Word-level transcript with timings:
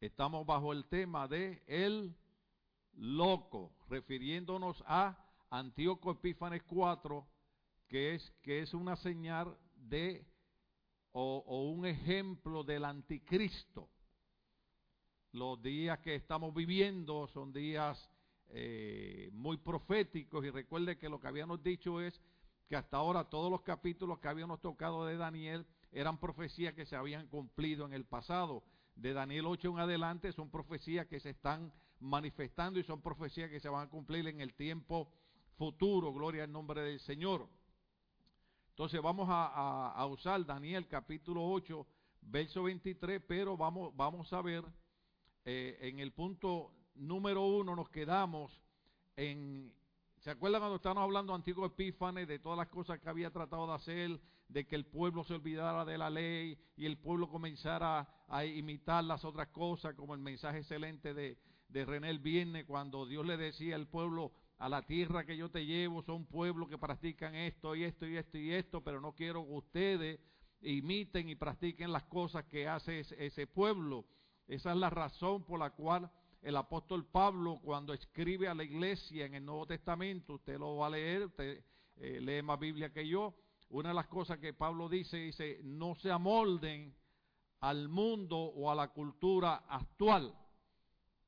Estamos 0.00 0.46
bajo 0.46 0.72
el 0.72 0.84
tema 0.84 1.26
de 1.26 1.60
el 1.66 2.16
loco, 2.92 3.72
refiriéndonos 3.88 4.84
a 4.86 5.18
Antíoco 5.50 6.12
Epífanes 6.12 6.62
4, 6.68 7.26
que 7.88 8.14
es, 8.14 8.30
que 8.42 8.62
es 8.62 8.74
una 8.74 8.94
señal 8.94 9.58
de 9.74 10.24
o, 11.10 11.72
un 11.76 11.84
ejemplo 11.84 12.62
del 12.62 12.84
anticristo. 12.84 13.90
Los 15.32 15.60
días 15.60 15.98
que 15.98 16.14
estamos 16.14 16.54
viviendo 16.54 17.26
son 17.26 17.52
días 17.52 18.08
eh, 18.50 19.30
muy 19.32 19.56
proféticos 19.56 20.44
y 20.44 20.50
recuerde 20.50 20.96
que 20.96 21.08
lo 21.08 21.18
que 21.18 21.26
habíamos 21.26 21.60
dicho 21.60 22.00
es 22.00 22.20
que 22.68 22.76
hasta 22.76 22.98
ahora 22.98 23.28
todos 23.28 23.50
los 23.50 23.62
capítulos 23.62 24.20
que 24.20 24.28
habíamos 24.28 24.60
tocado 24.60 25.06
de 25.06 25.16
Daniel 25.16 25.66
eran 25.90 26.20
profecías 26.20 26.74
que 26.74 26.86
se 26.86 26.94
habían 26.94 27.26
cumplido 27.26 27.84
en 27.84 27.94
el 27.94 28.04
pasado. 28.04 28.62
De 28.98 29.12
Daniel 29.12 29.46
8 29.46 29.68
en 29.68 29.78
adelante 29.78 30.32
son 30.32 30.50
profecías 30.50 31.06
que 31.06 31.20
se 31.20 31.30
están 31.30 31.72
manifestando 32.00 32.80
y 32.80 32.82
son 32.82 33.00
profecías 33.00 33.48
que 33.48 33.60
se 33.60 33.68
van 33.68 33.86
a 33.86 33.90
cumplir 33.90 34.26
en 34.26 34.40
el 34.40 34.54
tiempo 34.54 35.12
futuro. 35.56 36.12
Gloria 36.12 36.42
al 36.42 36.50
nombre 36.50 36.82
del 36.82 36.98
Señor. 36.98 37.48
Entonces 38.70 39.00
vamos 39.00 39.28
a, 39.30 40.04
usar 40.10 40.44
Daniel 40.44 40.88
capítulo 40.88 41.48
8, 41.48 41.86
verso 42.22 42.64
23, 42.64 43.22
pero 43.24 43.56
vamos, 43.56 43.94
vamos 43.96 44.32
a 44.32 44.42
ver 44.42 44.64
eh, 45.44 45.78
en 45.80 46.00
el 46.00 46.10
punto 46.10 46.72
número 46.96 47.46
uno 47.46 47.76
nos 47.76 47.88
quedamos 47.90 48.60
en, 49.14 49.72
¿se 50.28 50.32
acuerdan 50.32 50.60
cuando 50.60 50.76
estábamos 50.76 51.04
hablando 51.04 51.34
antiguo 51.34 51.64
Epífanes 51.64 52.28
de 52.28 52.38
todas 52.38 52.58
las 52.58 52.68
cosas 52.68 53.00
que 53.00 53.08
había 53.08 53.30
tratado 53.30 53.66
de 53.66 53.72
hacer, 53.72 54.20
de 54.48 54.66
que 54.66 54.76
el 54.76 54.84
pueblo 54.84 55.24
se 55.24 55.32
olvidara 55.32 55.86
de 55.86 55.96
la 55.96 56.10
ley 56.10 56.58
y 56.76 56.84
el 56.84 56.98
pueblo 56.98 57.30
comenzara 57.30 58.06
a 58.28 58.44
imitar 58.44 59.04
las 59.04 59.24
otras 59.24 59.48
cosas, 59.48 59.94
como 59.94 60.12
el 60.12 60.20
mensaje 60.20 60.58
excelente 60.58 61.14
de, 61.14 61.38
de 61.70 61.84
René 61.86 62.10
el 62.10 62.18
Viernes, 62.18 62.66
cuando 62.66 63.06
Dios 63.06 63.24
le 63.24 63.38
decía 63.38 63.74
al 63.74 63.86
pueblo, 63.86 64.32
a 64.58 64.68
la 64.68 64.82
tierra 64.82 65.24
que 65.24 65.34
yo 65.34 65.50
te 65.50 65.64
llevo, 65.64 66.02
son 66.02 66.26
pueblos 66.26 66.68
que 66.68 66.76
practican 66.76 67.34
esto 67.34 67.74
y 67.74 67.84
esto 67.84 68.06
y 68.06 68.18
esto 68.18 68.36
y 68.36 68.52
esto, 68.52 68.84
pero 68.84 69.00
no 69.00 69.14
quiero 69.14 69.46
que 69.46 69.52
ustedes 69.52 70.20
imiten 70.60 71.30
y 71.30 71.36
practiquen 71.36 71.90
las 71.90 72.04
cosas 72.04 72.44
que 72.44 72.68
hace 72.68 73.00
ese 73.00 73.46
pueblo. 73.46 74.04
Esa 74.46 74.72
es 74.72 74.76
la 74.76 74.90
razón 74.90 75.42
por 75.46 75.58
la 75.58 75.70
cual 75.70 76.10
el 76.42 76.56
apóstol 76.56 77.06
Pablo, 77.06 77.58
cuando 77.62 77.92
escribe 77.92 78.48
a 78.48 78.54
la 78.54 78.64
iglesia 78.64 79.26
en 79.26 79.34
el 79.34 79.44
Nuevo 79.44 79.66
Testamento, 79.66 80.34
usted 80.34 80.58
lo 80.58 80.76
va 80.76 80.86
a 80.86 80.90
leer, 80.90 81.26
usted 81.26 81.64
eh, 81.96 82.20
lee 82.20 82.42
más 82.42 82.58
Biblia 82.58 82.92
que 82.92 83.06
yo, 83.06 83.34
una 83.70 83.90
de 83.90 83.94
las 83.94 84.06
cosas 84.06 84.38
que 84.38 84.54
Pablo 84.54 84.88
dice, 84.88 85.16
dice, 85.16 85.60
no 85.62 85.94
se 85.96 86.10
amolden 86.10 86.94
al 87.60 87.88
mundo 87.88 88.38
o 88.38 88.70
a 88.70 88.74
la 88.74 88.88
cultura 88.88 89.64
actual. 89.68 90.34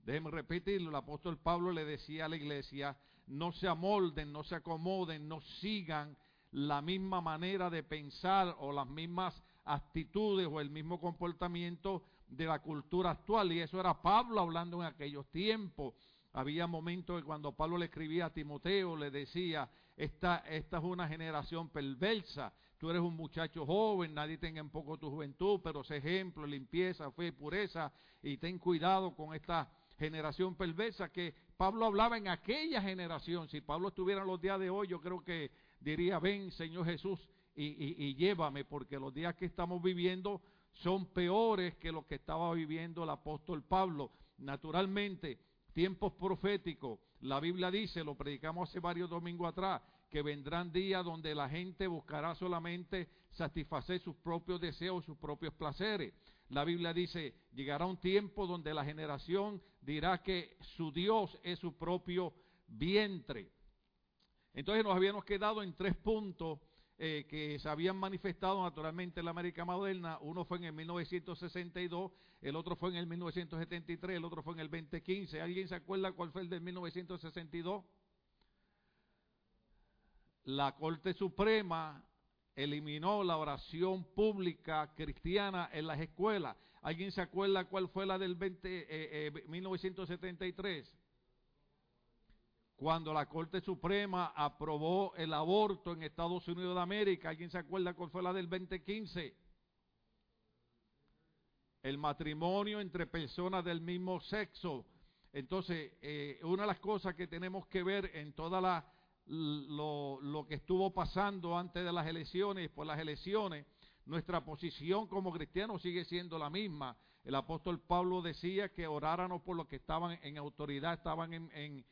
Déjeme 0.04 0.30
repetirlo, 0.30 0.90
el 0.90 0.96
apóstol 0.96 1.38
Pablo 1.38 1.72
le 1.72 1.84
decía 1.84 2.24
a 2.24 2.28
la 2.28 2.36
iglesia, 2.36 2.96
no 3.26 3.52
se 3.52 3.68
amolden, 3.68 4.32
no 4.32 4.42
se 4.44 4.54
acomoden, 4.54 5.28
no 5.28 5.40
sigan 5.40 6.16
la 6.52 6.80
misma 6.80 7.20
manera 7.20 7.68
de 7.68 7.82
pensar 7.82 8.56
o 8.58 8.72
las 8.72 8.88
mismas 8.88 9.40
actitudes 9.64 10.48
o 10.50 10.60
el 10.60 10.70
mismo 10.70 11.00
comportamiento 11.00 12.02
de 12.30 12.46
la 12.46 12.60
cultura 12.60 13.10
actual. 13.10 13.52
Y 13.52 13.60
eso 13.60 13.78
era 13.78 14.00
Pablo 14.00 14.40
hablando 14.40 14.80
en 14.80 14.86
aquellos 14.86 15.28
tiempos. 15.30 15.94
Había 16.32 16.66
momentos 16.66 17.20
que 17.20 17.26
cuando 17.26 17.52
Pablo 17.52 17.76
le 17.76 17.86
escribía 17.86 18.26
a 18.26 18.32
Timoteo, 18.32 18.96
le 18.96 19.10
decía, 19.10 19.68
esta, 19.96 20.38
esta 20.48 20.78
es 20.78 20.84
una 20.84 21.08
generación 21.08 21.68
perversa, 21.68 22.54
tú 22.78 22.88
eres 22.88 23.02
un 23.02 23.16
muchacho 23.16 23.66
joven, 23.66 24.14
nadie 24.14 24.38
tenga 24.38 24.60
en 24.60 24.70
poco 24.70 24.96
tu 24.96 25.10
juventud, 25.10 25.60
pero 25.62 25.82
sé 25.82 25.96
ejemplo, 25.96 26.46
limpieza, 26.46 27.10
fe, 27.10 27.32
pureza, 27.32 27.92
y 28.22 28.36
ten 28.36 28.58
cuidado 28.58 29.14
con 29.14 29.34
esta 29.34 29.68
generación 29.98 30.54
perversa 30.54 31.10
que 31.10 31.34
Pablo 31.56 31.84
hablaba 31.84 32.16
en 32.16 32.28
aquella 32.28 32.80
generación. 32.80 33.48
Si 33.48 33.60
Pablo 33.60 33.88
estuviera 33.88 34.22
en 34.22 34.28
los 34.28 34.40
días 34.40 34.58
de 34.58 34.70
hoy, 34.70 34.86
yo 34.86 35.00
creo 35.00 35.22
que 35.22 35.50
diría, 35.80 36.18
ven 36.20 36.52
Señor 36.52 36.86
Jesús 36.86 37.28
y, 37.54 38.06
y 38.06 38.14
llévame, 38.14 38.64
porque 38.64 38.98
los 38.98 39.12
días 39.12 39.34
que 39.34 39.44
estamos 39.46 39.82
viviendo 39.82 40.40
son 40.72 41.06
peores 41.06 41.76
que 41.76 41.92
los 41.92 42.06
que 42.06 42.16
estaba 42.16 42.52
viviendo 42.54 43.04
el 43.04 43.10
apóstol 43.10 43.62
Pablo. 43.62 44.12
Naturalmente, 44.38 45.38
tiempos 45.72 46.12
proféticos, 46.14 46.98
la 47.20 47.40
Biblia 47.40 47.70
dice, 47.70 48.02
lo 48.02 48.14
predicamos 48.14 48.68
hace 48.68 48.80
varios 48.80 49.10
domingos 49.10 49.48
atrás, 49.48 49.82
que 50.08 50.22
vendrán 50.22 50.72
días 50.72 51.04
donde 51.04 51.34
la 51.34 51.48
gente 51.48 51.86
buscará 51.86 52.34
solamente 52.34 53.08
satisfacer 53.30 54.00
sus 54.00 54.16
propios 54.16 54.60
deseos, 54.60 55.04
sus 55.04 55.16
propios 55.16 55.54
placeres. 55.54 56.12
La 56.48 56.64
Biblia 56.64 56.92
dice, 56.92 57.34
llegará 57.52 57.86
un 57.86 57.98
tiempo 57.98 58.46
donde 58.46 58.74
la 58.74 58.84
generación 58.84 59.62
dirá 59.80 60.22
que 60.22 60.56
su 60.60 60.90
Dios 60.90 61.38
es 61.44 61.58
su 61.60 61.76
propio 61.76 62.34
vientre. 62.66 63.52
Entonces 64.52 64.82
nos 64.82 64.96
habíamos 64.96 65.24
quedado 65.24 65.62
en 65.62 65.74
tres 65.74 65.96
puntos 65.96 66.58
eh, 67.02 67.24
que 67.30 67.58
se 67.58 67.66
habían 67.66 67.96
manifestado 67.96 68.62
naturalmente 68.62 69.20
en 69.20 69.24
la 69.24 69.30
América 69.30 69.64
moderna. 69.64 70.18
Uno 70.20 70.44
fue 70.44 70.58
en 70.58 70.64
el 70.64 70.74
1962, 70.74 72.12
el 72.42 72.56
otro 72.56 72.76
fue 72.76 72.90
en 72.90 72.96
el 72.96 73.06
1973, 73.06 74.18
el 74.18 74.24
otro 74.26 74.42
fue 74.42 74.52
en 74.52 74.60
el 74.60 74.68
2015. 74.68 75.40
¿Alguien 75.40 75.66
se 75.66 75.76
acuerda 75.76 76.12
cuál 76.12 76.30
fue 76.30 76.42
el 76.42 76.50
del 76.50 76.60
1962? 76.60 77.84
La 80.44 80.76
Corte 80.76 81.14
Suprema 81.14 82.04
eliminó 82.54 83.24
la 83.24 83.38
oración 83.38 84.04
pública 84.04 84.92
cristiana 84.94 85.70
en 85.72 85.86
las 85.86 86.00
escuelas. 86.00 86.54
¿Alguien 86.82 87.12
se 87.12 87.22
acuerda 87.22 87.64
cuál 87.64 87.88
fue 87.88 88.04
la 88.04 88.18
del 88.18 88.34
20, 88.34 88.86
eh, 89.26 89.32
1973? 89.48 90.94
Cuando 92.80 93.12
la 93.12 93.26
Corte 93.26 93.60
Suprema 93.60 94.32
aprobó 94.34 95.14
el 95.16 95.34
aborto 95.34 95.92
en 95.92 96.02
Estados 96.02 96.48
Unidos 96.48 96.74
de 96.74 96.80
América. 96.80 97.28
¿Alguien 97.28 97.50
se 97.50 97.58
acuerda 97.58 97.92
cuál 97.92 98.08
fue 98.08 98.22
la 98.22 98.32
del 98.32 98.48
2015? 98.48 99.36
El 101.82 101.98
matrimonio 101.98 102.80
entre 102.80 103.06
personas 103.06 103.66
del 103.66 103.82
mismo 103.82 104.18
sexo. 104.20 104.86
Entonces, 105.30 105.92
eh, 106.00 106.40
una 106.42 106.62
de 106.62 106.68
las 106.68 106.80
cosas 106.80 107.14
que 107.14 107.26
tenemos 107.26 107.66
que 107.66 107.82
ver 107.82 108.16
en 108.16 108.32
toda 108.32 108.62
la 108.62 108.90
lo, 109.26 110.18
lo 110.22 110.46
que 110.46 110.54
estuvo 110.54 110.90
pasando 110.94 111.58
antes 111.58 111.84
de 111.84 111.92
las 111.92 112.06
elecciones 112.06 112.64
y 112.64 112.68
por 112.68 112.86
las 112.86 112.98
elecciones, 112.98 113.66
nuestra 114.06 114.42
posición 114.42 115.06
como 115.06 115.34
cristianos 115.34 115.82
sigue 115.82 116.06
siendo 116.06 116.38
la 116.38 116.48
misma. 116.48 116.96
El 117.24 117.34
apóstol 117.34 117.78
Pablo 117.78 118.22
decía 118.22 118.70
que 118.72 118.86
oráramos 118.86 119.42
por 119.42 119.54
los 119.54 119.68
que 119.68 119.76
estaban 119.76 120.18
en 120.22 120.38
autoridad, 120.38 120.94
estaban 120.94 121.34
en, 121.34 121.50
en 121.52 121.84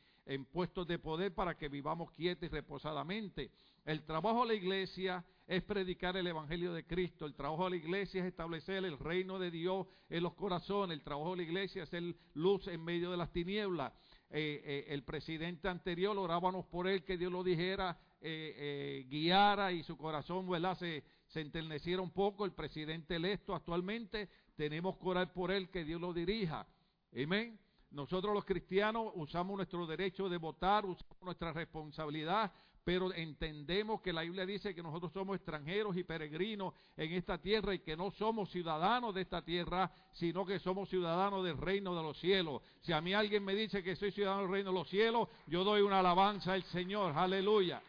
puestos 0.51 0.87
de 0.87 0.99
poder 0.99 1.33
para 1.33 1.57
que 1.57 1.69
vivamos 1.69 2.11
quietos 2.11 2.49
y 2.49 2.49
reposadamente. 2.49 3.51
El 3.85 4.03
trabajo 4.03 4.41
de 4.41 4.49
la 4.49 4.53
iglesia 4.53 5.25
es 5.47 5.63
predicar 5.63 6.15
el 6.15 6.27
Evangelio 6.27 6.71
de 6.73 6.85
Cristo. 6.85 7.25
El 7.25 7.33
trabajo 7.33 7.63
de 7.63 7.71
la 7.71 7.75
iglesia 7.77 8.21
es 8.21 8.27
establecer 8.27 8.85
el 8.85 8.99
reino 8.99 9.39
de 9.39 9.49
Dios 9.49 9.87
en 10.09 10.21
los 10.21 10.35
corazones. 10.35 10.95
El 10.95 11.03
trabajo 11.03 11.31
de 11.31 11.37
la 11.37 11.43
iglesia 11.43 11.83
es 11.83 11.89
ser 11.89 12.15
luz 12.35 12.67
en 12.67 12.83
medio 12.83 13.09
de 13.09 13.17
las 13.17 13.31
tinieblas. 13.31 13.91
Eh, 14.29 14.61
eh, 14.63 14.85
el 14.89 15.01
presidente 15.01 15.67
anterior, 15.67 16.15
orábamos 16.15 16.67
por 16.67 16.87
él, 16.87 17.03
que 17.03 17.17
Dios 17.17 17.31
lo 17.31 17.43
dijera, 17.43 17.97
eh, 18.21 19.07
guiara 19.09 19.71
y 19.71 19.81
su 19.81 19.97
corazón 19.97 20.47
Se, 20.77 21.03
se 21.25 21.41
enterneciera 21.41 22.03
un 22.03 22.11
poco. 22.11 22.45
El 22.45 22.51
presidente 22.51 23.15
electo 23.15 23.55
actualmente, 23.55 24.29
tenemos 24.55 24.97
que 24.97 25.07
orar 25.07 25.33
por 25.33 25.49
él, 25.49 25.69
que 25.69 25.83
Dios 25.83 25.99
lo 25.99 26.13
dirija. 26.13 26.67
Amén. 27.11 27.59
Nosotros 27.91 28.33
los 28.33 28.45
cristianos 28.45 29.11
usamos 29.15 29.57
nuestro 29.57 29.87
derecho 29.87 30.29
de 30.29 30.37
votar, 30.37 30.85
usamos 30.85 31.21
nuestra 31.21 31.51
responsabilidad, 31.51 32.51
pero 32.83 33.13
entendemos 33.13 34.01
que 34.01 34.13
la 34.13 34.21
Biblia 34.21 34.45
dice 34.45 34.73
que 34.73 34.83
nosotros 34.83 35.11
somos 35.11 35.35
extranjeros 35.35 35.97
y 35.97 36.03
peregrinos 36.03 36.73
en 36.97 37.13
esta 37.13 37.37
tierra 37.39 37.73
y 37.73 37.79
que 37.79 37.97
no 37.97 38.11
somos 38.11 38.49
ciudadanos 38.51 39.13
de 39.13 39.21
esta 39.21 39.43
tierra, 39.43 39.91
sino 40.13 40.45
que 40.45 40.59
somos 40.59 40.89
ciudadanos 40.89 41.43
del 41.43 41.57
reino 41.57 41.95
de 41.95 42.03
los 42.03 42.19
cielos. 42.19 42.61
Si 42.81 42.93
a 42.93 43.01
mí 43.01 43.13
alguien 43.13 43.43
me 43.43 43.55
dice 43.55 43.83
que 43.83 43.95
soy 43.95 44.11
ciudadano 44.11 44.43
del 44.43 44.51
reino 44.51 44.71
de 44.71 44.79
los 44.79 44.89
cielos, 44.89 45.27
yo 45.47 45.63
doy 45.63 45.81
una 45.81 45.99
alabanza 45.99 46.53
al 46.53 46.63
Señor, 46.63 47.15
aleluya. 47.15 47.81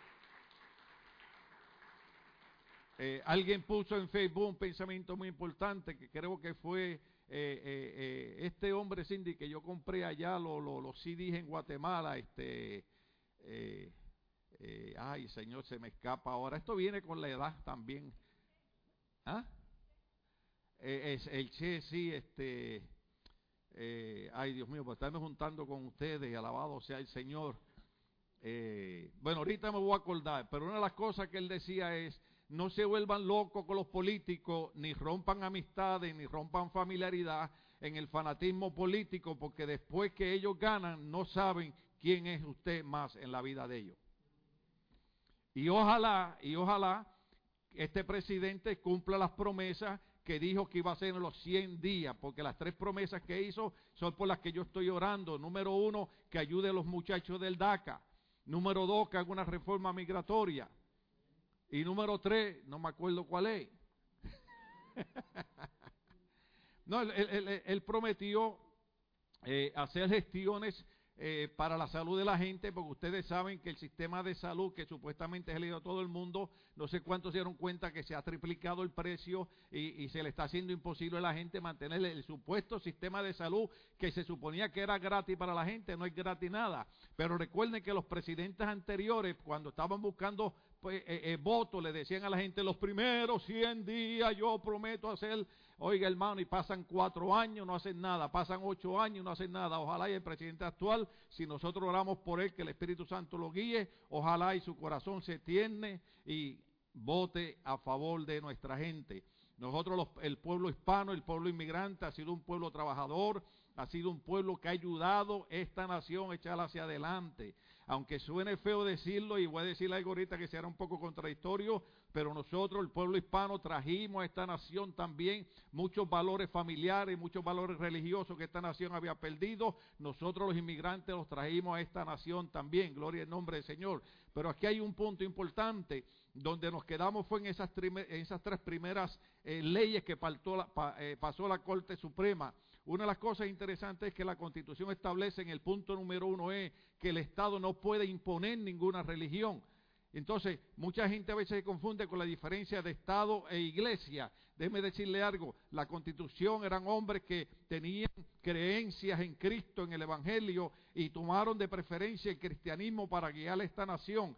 Eh, 2.99 3.23
alguien 3.25 3.63
puso 3.63 3.97
en 3.97 4.11
Facebook 4.11 4.49
un 4.49 4.57
pensamiento 4.57 5.17
muy 5.17 5.29
importante 5.29 5.97
que 5.97 6.11
creo 6.11 6.39
que 6.39 6.53
fue 6.53 7.01
eh, 7.33 7.63
eh, 7.65 7.95
eh, 7.95 8.47
este 8.47 8.73
hombre 8.73 9.05
Cindy 9.05 9.37
que 9.37 9.49
yo 9.49 9.63
compré 9.63 10.05
allá 10.05 10.37
los 10.37 10.61
lo, 10.61 10.81
lo 10.81 10.93
CDs 10.95 11.37
en 11.37 11.47
Guatemala, 11.47 12.19
este, 12.19 12.85
ay 14.99 15.29
Señor, 15.29 15.65
se 15.65 15.79
me 15.79 15.89
escapa 15.89 16.33
ahora. 16.33 16.57
Esto 16.57 16.75
viene 16.75 17.03
con 17.03 17.21
la 17.21 17.29
edad 17.29 17.57
también. 17.65 18.13
¿Ah? 19.27 19.45
es 20.81 21.27
el 21.29 21.51
Che, 21.51 21.83
sí, 21.83 22.13
este, 22.13 22.83
ay 24.33 24.55
Dios 24.55 24.69
mío, 24.69 24.85
pues 24.85 24.97
estarme 24.97 25.21
juntando 25.21 25.69
con 25.69 25.87
ustedes, 25.87 26.37
alabado 26.37 26.81
sea 26.81 26.99
el 26.99 27.07
Señor. 27.07 27.57
bueno, 29.21 29.39
ahorita 29.39 29.71
me 29.71 29.79
voy 29.79 29.93
a 29.93 29.97
acordar, 29.99 30.49
pero 30.51 30.65
una 30.65 30.75
de 30.75 30.81
las 30.81 30.95
cosas 30.95 31.29
que 31.29 31.39
él 31.39 31.47
decía 31.47 31.97
es, 31.97 32.21
no 32.51 32.69
se 32.69 32.85
vuelvan 32.85 33.27
locos 33.27 33.65
con 33.65 33.77
los 33.77 33.87
políticos, 33.87 34.73
ni 34.75 34.93
rompan 34.93 35.45
amistades, 35.45 36.15
ni 36.15 36.27
rompan 36.27 36.71
familiaridad. 36.71 37.51
en 37.83 37.97
el 37.97 38.09
fanatismo 38.09 38.75
político, 38.75 39.39
porque 39.39 39.67
después 39.67 40.13
que 40.13 40.35
ellos 40.35 40.59
ganan 40.59 41.11
no 41.11 41.25
saben 41.25 41.73
quién 41.99 42.27
es 42.27 42.45
usted 42.45 42.85
más 42.85 43.17
en 43.17 43.33
la 43.33 43.41
vida 43.41 43.67
de 43.67 43.79
ellos. 43.79 43.99
Y 45.55 45.71
ojalá, 45.71 46.37
y 46.43 46.57
ojalá 46.57 47.11
este 47.73 48.05
presidente 48.05 48.79
cumpla 48.81 49.17
las 49.17 49.31
promesas 49.31 49.99
que 50.25 50.39
dijo 50.39 50.69
que 50.69 50.79
iba 50.79 50.91
a 50.91 50.95
hacer 50.95 51.15
en 51.15 51.23
los 51.23 51.41
100 51.43 51.81
días, 51.81 52.15
porque 52.21 52.43
las 52.43 52.59
tres 52.59 52.75
promesas 52.75 53.23
que 53.23 53.41
hizo 53.41 53.73
son 53.95 54.15
por 54.15 54.29
las 54.29 54.41
que 54.41 54.53
yo 54.53 54.63
estoy 54.63 54.91
orando. 54.91 55.39
Número 55.39 55.75
uno, 55.75 56.11
que 56.29 56.39
ayude 56.39 56.69
a 56.69 56.75
los 56.75 56.85
muchachos 56.85 57.41
del 57.41 57.57
DACA. 57.57 58.03
Número 58.45 58.87
dos, 58.87 59.09
que 59.09 59.17
haga 59.17 59.33
una 59.33 59.45
reforma 59.45 59.91
migratoria. 59.93 60.69
Y 61.71 61.85
número 61.85 62.19
tres, 62.19 62.65
no 62.67 62.79
me 62.79 62.89
acuerdo 62.89 63.25
cuál 63.25 63.47
es. 63.47 63.69
no, 66.85 67.03
él, 67.03 67.83
prometió 67.83 68.59
eh, 69.45 69.73
hacer 69.77 70.09
gestiones 70.09 70.85
eh, 71.23 71.49
para 71.55 71.77
la 71.77 71.87
salud 71.87 72.19
de 72.19 72.25
la 72.25 72.39
gente, 72.39 72.73
porque 72.73 72.93
ustedes 72.93 73.27
saben 73.27 73.61
que 73.61 73.69
el 73.69 73.77
sistema 73.77 74.23
de 74.23 74.35
salud, 74.35 74.73
que 74.73 74.87
supuestamente 74.87 75.53
es 75.53 75.57
el 75.59 75.75
a 75.75 75.81
todo 75.83 76.01
el 76.01 76.09
mundo, 76.09 76.49
no 76.77 76.89
sé 76.89 77.03
cuántos 77.03 77.33
se 77.33 77.37
dieron 77.37 77.57
cuenta 77.57 77.93
que 77.93 78.03
se 78.03 78.15
ha 78.15 78.23
triplicado 78.23 78.83
el 78.83 78.91
precio 78.91 79.47
y, 79.71 80.09
se 80.09 80.23
le 80.23 80.31
está 80.31 80.45
haciendo 80.45 80.73
imposible 80.73 81.19
a 81.19 81.21
la 81.21 81.35
gente 81.35 81.61
mantener 81.61 82.03
el, 82.07 82.25
supuesto 82.25 82.81
sistema 82.81 83.23
de 83.23 83.35
salud 83.35 83.69
que 83.99 84.11
se 84.11 84.25
suponía 84.25 84.73
que 84.73 84.81
era 84.81 84.99
gratis 84.99 85.37
para 85.37 85.53
la 85.53 85.67
gente, 85.67 85.95
no 85.95 86.07
es 86.07 86.15
gratis 86.15 86.51
nada. 86.51 86.87
Pero 87.17 87.37
recuerden 87.37 87.83
que 87.83 87.93
los 87.93 88.07
presidentes 88.07 88.67
anteriores, 88.67 89.37
cuando 89.45 89.69
estaban 89.69 90.01
buscando 90.01 90.55
pues, 90.81 91.03
eh, 91.03 91.21
eh, 91.33 91.37
votos, 91.39 91.83
le 91.83 91.93
decían 91.93 92.25
a 92.25 92.31
la 92.31 92.39
gente, 92.39 92.65
los 92.65 92.79
primeros 92.79 93.45
100 93.45 93.85
días 93.85 94.35
yo 94.39 94.59
prometo 94.59 95.11
hacer 95.11 95.47
Oiga, 95.83 96.07
hermano, 96.07 96.43
y 96.43 96.45
pasan 96.45 96.85
cuatro 96.85 97.35
años, 97.35 97.67
no 97.67 97.75
hacen 97.75 97.99
nada, 97.99 98.31
pasan 98.31 98.61
ocho 98.63 99.01
años, 99.01 99.25
no 99.25 99.31
hacen 99.31 99.51
nada. 99.51 99.81
Ojalá 99.81 100.11
y 100.11 100.13
el 100.13 100.23
presidente 100.23 100.63
actual, 100.63 101.09
si 101.31 101.47
nosotros 101.47 101.89
oramos 101.89 102.19
por 102.19 102.39
él, 102.43 102.53
que 102.53 102.61
el 102.61 102.69
Espíritu 102.69 103.07
Santo 103.07 103.39
lo 103.39 103.51
guíe, 103.51 103.91
ojalá 104.11 104.55
y 104.55 104.61
su 104.61 104.77
corazón 104.77 105.23
se 105.23 105.39
tiene 105.39 106.03
y 106.27 106.61
vote 106.93 107.59
a 107.65 107.79
favor 107.79 108.27
de 108.27 108.43
nuestra 108.43 108.77
gente. 108.77 109.25
Nosotros, 109.57 110.09
el 110.21 110.37
pueblo 110.37 110.69
hispano, 110.69 111.13
el 111.13 111.23
pueblo 111.23 111.49
inmigrante, 111.49 112.05
ha 112.05 112.13
sido 112.13 112.35
un 112.35 112.43
pueblo 112.43 112.71
trabajador, 112.71 113.43
ha 113.77 113.87
sido 113.87 114.11
un 114.11 114.21
pueblo 114.21 114.59
que 114.59 114.69
ha 114.69 114.73
ayudado 114.73 115.47
esta 115.49 115.87
nación 115.87 116.31
a 116.31 116.35
echarla 116.35 116.65
hacia 116.65 116.85
adelante 116.85 117.55
aunque 117.91 118.21
suene 118.21 118.57
feo 118.57 118.85
decirlo, 118.85 119.37
y 119.37 119.47
voy 119.47 119.63
a 119.63 119.67
decir 119.67 119.93
algo 119.93 120.11
ahorita 120.11 120.39
que 120.39 120.47
será 120.47 120.65
un 120.69 120.77
poco 120.77 121.01
contradictorio, 121.01 121.83
pero 122.13 122.35
nosotros, 122.35 122.83
el 122.83 122.91
pueblo 122.91 123.17
hispano, 123.17 123.59
trajimos 123.59 124.23
a 124.23 124.25
esta 124.25 124.47
nación 124.47 124.93
también 124.93 125.47
muchos 125.73 126.09
valores 126.09 126.51
familiares, 126.51 127.19
muchos 127.19 127.45
valores 127.45 127.79
religiosos 127.79 128.37
que 128.37 128.45
esta 128.45 128.61
nación 128.61 128.95
había 128.95 129.15
perdido. 129.15 129.77
Nosotros 129.99 130.49
los 130.49 130.57
inmigrantes 130.57 131.15
los 131.15 131.29
trajimos 131.29 131.77
a 131.77 131.81
esta 131.81 132.05
nación 132.05 132.49
también, 132.49 132.95
gloria 132.95 133.23
al 133.23 133.31
nombre 133.31 133.59
del 133.59 133.65
Señor. 133.65 134.03
Pero 134.33 134.49
aquí 134.49 134.67
hay 134.67 134.81
un 134.81 134.95
punto 134.95 135.25
importante, 135.25 136.05
donde 136.35 136.71
nos 136.71 136.85
quedamos 136.85 137.27
fue 137.27 137.41
en 137.41 137.47
esas, 137.47 137.71
esas 138.09 138.43
tres 138.43 138.61
primeras 138.61 139.19
eh, 139.43 139.63
leyes 139.63 140.05
que 140.05 140.17
eh, 140.99 141.17
pasó 141.19 141.49
la 141.49 141.59
Corte 141.59 141.97
Suprema. 141.97 142.53
Una 142.87 143.05
de 143.05 143.09
las 143.09 143.19
cosas 143.19 143.47
interesantes 143.47 144.09
es 144.09 144.15
que 144.15 144.25
la 144.25 144.37
Constitución 144.37 144.91
establece 144.91 145.43
en 145.43 145.49
el 145.51 145.61
punto 145.61 145.95
número 145.95 146.27
uno 146.27 146.51
es 146.51 146.73
que 146.99 147.11
el 147.11 147.19
Estado 147.19 147.61
no 147.61 147.75
puede 147.75 148.05
imponer 148.05 148.59
ninguna 148.59 149.03
religión. 149.03 149.63
Entonces, 150.13 150.59
mucha 150.77 151.09
gente 151.09 151.33
a 151.33 151.37
veces 151.37 151.59
se 151.59 151.65
confunde 151.65 152.09
con 152.09 152.19
la 152.19 152.25
diferencia 152.25 152.83
de 152.83 152.91
Estado 152.91 153.49
e 153.49 153.59
Iglesia. 153.61 154.31
Déjeme 154.57 154.83
decirle 154.83 155.23
algo, 155.23 155.55
la 155.71 155.87
Constitución 155.87 156.65
eran 156.65 156.87
hombres 156.87 157.23
que 157.23 157.49
tenían 157.69 158.11
creencias 158.43 159.21
en 159.21 159.35
Cristo, 159.35 159.85
en 159.85 159.93
el 159.93 160.03
Evangelio, 160.03 160.73
y 160.95 161.11
tomaron 161.11 161.57
de 161.57 161.69
preferencia 161.69 162.31
el 162.31 162.39
cristianismo 162.39 163.09
para 163.09 163.31
guiar 163.31 163.61
a 163.61 163.65
esta 163.65 163.87
nación 163.87 164.37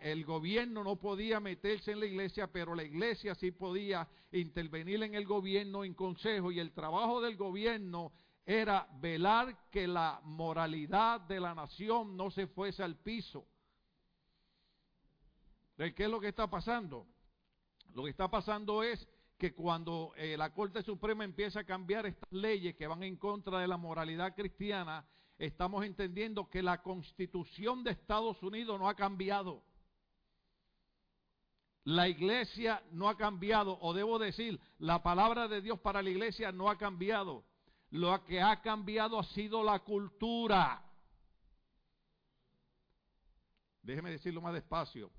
el 0.00 0.24
gobierno 0.24 0.84
no 0.84 0.96
podía 0.96 1.40
meterse 1.40 1.92
en 1.92 2.00
la 2.00 2.06
iglesia, 2.06 2.46
pero 2.46 2.74
la 2.74 2.84
iglesia 2.84 3.34
sí 3.34 3.50
podía 3.50 4.08
intervenir 4.32 5.02
en 5.02 5.14
el 5.14 5.26
gobierno 5.26 5.84
en 5.84 5.94
consejo 5.94 6.50
y 6.50 6.60
el 6.60 6.72
trabajo 6.72 7.20
del 7.20 7.36
gobierno 7.36 8.12
era 8.46 8.88
velar 9.00 9.68
que 9.70 9.86
la 9.86 10.20
moralidad 10.24 11.20
de 11.20 11.40
la 11.40 11.54
nación 11.54 12.16
no 12.16 12.30
se 12.30 12.46
fuese 12.46 12.82
al 12.82 12.96
piso. 12.96 13.44
¿Qué 15.78 16.04
es 16.04 16.10
lo 16.10 16.18
que 16.18 16.28
está 16.28 16.50
pasando? 16.50 17.06
Lo 17.94 18.02
que 18.02 18.10
está 18.10 18.28
pasando 18.28 18.82
es 18.82 19.06
que 19.38 19.54
cuando 19.54 20.12
eh, 20.16 20.36
la 20.36 20.52
Corte 20.52 20.82
Suprema 20.82 21.24
empieza 21.24 21.60
a 21.60 21.64
cambiar 21.64 22.04
estas 22.06 22.32
leyes 22.32 22.74
que 22.74 22.88
van 22.88 23.04
en 23.04 23.16
contra 23.16 23.60
de 23.60 23.68
la 23.68 23.76
moralidad 23.76 24.34
cristiana, 24.34 25.06
estamos 25.38 25.84
entendiendo 25.84 26.50
que 26.50 26.62
la 26.62 26.82
constitución 26.82 27.84
de 27.84 27.92
Estados 27.92 28.42
Unidos 28.42 28.76
no 28.80 28.88
ha 28.88 28.96
cambiado. 28.96 29.62
La 31.84 32.08
iglesia 32.08 32.82
no 32.90 33.08
ha 33.08 33.16
cambiado, 33.16 33.78
o 33.80 33.94
debo 33.94 34.18
decir, 34.18 34.60
la 34.80 35.00
palabra 35.04 35.46
de 35.46 35.62
Dios 35.62 35.78
para 35.78 36.02
la 36.02 36.10
iglesia 36.10 36.50
no 36.50 36.68
ha 36.68 36.76
cambiado. 36.76 37.44
Lo 37.90 38.24
que 38.24 38.42
ha 38.42 38.60
cambiado 38.62 39.16
ha 39.16 39.24
sido 39.24 39.62
la 39.62 39.78
cultura. 39.78 40.84
Déjeme 43.80 44.10
decirlo 44.10 44.42
más 44.42 44.52
despacio. 44.52 45.10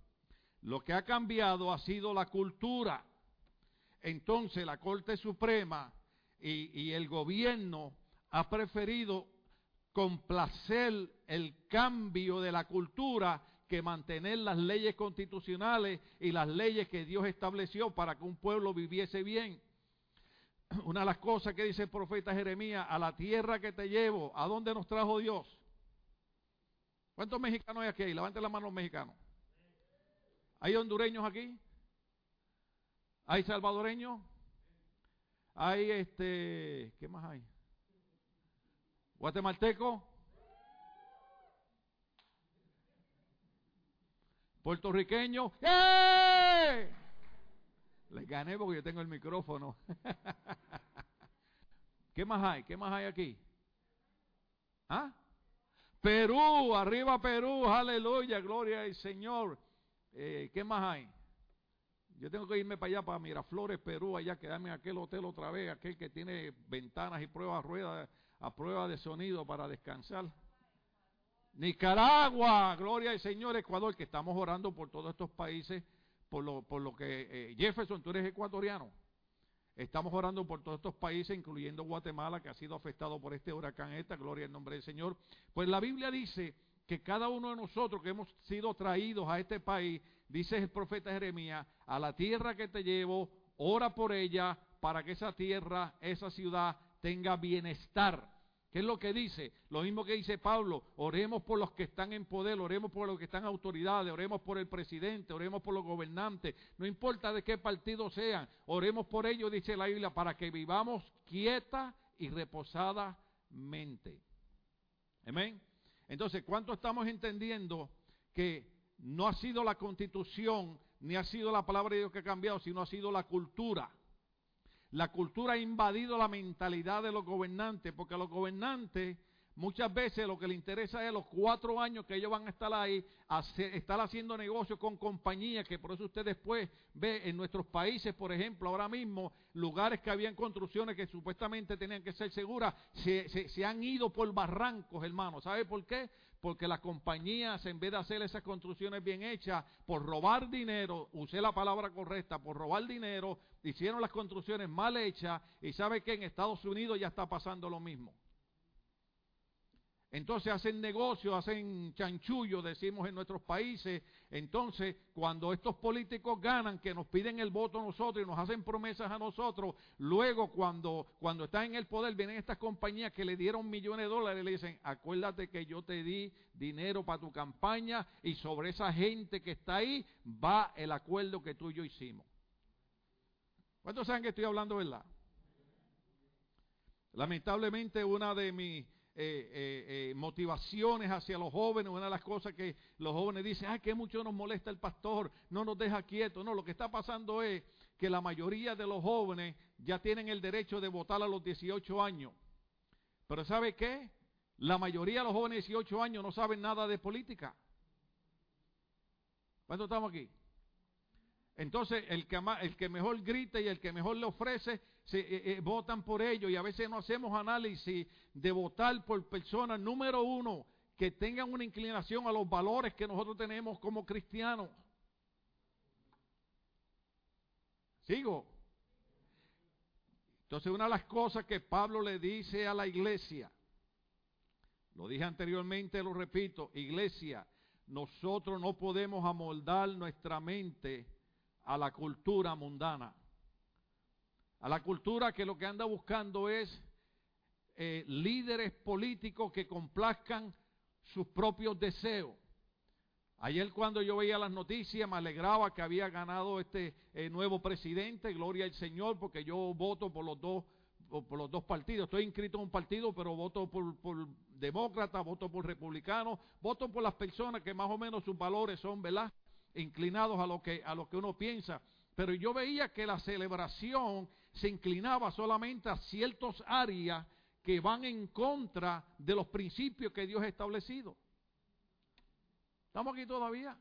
Lo 0.62 0.82
que 0.82 0.94
ha 0.94 1.04
cambiado 1.04 1.72
ha 1.72 1.80
sido 1.80 2.14
la 2.14 2.26
cultura. 2.26 3.04
Entonces 4.02 4.66
la 4.66 4.78
Corte 4.78 5.18
Suprema 5.18 5.94
y, 6.40 6.92
el 6.92 7.08
gobierno 7.08 7.94
ha 8.32 8.50
preferido 8.50 9.28
complacer 9.92 10.94
el 11.28 11.68
cambio 11.68 12.40
de 12.40 12.52
la 12.52 12.66
cultura 12.66 13.42
que 13.68 13.82
mantener 13.82 14.40
las 14.40 14.58
leyes 14.58 14.96
constitucionales 14.96 16.00
y 16.20 16.32
las 16.32 16.48
leyes 16.48 16.88
que 16.88 17.06
Dios 17.06 17.26
estableció 17.26 17.92
para 17.92 18.18
que 18.18 18.24
un 18.24 18.36
pueblo 18.36 18.74
viviese 18.74 19.22
bien. 19.22 19.62
Una 20.86 21.02
de 21.02 21.06
las 21.06 21.18
cosas 21.18 21.54
que 21.54 21.64
dice 21.64 21.84
el 21.84 21.90
profeta 21.90 22.34
Jeremías, 22.34 22.86
a 22.90 22.98
la 22.98 23.16
tierra 23.16 23.60
que 23.60 23.74
te 23.74 23.90
llevo, 23.90 24.32
¿a 24.36 24.48
dónde 24.48 24.74
nos 24.74 24.88
trajo 24.88 25.20
Dios? 25.20 25.60
¿Cuántos 27.14 27.40
mexicanos 27.40 27.84
hay 27.84 27.90
aquí? 27.90 28.14
Levanten 28.14 28.42
la 28.42 28.50
mano 28.50 28.68
los 28.68 28.74
mexicanos. 28.74 29.14
¿Hay 30.60 30.76
hondureños 30.76 31.26
aquí? 31.26 31.58
¿Hay 33.26 33.44
salvadoreños? 33.44 34.22
¿Hay 35.56 35.92
este, 35.92 36.94
qué 37.00 37.08
más 37.08 37.26
hay? 37.26 37.44
guatemalteco, 39.20 40.01
puertorriqueño, 44.63 45.51
¡eh! 45.62 46.89
Les 48.12 48.28
gané 48.28 48.58
porque 48.58 48.78
yo 48.78 48.84
tengo 48.84 49.01
el 49.01 49.08
micrófono. 49.08 49.75
¿Qué 52.16 52.25
más 52.25 52.44
hay? 52.44 52.63
¿Qué 52.63 52.78
más 52.78 52.94
hay 52.94 53.06
aquí? 53.06 53.38
¿Ah? 54.88 55.13
Perú, 56.01 56.75
arriba 56.75 57.22
Perú, 57.22 57.68
aleluya, 57.68 58.39
gloria 58.39 58.82
al 58.82 58.96
Señor. 58.96 59.60
Eh, 60.13 60.50
¿Qué 60.54 60.63
más 60.63 60.82
hay? 60.84 61.10
Yo 62.18 62.30
tengo 62.30 62.48
que 62.48 62.58
irme 62.58 62.78
para 62.78 62.89
allá, 62.89 63.01
para 63.01 63.20
Miraflores, 63.20 63.80
Perú, 63.80 64.18
allá 64.18 64.38
quedarme 64.38 64.70
en 64.70 64.75
aquel 64.75 64.98
hotel 64.98 65.24
otra 65.24 65.51
vez, 65.51 65.72
aquel 65.72 65.96
que 65.98 66.10
tiene 66.10 66.54
ventanas 66.68 67.22
y 67.22 67.28
pruebas 67.28 67.63
ruedas 67.63 68.10
a 68.39 68.54
prueba 68.54 68.88
de 68.88 68.98
sonido 68.98 69.46
para 69.46 69.68
descansar. 69.68 70.25
Nicaragua, 71.54 72.75
gloria 72.75 73.12
al 73.12 73.20
Señor, 73.20 73.56
Ecuador, 73.56 73.96
que 73.96 74.04
estamos 74.04 74.36
orando 74.36 74.74
por 74.74 74.89
todos 74.89 75.12
estos 75.12 75.30
países, 75.30 75.84
por 76.30 76.44
lo, 76.44 76.62
por 76.62 76.82
lo 76.82 76.96
que 76.96 77.51
eh, 77.51 77.56
Jefferson, 77.58 78.01
tú 78.01 78.10
eres 78.12 78.25
ecuatoriano. 78.25 78.92
Estamos 79.75 80.13
orando 80.13 80.46
por 80.46 80.62
todos 80.62 80.80
estos 80.80 80.96
países, 80.96 81.38
incluyendo 81.38 81.84
Guatemala, 81.84 82.42
que 82.42 82.50
ha 82.50 82.54
sido 82.54 82.75
afectado 82.75 83.20
por 83.20 83.34
este 83.34 83.54
huracán 83.54 83.94
esta, 83.94 84.18
gloria 84.18 84.46
al 84.46 84.51
nombre 84.51 84.75
del 84.75 84.84
Señor. 84.84 85.16
Pues 85.54 85.70
la 85.70 85.80
Biblia 85.80 86.12
dice 86.12 86.54
que 86.89 87.03
cada 87.03 87.29
uno 87.29 87.51
de 87.51 87.55
nosotros 87.55 88.01
que 88.01 88.10
hemos 88.10 88.27
sido 88.41 88.74
traídos 88.74 89.29
a 89.29 89.39
este 89.39 89.60
país, 89.60 90.01
dice 90.27 90.58
el 90.58 90.72
profeta 90.72 91.12
Jeremías, 91.12 91.67
a 91.86 92.00
la 92.00 92.15
tierra 92.15 92.55
que 92.55 92.67
te 92.67 92.84
llevo, 92.84 93.29
ora 93.58 93.93
por 93.93 94.12
ella, 94.12 94.58
para 94.79 95.03
que 95.03 95.12
esa 95.12 95.31
tierra, 95.34 95.93
esa 96.01 96.31
ciudad, 96.31 96.75
tenga 97.00 97.38
bienestar. 97.38 98.27
¿Qué 98.72 98.79
es 98.79 98.86
lo 98.86 98.98
que 98.98 99.13
dice? 99.13 99.53
Lo 99.69 99.84
mismo 99.84 100.03
que 100.03 100.13
dice 100.13 100.39
Pablo, 100.39 100.84
oremos 100.96 101.43
por 101.43 101.60
los 101.60 101.74
que 101.74 101.84
están 101.84 102.12
en 102.12 102.25
poder, 102.25 102.60
oremos 102.60 102.91
por 102.91 103.05
los 103.05 103.19
que 103.19 103.25
están 103.25 103.43
en 103.43 103.50
autoridades, 103.50 104.12
oremos 104.12 104.41
por 104.41 104.58
el 104.58 104.67
presidente, 104.67 105.31
oremos 105.31 105.62
por 105.62 105.75
los 105.75 105.84
gobernantes, 105.84 106.55
no 106.79 106.88
importa 106.88 107.31
de 107.31 107.43
qué 107.43 107.60
partido 107.60 108.10
sean, 108.10 108.50
oremos 108.65 109.05
por 109.05 109.27
ellos, 109.27 109.51
dice 109.51 109.77
la 109.77 109.86
Biblia, 109.86 110.10
para 110.10 110.36
que 110.36 110.50
vivamos 110.50 111.03
quieta 111.27 111.96
y 112.17 112.29
reposadamente. 112.29 114.24
Amén. 115.27 115.69
Entonces, 116.10 116.44
¿cuánto 116.44 116.74
estamos 116.74 117.08
entendiendo 117.08 117.92
que 118.34 118.68
no 118.98 119.28
ha 119.28 119.34
sido 119.34 119.63
la 119.63 119.75
constitución, 119.75 120.80
ni 121.00 121.16
ha 121.16 121.24
sido 121.24 121.51
la 121.51 121.66
palabra 121.66 121.94
de 121.94 122.00
Dios 122.01 122.12
que 122.12 122.20
ha 122.20 122.24
cambiado, 122.24 122.60
sino 122.60 122.82
ha 122.82 122.88
sido 122.88 123.12
la 123.12 123.24
cultura? 123.24 123.89
La 124.92 125.12
cultura 125.12 125.54
ha 125.54 125.58
invadido 125.58 126.18
la 126.18 126.28
mentalidad 126.28 127.04
de 127.04 127.12
los 127.12 127.24
gobernantes, 127.24 127.94
porque 127.94 128.18
los 128.18 128.28
gobernantes 128.28 129.18
muchas 129.56 129.94
veces 129.94 130.27
lo 130.27 130.38
que 130.38 130.48
les 130.48 130.56
interesa 130.56 131.06
es 131.06 131.12
los 131.12 131.25
cuatro 131.25 131.79
años 131.79 132.06
que 132.06 132.15
ellos 132.15 132.32
van 132.32 132.48
a 132.48 132.50
estar 132.50 132.74
ahí, 132.74 133.06
estar 133.58 134.00
haciendo 134.00 134.38
negocios 134.38 134.79
con 134.79 134.98
compañías, 134.98 135.68
que 135.68 135.79
por 135.79 135.91
eso 135.91 136.06
usted 136.06 136.25
después 136.25 136.70
ve 136.94 137.27
en 137.27 137.38
nuestros 137.38 137.65
países, 137.65 138.13
por 138.13 138.32
ejemplo, 138.32 138.70
ahora 138.70 138.88
mismo, 138.88 139.34
lugares 139.53 140.00
que 140.01 140.10
habían 140.10 140.36
construcciones 140.36 140.96
que 140.96 141.08
supuestamente 141.08 141.77
tenían 141.77 142.03
que 142.03 142.13
ser 142.13 142.32
seguras, 142.32 142.74
se, 142.94 143.27
se 143.50 143.65
han 143.65 143.84
ido 143.84 144.12
por 144.12 144.32
barrancos, 144.34 145.03
hermano. 145.03 145.41
¿Sabe 145.41 145.65
por 145.65 145.86
qué? 145.86 146.10
porque 146.41 146.68
las 146.68 146.79
compañías, 146.79 147.65
en 147.65 147.79
vez 147.79 147.91
de 147.91 147.98
hacer 147.98 148.22
esas 148.22 148.41
construcciones 148.41 149.03
bien 149.03 149.24
hechas, 149.24 149.63
por 149.86 150.06
robar 150.06 150.50
dinero, 150.50 151.10
usé 151.13 151.41
la 151.41 151.51
palabra 151.51 151.89
correcta, 151.89 152.39
por 152.39 152.58
robar 152.58 152.88
dinero, 152.88 153.39
hicieron 153.63 154.01
las 154.01 154.12
construcciones 154.12 154.70
mal 154.70 154.96
hechas 154.98 155.41
y 155.62 155.74
sabe 155.74 156.01
que 156.01 156.13
en 156.13 156.24
Estados 156.24 156.63
Unidos 156.65 157.00
ya 157.00 157.08
está 157.08 157.27
pasando 157.27 157.70
lo 157.70 157.79
mismo. 157.79 158.13
Entonces 160.12 160.51
hacen 160.51 160.82
negocio, 160.82 161.36
hacen 161.36 161.94
chanchullo, 161.94 162.63
decimos 162.63 163.08
en 163.08 163.13
nuestros 163.13 163.44
países. 163.44 164.01
Entonces, 164.32 164.96
cuando 165.13 165.54
estos 165.54 165.75
políticos 165.75 166.42
ganan, 166.42 166.80
que 166.80 166.96
nos 166.96 167.06
piden 167.08 167.39
el 167.39 167.51
voto 167.51 167.80
a 167.80 167.84
nosotros 167.84 168.24
y 168.24 168.28
nos 168.28 168.39
hacen 168.39 168.63
promesas 168.63 169.12
a 169.12 169.20
nosotros, 169.20 169.75
luego 170.00 170.51
cuando, 170.51 171.16
cuando 171.20 171.46
están 171.46 171.66
en 171.66 171.75
el 171.75 171.86
poder, 171.86 172.16
vienen 172.16 172.38
estas 172.38 172.58
compañías 172.58 173.13
que 173.13 173.24
le 173.24 173.38
dieron 173.38 173.70
millones 173.70 174.06
de 174.06 174.10
dólares 174.10 174.42
y 174.42 174.46
le 174.46 174.51
dicen, 174.51 174.80
acuérdate 174.82 175.48
que 175.48 175.68
yo 175.68 175.84
te 175.84 176.01
di 176.01 176.34
dinero 176.56 177.04
para 177.04 177.20
tu 177.20 177.32
campaña 177.32 178.08
y 178.24 178.34
sobre 178.34 178.70
esa 178.70 178.92
gente 178.92 179.44
que 179.44 179.51
está 179.51 179.75
ahí 179.75 180.04
va 180.25 180.74
el 180.75 180.92
acuerdo 180.92 181.44
que 181.44 181.54
tú 181.54 181.70
y 181.70 181.75
yo 181.75 181.84
hicimos. 181.84 182.25
¿Cuántos 183.84 184.08
saben 184.08 184.24
que 184.24 184.30
estoy 184.30 184.46
hablando 184.46 184.78
verdad? 184.78 185.06
Lamentablemente 187.13 188.04
una 188.04 188.34
de 188.34 188.51
mis 188.51 188.86
eh, 189.22 189.52
eh, 189.52 189.86
eh, 190.12 190.14
motivaciones 190.16 191.12
hacia 191.12 191.38
los 191.38 191.52
jóvenes, 191.52 191.92
una 191.92 192.06
de 192.06 192.10
las 192.10 192.22
cosas 192.22 192.54
que 192.54 192.78
los 193.00 193.12
jóvenes 193.12 193.44
dicen, 193.44 193.70
ay, 193.70 193.82
que 193.82 193.94
mucho 193.94 194.24
nos 194.24 194.34
molesta 194.34 194.70
el 194.70 194.78
pastor, 194.78 195.30
no 195.50 195.66
nos 195.66 195.78
deja 195.78 196.02
quietos. 196.04 196.46
No, 196.46 196.54
lo 196.54 196.64
que 196.64 196.72
está 196.72 196.90
pasando 196.90 197.44
es 197.44 197.62
que 197.98 198.10
la 198.10 198.22
mayoría 198.22 198.78
de 198.78 198.88
los 198.88 199.04
jóvenes 199.04 199.58
ya 199.78 200.00
tienen 200.00 200.30
el 200.30 200.40
derecho 200.40 200.80
de 200.80 200.88
votar 200.88 201.22
a 201.22 201.28
los 201.28 201.44
18 201.44 202.02
años. 202.02 202.32
Pero 203.28 203.44
¿sabe 203.44 203.76
qué? 203.76 204.10
La 204.56 204.78
mayoría 204.78 205.20
de 205.20 205.26
los 205.26 205.34
jóvenes 205.34 205.66
de 205.66 205.74
18 205.74 206.02
años 206.02 206.24
no 206.24 206.32
saben 206.32 206.62
nada 206.62 206.88
de 206.88 206.98
política. 206.98 207.54
¿Cuántos 209.66 209.88
estamos 209.88 210.12
aquí? 210.12 210.30
Entonces, 211.60 212.06
el 212.08 212.25
que, 212.25 212.39
el 212.62 212.78
que 212.78 212.88
mejor 212.88 213.22
grita 213.22 213.60
y 213.60 213.68
el 213.68 213.82
que 213.82 213.92
mejor 213.92 214.16
le 214.16 214.25
ofrece, 214.25 214.80
se, 215.04 215.20
eh, 215.20 215.42
eh, 215.58 215.60
votan 215.62 216.04
por 216.04 216.22
ellos. 216.22 216.50
Y 216.50 216.56
a 216.56 216.62
veces 216.62 216.89
no 216.89 217.00
hacemos 217.00 217.38
análisis 217.38 218.08
de 218.34 218.51
votar 218.54 219.04
por 219.04 219.28
personas, 219.28 219.78
número 219.78 220.24
uno, 220.24 220.66
que 220.96 221.12
tengan 221.12 221.51
una 221.51 221.66
inclinación 221.66 222.28
a 222.28 222.32
los 222.32 222.48
valores 222.48 222.94
que 222.94 223.06
nosotros 223.06 223.36
tenemos 223.36 223.78
como 223.80 224.06
cristianos. 224.06 224.70
¿Sigo? 228.04 228.46
Entonces, 230.44 230.72
una 230.72 230.86
de 230.86 230.92
las 230.92 231.04
cosas 231.04 231.44
que 231.44 231.60
Pablo 231.60 232.01
le 232.01 232.20
dice 232.20 232.66
a 232.66 232.74
la 232.74 232.88
iglesia, 232.88 233.51
lo 234.96 235.10
dije 235.10 235.25
anteriormente, 235.25 236.01
lo 236.01 236.13
repito, 236.13 236.72
iglesia, 236.74 237.46
nosotros 237.88 238.62
no 238.62 238.78
podemos 238.78 239.25
amoldar 239.25 239.89
nuestra 239.89 240.39
mente 240.39 241.19
a 241.70 241.78
la 241.78 241.92
cultura 241.92 242.56
mundana. 242.56 243.14
A 244.62 244.68
la 244.68 244.82
cultura 244.82 245.32
que 245.32 245.46
lo 245.46 245.56
que 245.56 245.68
anda 245.68 245.86
buscando 245.86 246.50
es 246.50 246.68
eh, 247.76 248.04
líderes 248.08 248.72
políticos 248.72 249.52
que 249.52 249.68
complazcan 249.68 250.52
sus 251.14 251.28
propios 251.28 251.80
deseos. 251.80 252.36
Ayer 253.38 253.72
cuando 253.72 254.02
yo 254.02 254.18
veía 254.18 254.40
las 254.40 254.50
noticias 254.50 255.08
me 255.08 255.18
alegraba 255.18 255.72
que 255.76 255.84
había 255.84 256.10
ganado 256.10 256.60
este 256.60 256.96
eh, 257.14 257.30
nuevo 257.30 257.62
presidente, 257.62 258.34
gloria 258.34 258.66
al 258.66 258.74
Señor, 258.74 259.20
porque 259.20 259.44
yo 259.44 259.56
voto 259.76 260.12
por 260.12 260.26
los 260.26 260.42
dos 260.42 260.64
por 261.10 261.38
los 261.38 261.50
dos 261.50 261.64
partidos. 261.64 262.06
Estoy 262.06 262.24
inscrito 262.24 262.58
en 262.58 262.64
un 262.64 262.70
partido, 262.70 263.14
pero 263.14 263.36
voto 263.36 263.68
por, 263.68 264.28
demócrata, 264.60 265.22
voto 265.22 265.50
por 265.50 265.66
republicano, 265.66 266.40
voto 266.62 266.90
por 266.90 267.04
las 267.04 267.14
personas 267.14 267.62
que 267.62 267.74
más 267.74 267.90
o 267.90 267.98
menos 267.98 268.24
sus 268.24 268.38
valores 268.38 268.80
son, 268.80 269.02
¿verdad? 269.02 269.32
Inclinados 269.76 270.40
a 270.40 270.48
lo 270.48 270.62
que 270.62 270.84
a 270.84 270.96
lo 270.96 271.08
que 271.08 271.18
uno 271.18 271.38
piensa, 271.38 271.82
pero 272.16 272.34
yo 272.34 272.54
veía 272.54 272.90
que 272.90 273.06
la 273.06 273.20
celebración 273.20 274.30
se 274.54 274.68
inclinaba 274.68 275.32
solamente 275.32 275.90
a 275.90 275.98
ciertas 275.98 276.64
áreas 276.68 277.26
que 277.64 277.80
van 277.80 278.04
en 278.04 278.28
contra 278.28 279.04
de 279.18 279.36
los 279.36 279.48
principios 279.48 280.12
que 280.12 280.26
Dios 280.26 280.42
ha 280.42 280.48
establecido. 280.48 281.16
¿Estamos 282.88 283.14
aquí 283.14 283.26
todavía? 283.26 283.78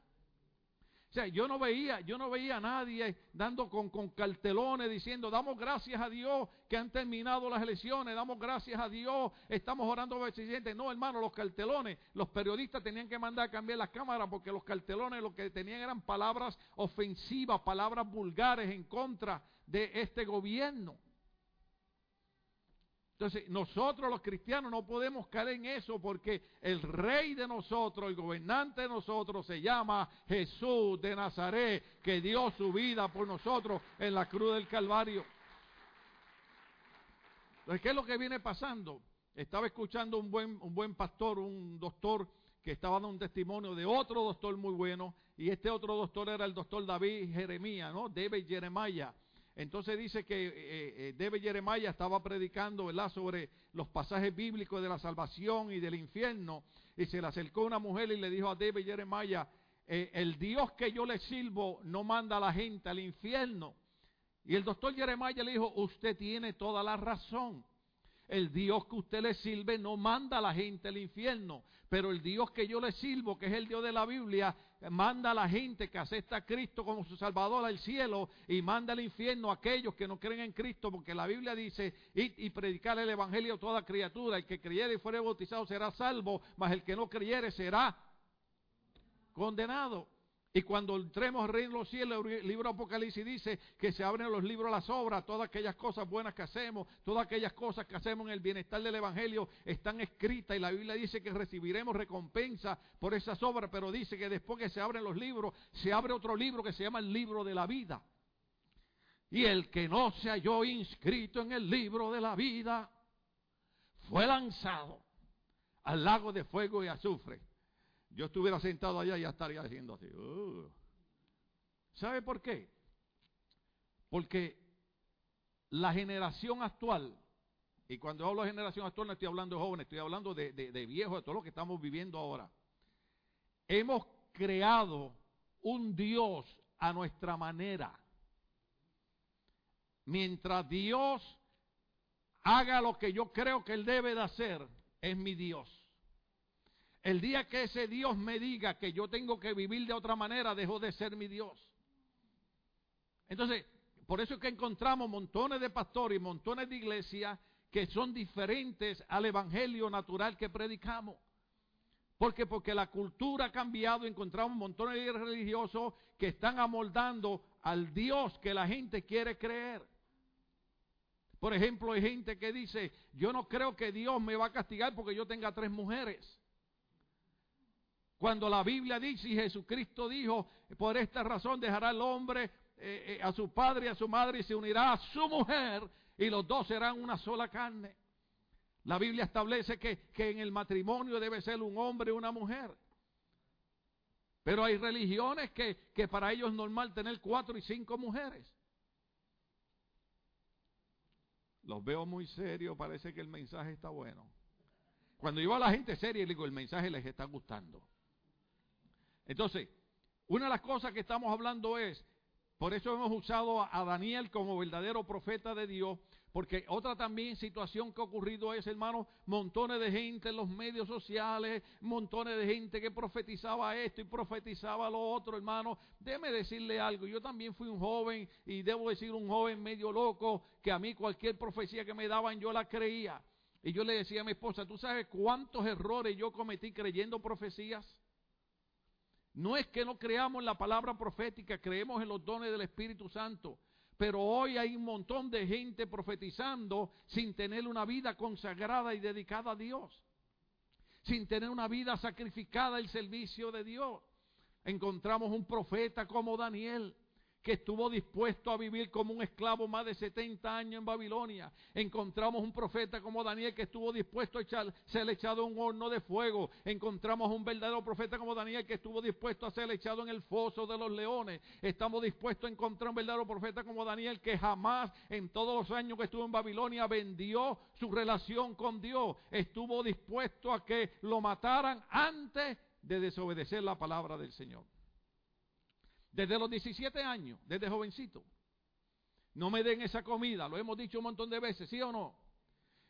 O 1.10 1.12
sea, 1.12 1.26
yo 1.26 1.48
no 1.48 1.58
veía, 1.58 2.00
yo 2.00 2.18
no 2.18 2.28
veía 2.28 2.58
a 2.58 2.60
nadie 2.60 3.16
dando 3.32 3.70
con, 3.70 3.88
cartelones 4.10 4.90
diciendo, 4.90 5.30
damos 5.30 5.58
gracias 5.58 5.98
a 5.98 6.10
Dios 6.10 6.48
que 6.68 6.76
han 6.76 6.90
terminado 6.90 7.48
las 7.48 7.62
elecciones, 7.62 8.14
damos 8.14 8.38
gracias 8.38 8.78
a 8.78 8.90
Dios, 8.90 9.32
estamos 9.48 9.88
orando 9.88 10.16
por 10.16 10.26
el 10.26 10.34
presidente. 10.34 10.74
No, 10.74 10.92
hermano, 10.92 11.18
los 11.18 11.32
cartelones, 11.32 11.96
los 12.12 12.28
periodistas 12.28 12.82
tenían 12.82 13.08
que 13.08 13.18
mandar 13.18 13.46
a 13.46 13.50
cambiar 13.50 13.78
las 13.78 13.88
cámaras 13.88 14.28
porque 14.28 14.52
los 14.52 14.62
cartelones 14.64 15.22
lo 15.22 15.34
que 15.34 15.48
tenían 15.48 15.80
eran 15.80 16.02
palabras 16.02 16.58
ofensivas, 16.76 17.60
palabras 17.60 18.06
vulgares 18.10 18.70
en 18.70 18.84
contra 18.84 19.42
de 19.66 19.90
este 19.94 20.26
gobierno. 20.26 20.98
Entonces, 23.18 23.48
nosotros 23.48 24.08
los 24.08 24.20
cristianos 24.20 24.70
no 24.70 24.86
podemos 24.86 25.26
caer 25.26 25.48
en 25.48 25.66
eso 25.66 25.98
porque 26.00 26.40
el 26.62 26.80
rey 26.80 27.34
de 27.34 27.48
nosotros, 27.48 28.08
el 28.08 28.14
gobernante 28.14 28.82
de 28.82 28.88
nosotros 28.88 29.44
se 29.44 29.60
llama 29.60 30.08
Jesús 30.28 31.00
de 31.00 31.16
Nazaret, 31.16 32.00
que 32.00 32.20
dio 32.20 32.52
su 32.52 32.72
vida 32.72 33.08
por 33.08 33.26
nosotros 33.26 33.82
en 33.98 34.14
la 34.14 34.28
cruz 34.28 34.54
del 34.54 34.68
Calvario. 34.68 35.24
Entonces, 37.58 37.82
¿qué 37.82 37.88
es 37.88 37.94
lo 37.96 38.04
que 38.04 38.16
viene 38.16 38.38
pasando? 38.38 39.02
Estaba 39.34 39.66
escuchando 39.66 40.18
un 40.18 40.30
buen, 40.30 40.56
un 40.62 40.72
buen 40.72 40.94
pastor, 40.94 41.40
un 41.40 41.76
doctor 41.80 42.24
que 42.62 42.70
estaba 42.70 42.94
dando 42.94 43.08
un 43.08 43.18
testimonio 43.18 43.74
de 43.74 43.84
otro 43.84 44.22
doctor 44.22 44.56
muy 44.56 44.74
bueno, 44.74 45.12
y 45.36 45.50
este 45.50 45.68
otro 45.70 45.96
doctor 45.96 46.28
era 46.28 46.44
el 46.44 46.54
doctor 46.54 46.86
David 46.86 47.32
Jeremías, 47.32 47.92
¿no? 47.92 48.08
David 48.08 48.46
Jeremiah 48.46 49.12
entonces 49.58 49.98
dice 49.98 50.24
que 50.24 50.46
eh, 50.46 50.52
eh 51.08 51.12
Debe 51.16 51.40
Jeremiah 51.40 51.90
estaba 51.90 52.22
predicando 52.22 52.86
¿verdad? 52.86 53.10
sobre 53.10 53.50
los 53.72 53.88
pasajes 53.88 54.32
bíblicos 54.32 54.80
de 54.80 54.88
la 54.88 55.00
salvación 55.00 55.72
y 55.72 55.80
del 55.80 55.96
infierno. 55.96 56.62
Y 56.96 57.06
se 57.06 57.20
le 57.20 57.26
acercó 57.26 57.64
una 57.64 57.80
mujer 57.80 58.12
y 58.12 58.18
le 58.18 58.30
dijo 58.30 58.48
a 58.48 58.54
Debe 58.54 58.84
Jeremiah, 58.84 59.48
eh, 59.84 60.12
el 60.14 60.38
Dios 60.38 60.70
que 60.74 60.92
yo 60.92 61.04
le 61.04 61.18
sirvo 61.18 61.80
no 61.82 62.04
manda 62.04 62.36
a 62.36 62.40
la 62.40 62.52
gente 62.52 62.88
al 62.88 63.00
infierno. 63.00 63.74
Y 64.44 64.54
el 64.54 64.62
doctor 64.62 64.94
Jeremiah 64.94 65.42
le 65.42 65.50
dijo, 65.50 65.72
usted 65.74 66.16
tiene 66.16 66.52
toda 66.52 66.80
la 66.84 66.96
razón. 66.96 67.64
El 68.28 68.52
Dios 68.52 68.86
que 68.86 68.94
usted 68.94 69.22
le 69.22 69.34
sirve 69.34 69.76
no 69.76 69.96
manda 69.96 70.38
a 70.38 70.40
la 70.40 70.54
gente 70.54 70.86
al 70.86 70.98
infierno, 70.98 71.64
pero 71.88 72.10
el 72.10 72.22
Dios 72.22 72.50
que 72.50 72.66
yo 72.66 72.80
le 72.80 72.92
sirvo, 72.92 73.38
que 73.38 73.46
es 73.46 73.52
el 73.52 73.66
Dios 73.66 73.82
de 73.82 73.92
la 73.92 74.04
Biblia, 74.04 74.54
manda 74.90 75.30
a 75.30 75.34
la 75.34 75.48
gente 75.48 75.88
que 75.88 75.98
acepta 75.98 76.36
a 76.36 76.44
Cristo 76.44 76.84
como 76.84 77.04
su 77.04 77.16
Salvador 77.16 77.64
al 77.64 77.78
cielo 77.78 78.28
y 78.46 78.60
manda 78.62 78.92
al 78.92 79.00
infierno 79.00 79.50
a 79.50 79.54
aquellos 79.54 79.94
que 79.94 80.06
no 80.06 80.18
creen 80.18 80.40
en 80.40 80.52
Cristo, 80.52 80.90
porque 80.90 81.14
la 81.14 81.26
Biblia 81.26 81.54
dice, 81.54 81.94
y 82.14 82.50
predicar 82.50 82.98
el 82.98 83.08
Evangelio 83.08 83.54
a 83.54 83.58
toda 83.58 83.84
criatura, 83.84 84.36
el 84.36 84.46
que 84.46 84.60
creyere 84.60 84.94
y 84.94 84.98
fuere 84.98 85.18
bautizado 85.20 85.66
será 85.66 85.90
salvo, 85.92 86.42
mas 86.56 86.72
el 86.72 86.82
que 86.82 86.94
no 86.94 87.08
creyere 87.08 87.50
será 87.50 87.96
condenado. 89.32 90.17
Y 90.58 90.62
cuando 90.62 90.96
entremos 90.96 91.44
al 91.44 91.50
reino 91.50 91.70
de 91.70 91.78
los 91.78 91.88
cielos, 91.88 92.26
el 92.26 92.44
libro 92.44 92.70
Apocalipsis 92.70 93.24
dice 93.24 93.60
que 93.78 93.92
se 93.92 94.02
abren 94.02 94.28
los 94.28 94.42
libros 94.42 94.68
las 94.72 94.90
obras, 94.90 95.24
todas 95.24 95.46
aquellas 95.46 95.76
cosas 95.76 96.10
buenas 96.10 96.34
que 96.34 96.42
hacemos, 96.42 96.88
todas 97.04 97.26
aquellas 97.26 97.52
cosas 97.52 97.86
que 97.86 97.94
hacemos 97.94 98.26
en 98.26 98.32
el 98.32 98.40
bienestar 98.40 98.82
del 98.82 98.96
Evangelio 98.96 99.50
están 99.64 100.00
escritas 100.00 100.56
y 100.56 100.60
la 100.60 100.72
Biblia 100.72 100.94
dice 100.94 101.22
que 101.22 101.30
recibiremos 101.30 101.94
recompensa 101.94 102.76
por 102.98 103.14
esas 103.14 103.40
obras, 103.44 103.70
pero 103.70 103.92
dice 103.92 104.18
que 104.18 104.28
después 104.28 104.58
que 104.58 104.68
se 104.68 104.80
abren 104.80 105.04
los 105.04 105.16
libros, 105.16 105.54
se 105.74 105.92
abre 105.92 106.12
otro 106.12 106.34
libro 106.34 106.60
que 106.60 106.72
se 106.72 106.82
llama 106.82 106.98
el 106.98 107.12
libro 107.12 107.44
de 107.44 107.54
la 107.54 107.68
vida. 107.68 108.02
Y 109.30 109.44
el 109.44 109.70
que 109.70 109.88
no 109.88 110.10
se 110.10 110.28
halló 110.28 110.64
inscrito 110.64 111.40
en 111.40 111.52
el 111.52 111.70
libro 111.70 112.10
de 112.10 112.20
la 112.20 112.34
vida 112.34 112.90
fue 114.08 114.26
lanzado 114.26 115.04
al 115.84 116.02
lago 116.02 116.32
de 116.32 116.42
fuego 116.42 116.82
y 116.82 116.88
azufre 116.88 117.47
yo 118.10 118.26
estuviera 118.26 118.58
sentado 118.60 118.98
allá 119.00 119.16
y 119.16 119.22
ya 119.22 119.30
estaría 119.30 119.60
haciendo 119.60 119.94
así. 119.94 120.06
Uh. 120.06 120.70
¿Sabe 121.94 122.22
por 122.22 122.40
qué? 122.40 122.70
Porque 124.08 124.56
la 125.70 125.92
generación 125.92 126.62
actual, 126.62 127.16
y 127.88 127.98
cuando 127.98 128.26
hablo 128.26 128.42
de 128.42 128.50
generación 128.50 128.86
actual 128.86 129.06
no 129.06 129.12
estoy 129.12 129.28
hablando 129.28 129.56
de 129.56 129.62
jóvenes, 129.62 129.84
estoy 129.84 129.98
hablando 129.98 130.34
de, 130.34 130.52
de 130.52 130.86
viejos, 130.86 131.16
de 131.18 131.22
todo 131.22 131.34
lo 131.34 131.42
que 131.42 131.50
estamos 131.50 131.80
viviendo 131.80 132.18
ahora. 132.18 132.50
Hemos 133.66 134.06
creado 134.32 135.14
un 135.62 135.94
Dios 135.94 136.56
a 136.78 136.92
nuestra 136.92 137.36
manera. 137.36 137.92
mientras 140.08 140.66
Dios 140.68 141.36
haga 142.42 142.80
lo 142.80 142.98
que 142.98 143.12
yo 143.12 143.30
creo 143.32 143.62
que 143.62 143.74
Él 143.74 143.84
debe 143.84 144.14
de 144.14 144.22
hacer, 144.22 144.66
es 145.00 145.16
mi 145.16 145.34
Dios. 145.34 145.68
El 147.08 147.22
día 147.22 147.48
que 147.48 147.62
ese 147.62 147.88
Dios 147.88 148.18
me 148.18 148.38
diga 148.38 148.74
que 148.74 148.92
yo 148.92 149.08
tengo 149.08 149.40
que 149.40 149.54
vivir 149.54 149.86
de 149.86 149.94
otra 149.94 150.14
manera, 150.14 150.54
dejó 150.54 150.78
de 150.78 150.92
ser 150.92 151.16
mi 151.16 151.26
Dios. 151.26 151.58
Entonces, 153.30 153.64
por 154.06 154.20
eso 154.20 154.34
es 154.34 154.40
que 154.40 154.48
encontramos 154.48 155.08
montones 155.08 155.58
de 155.58 155.70
pastores 155.70 156.16
y 156.16 156.20
montones 156.20 156.68
de 156.68 156.76
iglesias 156.76 157.38
que 157.70 157.86
son 157.86 158.12
diferentes 158.12 159.02
al 159.08 159.24
evangelio 159.24 159.88
natural 159.88 160.36
que 160.36 160.50
predicamos. 160.50 161.16
¿Por 162.18 162.34
qué? 162.34 162.44
Porque 162.44 162.74
la 162.74 162.88
cultura 162.88 163.46
ha 163.46 163.52
cambiado, 163.52 164.04
encontramos 164.04 164.54
montones 164.54 165.02
de 165.02 165.10
religiosos 165.10 165.94
que 166.18 166.26
están 166.26 166.58
amoldando 166.58 167.42
al 167.62 167.94
Dios 167.94 168.38
que 168.40 168.52
la 168.52 168.66
gente 168.66 169.06
quiere 169.06 169.38
creer. 169.38 169.82
Por 171.40 171.54
ejemplo, 171.54 171.92
hay 171.92 172.02
gente 172.02 172.38
que 172.38 172.52
dice, 172.52 172.92
yo 173.14 173.32
no 173.32 173.48
creo 173.48 173.74
que 173.74 173.92
Dios 173.92 174.20
me 174.20 174.36
va 174.36 174.44
a 174.44 174.52
castigar 174.52 174.94
porque 174.94 175.14
yo 175.14 175.26
tenga 175.26 175.54
tres 175.54 175.70
mujeres. 175.70 176.37
Cuando 178.18 178.48
la 178.48 178.64
Biblia 178.64 178.98
dice 178.98 179.28
y 179.28 179.34
Jesucristo 179.34 180.08
dijo, 180.08 180.50
por 180.76 180.96
esta 180.96 181.22
razón 181.22 181.60
dejará 181.60 181.90
el 181.90 182.00
hombre 182.00 182.44
eh, 182.76 183.16
eh, 183.16 183.20
a 183.22 183.32
su 183.32 183.52
padre 183.52 183.86
y 183.86 183.88
a 183.88 183.94
su 183.94 184.08
madre 184.08 184.40
y 184.40 184.42
se 184.42 184.56
unirá 184.56 184.92
a 184.92 184.98
su 184.98 185.28
mujer 185.28 185.88
y 186.16 186.28
los 186.28 186.46
dos 186.46 186.66
serán 186.66 187.00
una 187.00 187.16
sola 187.16 187.48
carne. 187.48 187.94
La 188.84 188.98
Biblia 188.98 189.24
establece 189.24 189.78
que, 189.78 190.00
en 190.16 190.40
el 190.40 190.50
matrimonio 190.50 191.20
debe 191.20 191.40
ser 191.42 191.62
un 191.62 191.78
hombre 191.78 192.10
y 192.10 192.14
una 192.14 192.32
mujer. 192.32 192.74
Pero 194.42 194.64
hay 194.64 194.78
religiones 194.78 195.50
que, 195.52 195.90
que 195.94 196.08
para 196.08 196.32
ellos 196.32 196.48
es 196.50 196.56
normal 196.56 196.92
tener 196.94 197.20
cuatro 197.20 197.56
y 197.56 197.62
cinco 197.62 197.96
mujeres. 197.98 198.50
Los 201.62 201.84
veo 201.84 202.06
muy 202.06 202.26
serios, 202.26 202.76
parece 202.76 203.12
que 203.12 203.20
el 203.20 203.28
mensaje 203.28 203.72
está 203.72 203.90
bueno. 203.90 204.26
Cuando 205.18 205.40
yo 205.40 205.54
a 205.54 205.58
la 205.58 205.70
gente 205.70 205.94
seria, 205.96 206.22
le 206.22 206.28
digo, 206.28 206.46
el 206.46 206.52
mensaje 206.52 206.90
les 206.90 207.04
está 207.04 207.24
gustando. 207.24 207.86
Entonces, 209.28 209.68
una 210.26 210.46
de 210.46 210.50
las 210.50 210.62
cosas 210.62 210.92
que 210.92 211.00
estamos 211.00 211.30
hablando 211.30 211.78
es, 211.78 212.04
por 212.56 212.74
eso 212.74 212.94
hemos 212.94 213.12
usado 213.12 213.62
a 213.70 213.84
Daniel 213.84 214.30
como 214.30 214.58
verdadero 214.58 215.04
profeta 215.04 215.54
de 215.54 215.66
Dios, 215.66 215.98
porque 216.32 216.64
otra 216.68 216.96
también 216.96 217.36
situación 217.36 217.92
que 217.92 218.00
ha 218.00 218.04
ocurrido 218.04 218.52
es, 218.52 218.66
hermano, 218.66 219.06
montones 219.26 219.80
de 219.80 219.90
gente 219.90 220.30
en 220.30 220.36
los 220.36 220.48
medios 220.48 220.88
sociales, 220.88 221.62
montones 221.80 222.36
de 222.36 222.46
gente 222.46 222.80
que 222.80 222.90
profetizaba 222.90 223.76
esto 223.76 224.00
y 224.00 224.04
profetizaba 224.04 224.90
lo 224.90 224.98
otro, 224.98 225.36
hermano. 225.36 225.78
Déjeme 226.00 226.32
decirle 226.32 226.80
algo, 226.80 227.06
yo 227.06 227.20
también 227.20 227.54
fui 227.54 227.68
un 227.68 227.78
joven 227.78 228.28
y 228.44 228.62
debo 228.62 228.90
decir 228.90 229.12
un 229.12 229.28
joven 229.28 229.62
medio 229.62 229.92
loco, 229.92 230.42
que 230.62 230.72
a 230.72 230.78
mí 230.78 230.94
cualquier 230.94 231.38
profecía 231.38 231.84
que 231.84 231.94
me 231.94 232.08
daban 232.08 232.40
yo 232.40 232.52
la 232.52 232.68
creía. 232.68 233.22
Y 233.62 233.72
yo 233.72 233.84
le 233.84 233.94
decía 233.94 234.22
a 234.22 234.24
mi 234.24 234.32
esposa, 234.32 234.66
¿tú 234.66 234.78
sabes 234.78 235.06
cuántos 235.06 235.66
errores 235.66 236.16
yo 236.16 236.32
cometí 236.32 236.72
creyendo 236.72 237.20
profecías? 237.20 237.96
No 239.34 239.56
es 239.56 239.66
que 239.68 239.84
no 239.84 239.98
creamos 239.98 240.40
en 240.40 240.46
la 240.46 240.58
palabra 240.58 240.96
profética, 240.96 241.58
creemos 241.58 242.02
en 242.02 242.08
los 242.08 242.24
dones 242.24 242.50
del 242.50 242.60
Espíritu 242.62 243.08
Santo. 243.08 243.58
Pero 243.96 244.22
hoy 244.22 244.56
hay 244.56 244.76
un 244.76 244.84
montón 244.84 245.30
de 245.30 245.46
gente 245.46 245.86
profetizando 245.86 246.92
sin 247.06 247.34
tener 247.34 247.66
una 247.66 247.84
vida 247.84 248.16
consagrada 248.16 248.94
y 248.94 249.00
dedicada 249.00 249.52
a 249.52 249.56
Dios. 249.56 250.02
Sin 251.02 251.26
tener 251.26 251.50
una 251.50 251.68
vida 251.68 251.96
sacrificada 251.96 252.76
al 252.76 252.88
servicio 252.88 253.50
de 253.50 253.64
Dios. 253.64 254.00
Encontramos 254.64 255.32
un 255.32 255.44
profeta 255.46 256.06
como 256.06 256.36
Daniel 256.36 256.94
que 257.48 257.54
estuvo 257.54 257.88
dispuesto 257.88 258.50
a 258.50 258.58
vivir 258.58 258.90
como 258.90 259.14
un 259.14 259.22
esclavo 259.22 259.66
más 259.66 259.86
de 259.86 259.94
70 259.94 260.54
años 260.54 260.80
en 260.80 260.84
Babilonia. 260.84 261.50
Encontramos 261.72 262.42
un 262.42 262.52
profeta 262.52 263.00
como 263.00 263.24
Daniel 263.24 263.54
que 263.54 263.62
estuvo 263.62 263.90
dispuesto 263.90 264.38
a 264.38 264.44
ser 264.84 265.08
echado 265.08 265.46
en 265.46 265.52
un 265.52 265.58
horno 265.58 265.88
de 265.88 266.02
fuego. 266.02 266.50
Encontramos 266.62 267.32
un 267.32 267.46
verdadero 267.46 267.82
profeta 267.82 268.18
como 268.18 268.34
Daniel 268.34 268.66
que 268.66 268.74
estuvo 268.74 269.00
dispuesto 269.00 269.46
a 269.46 269.50
ser 269.50 269.70
echado 269.70 270.02
en 270.02 270.10
el 270.10 270.20
foso 270.20 270.66
de 270.66 270.76
los 270.76 270.90
leones. 270.90 271.40
Estamos 271.62 272.02
dispuestos 272.02 272.50
a 272.50 272.52
encontrar 272.52 272.90
un 272.90 272.96
verdadero 272.96 273.26
profeta 273.26 273.64
como 273.64 273.82
Daniel 273.82 274.20
que 274.20 274.36
jamás 274.36 274.92
en 275.08 275.30
todos 275.30 275.54
los 275.54 275.70
años 275.70 275.96
que 275.96 276.04
estuvo 276.04 276.26
en 276.26 276.32
Babilonia 276.32 276.86
vendió 276.86 277.58
su 277.80 277.90
relación 277.90 278.56
con 278.56 278.78
Dios. 278.78 279.16
Estuvo 279.30 279.82
dispuesto 279.82 280.52
a 280.52 280.66
que 280.66 280.98
lo 281.00 281.22
mataran 281.22 281.82
antes 281.88 282.58
de 282.82 283.00
desobedecer 283.00 283.62
la 283.62 283.78
palabra 283.78 284.18
del 284.18 284.32
Señor. 284.32 284.64
Desde 286.12 286.38
los 286.38 286.50
17 286.50 287.02
años, 287.02 287.38
desde 287.46 287.68
jovencito. 287.68 288.24
No 289.34 289.50
me 289.50 289.62
den 289.62 289.82
esa 289.82 290.02
comida, 290.02 290.48
lo 290.48 290.56
hemos 290.56 290.76
dicho 290.76 290.98
un 290.98 291.04
montón 291.04 291.30
de 291.30 291.38
veces, 291.38 291.68
¿sí 291.68 291.80
o 291.80 291.92
no? 291.92 292.18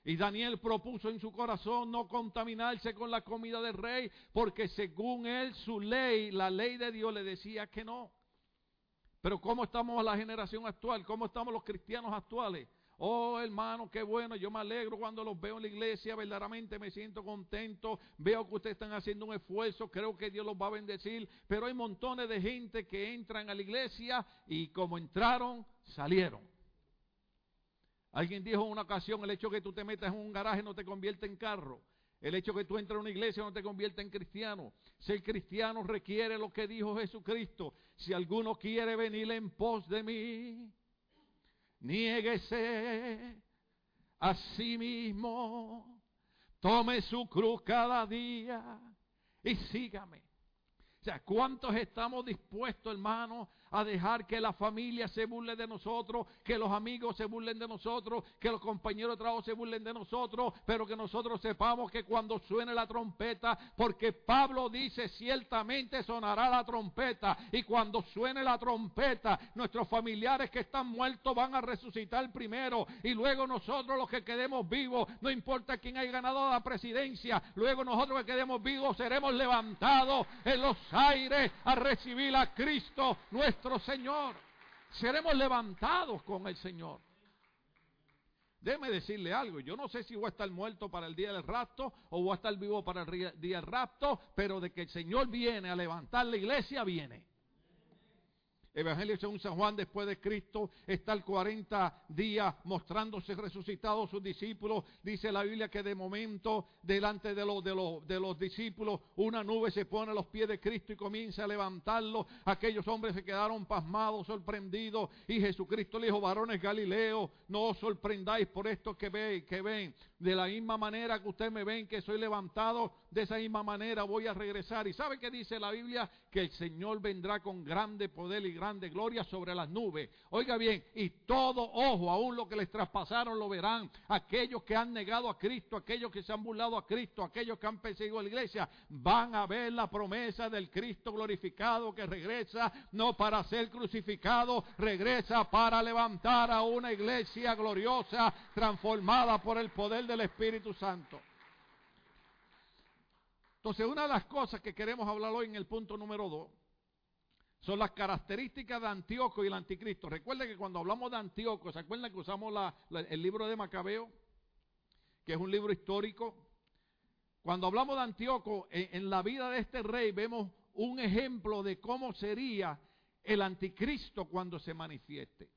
Y 0.05 0.17
Daniel 0.17 0.59
propuso 0.59 1.11
en 1.11 1.21
su 1.21 1.31
corazón 1.31 1.91
no 1.91 2.09
contaminarse 2.09 2.95
con 2.95 3.11
la 3.11 3.21
comida 3.21 3.61
del 3.61 3.75
rey, 3.75 4.11
porque 4.33 4.69
según 4.69 5.27
él, 5.27 5.55
su 5.55 5.81
ley, 5.81 6.31
la 6.31 6.49
ley 6.49 6.79
de 6.79 6.91
Dios 6.91 7.13
le 7.13 7.23
decía 7.23 7.67
que 7.67 7.85
no. 7.85 8.11
Pero 9.21 9.41
¿cómo 9.41 9.65
estamos 9.65 10.03
la 10.03 10.17
generación 10.17 10.67
actual? 10.67 11.05
¿Cómo 11.05 11.27
estamos 11.27 11.53
los 11.53 11.65
cristianos 11.65 12.13
actuales? 12.13 12.69
Oh, 13.01 13.39
hermano, 13.39 13.89
qué 13.89 14.03
bueno. 14.03 14.35
Yo 14.35 14.51
me 14.51 14.59
alegro 14.59 14.99
cuando 14.99 15.23
los 15.23 15.41
veo 15.41 15.57
en 15.57 15.63
la 15.63 15.69
iglesia. 15.69 16.17
Verdaderamente 16.17 16.81
me 16.81 16.91
siento 16.91 17.25
contento. 17.25 18.01
Veo 18.19 18.47
que 18.49 18.57
ustedes 18.57 18.75
están 18.75 18.93
haciendo 18.93 19.27
un 19.27 19.35
esfuerzo. 19.35 19.89
Creo 19.89 20.17
que 20.17 20.31
Dios 20.31 20.45
los 20.45 20.57
va 20.57 20.67
a 20.67 20.71
bendecir. 20.71 21.29
Pero 21.47 21.67
hay 21.67 21.75
montones 21.75 22.29
de 22.29 22.41
gente 22.41 22.89
que 22.89 23.15
entran 23.15 23.49
a 23.49 23.55
la 23.55 23.63
iglesia 23.63 24.27
y 24.49 24.69
como 24.69 24.99
entraron, 24.99 25.65
salieron. 25.85 26.41
Alguien 28.11 28.43
dijo 28.43 28.65
en 28.65 28.73
una 28.73 28.83
ocasión, 28.83 29.23
el 29.23 29.31
hecho 29.31 29.49
de 29.49 29.59
que 29.59 29.63
tú 29.63 29.73
te 29.73 29.85
metas 29.85 30.13
en 30.13 30.19
un 30.19 30.33
garaje 30.33 30.61
no 30.61 30.75
te 30.75 30.85
convierte 30.85 31.27
en 31.27 31.37
carro. 31.37 31.81
El 32.21 32.35
hecho 32.35 32.53
de 32.53 32.63
que 32.63 32.65
tú 32.65 32.79
entres 32.79 32.97
a 32.97 33.01
una 33.01 33.11
iglesia 33.11 33.45
no 33.45 33.53
te 33.53 33.63
convierte 33.63 34.03
en 34.03 34.11
cristiano. 34.11 34.73
Ser 34.99 35.23
cristiano 35.23 35.85
requiere 35.85 36.37
lo 36.37 36.53
que 36.53 36.67
dijo 36.67 36.97
Jesucristo. 36.97 37.75
Si 37.95 38.13
alguno 38.13 38.57
quiere 38.57 38.97
venir 38.97 39.31
en 39.31 39.51
pos 39.51 39.89
de 39.89 40.03
mí, 40.03 40.73
niéguese 41.81 43.41
a 44.21 44.35
sí 44.57 44.77
mismo, 44.79 46.03
tome 46.61 47.01
su 47.03 47.27
cruz 47.29 47.63
cada 47.63 48.07
día 48.07 48.81
y 49.43 49.55
sígame. 49.57 50.19
O 51.01 51.05
sea, 51.05 51.21
¿cuántos 51.21 51.75
estamos 51.77 52.25
dispuestos, 52.25 52.93
hermanos, 52.93 53.49
a 53.71 53.85
dejar 53.85 54.27
que 54.27 54.41
la 54.41 54.53
familia 54.53 55.09
se 55.09 55.27
burle 55.27 55.57
de 55.57 55.67
nosotros, 55.67 56.27
que 56.45 56.59
los 56.59 56.71
amigos 56.71 57.17
se 57.17 57.27
burlen 57.27 57.59
de 57.59 57.69
nosotros, 57.69 58.25
que 58.39 58.51
los 58.51 58.61
compañeros 58.61 59.13
de 59.13 59.23
trabajo 59.23 59.43
se 59.43 59.53
burlen 59.53 59.85
de 59.85 59.93
nosotros, 59.93 60.55
pero 60.65 60.87
que 60.87 60.97
nosotros 60.97 61.41
sepamos 61.41 61.91
que 61.91 62.05
cuando 62.05 62.39
suene 62.41 62.75
la 62.75 62.87
trompeta, 62.87 63.59
porque 63.77 64.13
Pablo 64.13 64.69
dice, 64.69 65.09
ciertamente 65.09 66.03
sonará 66.03 66.49
la 66.49 66.65
trompeta, 66.65 67.37
y 67.53 67.63
cuando 67.63 68.03
suene 68.03 68.43
la 68.43 68.59
trompeta, 68.59 69.39
nuestros 69.55 69.89
familiares 69.89 70.51
que 70.51 70.61
están 70.61 70.87
muertos 70.87 71.35
van 71.35 71.55
a 71.55 71.61
resucitar 71.61 72.31
primero, 72.33 72.87
y 73.03 73.15
luego 73.15 73.47
nosotros 73.47 73.99
los 73.99 74.09
que 74.09 74.25
quedemos 74.25 74.69
vivos, 74.69 75.09
no 75.21 75.31
importa 75.31 75.79
quién 75.79 75.97
haya 75.97 76.11
ganado 76.11 76.51
la 76.51 76.63
presidencia, 76.63 77.43
luego 77.55 77.85
nosotros 77.85 78.21
que 78.21 78.33
quedemos 78.33 78.63
vivos 78.63 78.97
seremos 78.97 79.35
levantados 79.35 80.27
en 80.45 80.63
los 80.63 80.77
aires 80.93 81.53
a 81.65 81.75
recibir 81.75 82.35
a 82.35 82.55
Cristo 82.55 83.19
nuestro 83.31 83.58
nuestro 83.59 83.79
Señor. 83.81 84.37
Seremos 84.93 85.35
levantados 85.35 86.23
con 86.23 86.47
el 86.47 86.57
Señor. 86.57 87.01
Déjeme 88.61 88.91
decirle 88.91 89.33
algo, 89.33 89.61
yo 89.61 89.77
no 89.77 89.89
sé 89.89 90.03
si 90.03 90.17
voy 90.17 90.27
a 90.27 90.29
estar 90.29 90.51
muerto 90.51 90.89
para 90.89 91.07
el 91.07 91.15
día 91.15 91.33
del 91.33 91.43
rapto 91.43 91.93
o 92.11 92.23
voy 92.23 92.33
a 92.33 92.35
estar 92.37 92.57
vivo 92.57 92.85
para 92.85 93.03
el 93.03 93.41
día 93.41 93.61
del 93.61 93.63
rapto, 93.63 94.21
pero 94.35 94.61
de 94.61 94.73
que 94.73 94.83
el 94.83 94.89
Señor 94.89 95.29
viene 95.29 95.71
a 95.71 95.77
levantar 95.77 96.27
la 96.27 96.37
iglesia, 96.37 96.83
viene. 96.85 97.25
Evangelio 98.79 99.17
según 99.17 99.41
San 99.41 99.57
Juan, 99.57 99.75
después 99.75 100.07
de 100.07 100.21
Cristo, 100.21 100.71
está 100.87 101.13
el 101.13 101.25
40 101.25 102.05
días 102.09 102.55
mostrándose 102.65 103.35
resucitado 103.35 104.07
sus 104.07 104.23
discípulos. 104.23 104.85
Dice 105.03 105.33
la 105.33 105.43
Biblia 105.43 105.69
que 105.69 105.83
de 105.83 105.97
momento, 105.97 106.69
delante 106.83 107.35
de 107.35 107.45
los, 107.45 107.63
de, 107.65 107.75
los, 107.75 108.07
de 108.07 108.21
los 108.21 108.39
discípulos, 108.39 109.01
una 109.17 109.43
nube 109.43 109.73
se 109.73 109.85
pone 109.85 110.13
a 110.13 110.15
los 110.15 110.27
pies 110.27 110.47
de 110.47 110.61
Cristo 110.61 110.93
y 110.93 110.97
comienza 110.97 111.43
a 111.43 111.49
levantarlo. 111.49 112.27
Aquellos 112.45 112.87
hombres 112.87 113.15
se 113.15 113.25
quedaron 113.25 113.67
pasmados, 113.67 114.27
sorprendidos. 114.29 115.11
Y 115.27 115.41
Jesucristo 115.41 115.99
le 115.99 116.07
dijo, 116.07 116.21
varones 116.21 116.63
Galileo, 116.63 117.31
no 117.49 117.63
os 117.63 117.79
sorprendáis 117.79 118.47
por 118.47 118.69
esto 118.69 118.97
que, 118.97 119.09
ve, 119.09 119.45
que 119.45 119.61
ven 119.61 119.93
De 120.19 120.35
la 120.35 120.47
misma 120.47 120.77
manera 120.77 121.23
que 121.23 121.29
ustedes 121.29 121.53
me 121.53 121.63
ven 121.63 121.87
que 121.87 122.03
soy 122.03 122.19
levantado, 122.19 122.93
de 123.09 123.23
esa 123.23 123.37
misma 123.37 123.63
manera 123.63 124.03
voy 124.03 124.27
a 124.27 124.35
regresar. 124.35 124.89
¿Y 124.89 124.93
sabe 124.93 125.19
qué 125.19 125.31
dice 125.31 125.61
la 125.61 125.71
Biblia? 125.71 126.11
Que 126.29 126.41
el 126.41 126.51
Señor 126.51 127.01
vendrá 127.01 127.39
con 127.39 127.65
grande 127.65 128.09
poder 128.09 128.45
y 128.45 128.53
grande 128.53 128.89
gloria 128.89 129.23
sobre 129.23 129.55
las 129.55 129.69
nubes. 129.69 130.11
Oiga 130.31 130.57
bien, 130.57 130.83
y 130.97 131.11
todo 131.25 131.63
ojo, 131.63 132.11
aún 132.11 132.35
lo 132.35 132.49
que 132.49 132.57
les 132.57 132.69
traspasaron 132.69 133.39
lo 133.39 133.49
verán. 133.49 133.89
Aquellos 134.09 134.65
que 134.65 134.75
han 134.75 134.93
negado 134.93 135.31
a 135.31 135.39
Cristo, 135.39 135.77
aquellos 135.77 136.11
que 136.11 136.25
se 136.25 136.33
han 136.33 136.43
burlado 136.43 136.77
a 136.77 136.85
Cristo, 136.85 137.23
aquellos 137.23 137.57
que 137.57 137.67
han 137.69 137.81
perseguido 137.81 138.19
a 138.19 138.23
la 138.23 138.29
iglesia, 138.29 138.69
van 138.89 139.37
a 139.37 139.47
ver 139.47 139.73
la 139.73 139.89
promesa 139.89 140.51
del 140.51 140.69
Cristo 140.69 141.13
glorificado 141.13 141.95
que 141.95 142.07
regresa 142.07 142.73
no 142.93 143.17
para 143.17 143.45
ser 143.45 143.71
crucificado, 143.71 144.65
regresa 144.79 145.49
para 145.49 145.81
levantar 145.81 146.51
a 146.51 146.63
una 146.63 146.93
iglesia 146.93 147.55
gloriosa, 147.55 148.35
transformada 148.53 149.41
por 149.41 149.59
el 149.59 149.71
poder 149.71 150.08
del 150.09 150.23
Espíritu 150.23 150.73
Santo. 150.75 151.21
Entonces, 153.57 153.87
una 153.87 154.03
de 154.03 154.09
las 154.09 154.25
cosas 154.25 154.61
que 154.61 154.75
queremos 154.75 155.07
hablar 155.07 155.33
hoy 155.33 155.47
en 155.47 155.55
el 155.55 155.67
punto 155.67 155.97
número 155.97 156.29
dos 156.29 156.49
son 157.61 157.79
las 157.79 157.91
características 157.91 158.81
de 158.81 158.87
Antíoco 158.87 159.45
y 159.45 159.49
el 159.49 159.53
anticristo. 159.53 160.09
Recuerden 160.09 160.49
que 160.49 160.57
cuando 160.57 160.79
hablamos 160.79 161.11
de 161.11 161.19
Antíoco, 161.19 161.71
¿se 161.73 161.81
acuerdan 161.81 162.11
que 162.11 162.19
usamos 162.19 162.55
el 162.91 163.23
libro 163.23 163.47
de 163.47 163.57
Macabeo? 163.57 164.09
Que 165.27 165.33
es 165.35 165.39
un 165.39 165.51
libro 165.51 165.73
histórico. 165.73 166.35
Cuando 167.43 167.67
hablamos 167.67 167.97
de 167.97 168.03
Antíoco, 168.03 168.69
en 168.71 169.11
la 169.11 169.23
vida 169.23 169.51
de 169.51 169.59
este 169.59 169.83
rey 169.83 170.13
vemos 170.13 170.51
un 170.75 171.01
ejemplo 171.01 171.63
de 171.63 171.79
cómo 171.79 172.15
sería 172.15 172.81
el 173.23 173.43
anticristo 173.43 174.25
cuando 174.27 174.59
se 174.59 174.73
manifieste. 174.73 175.51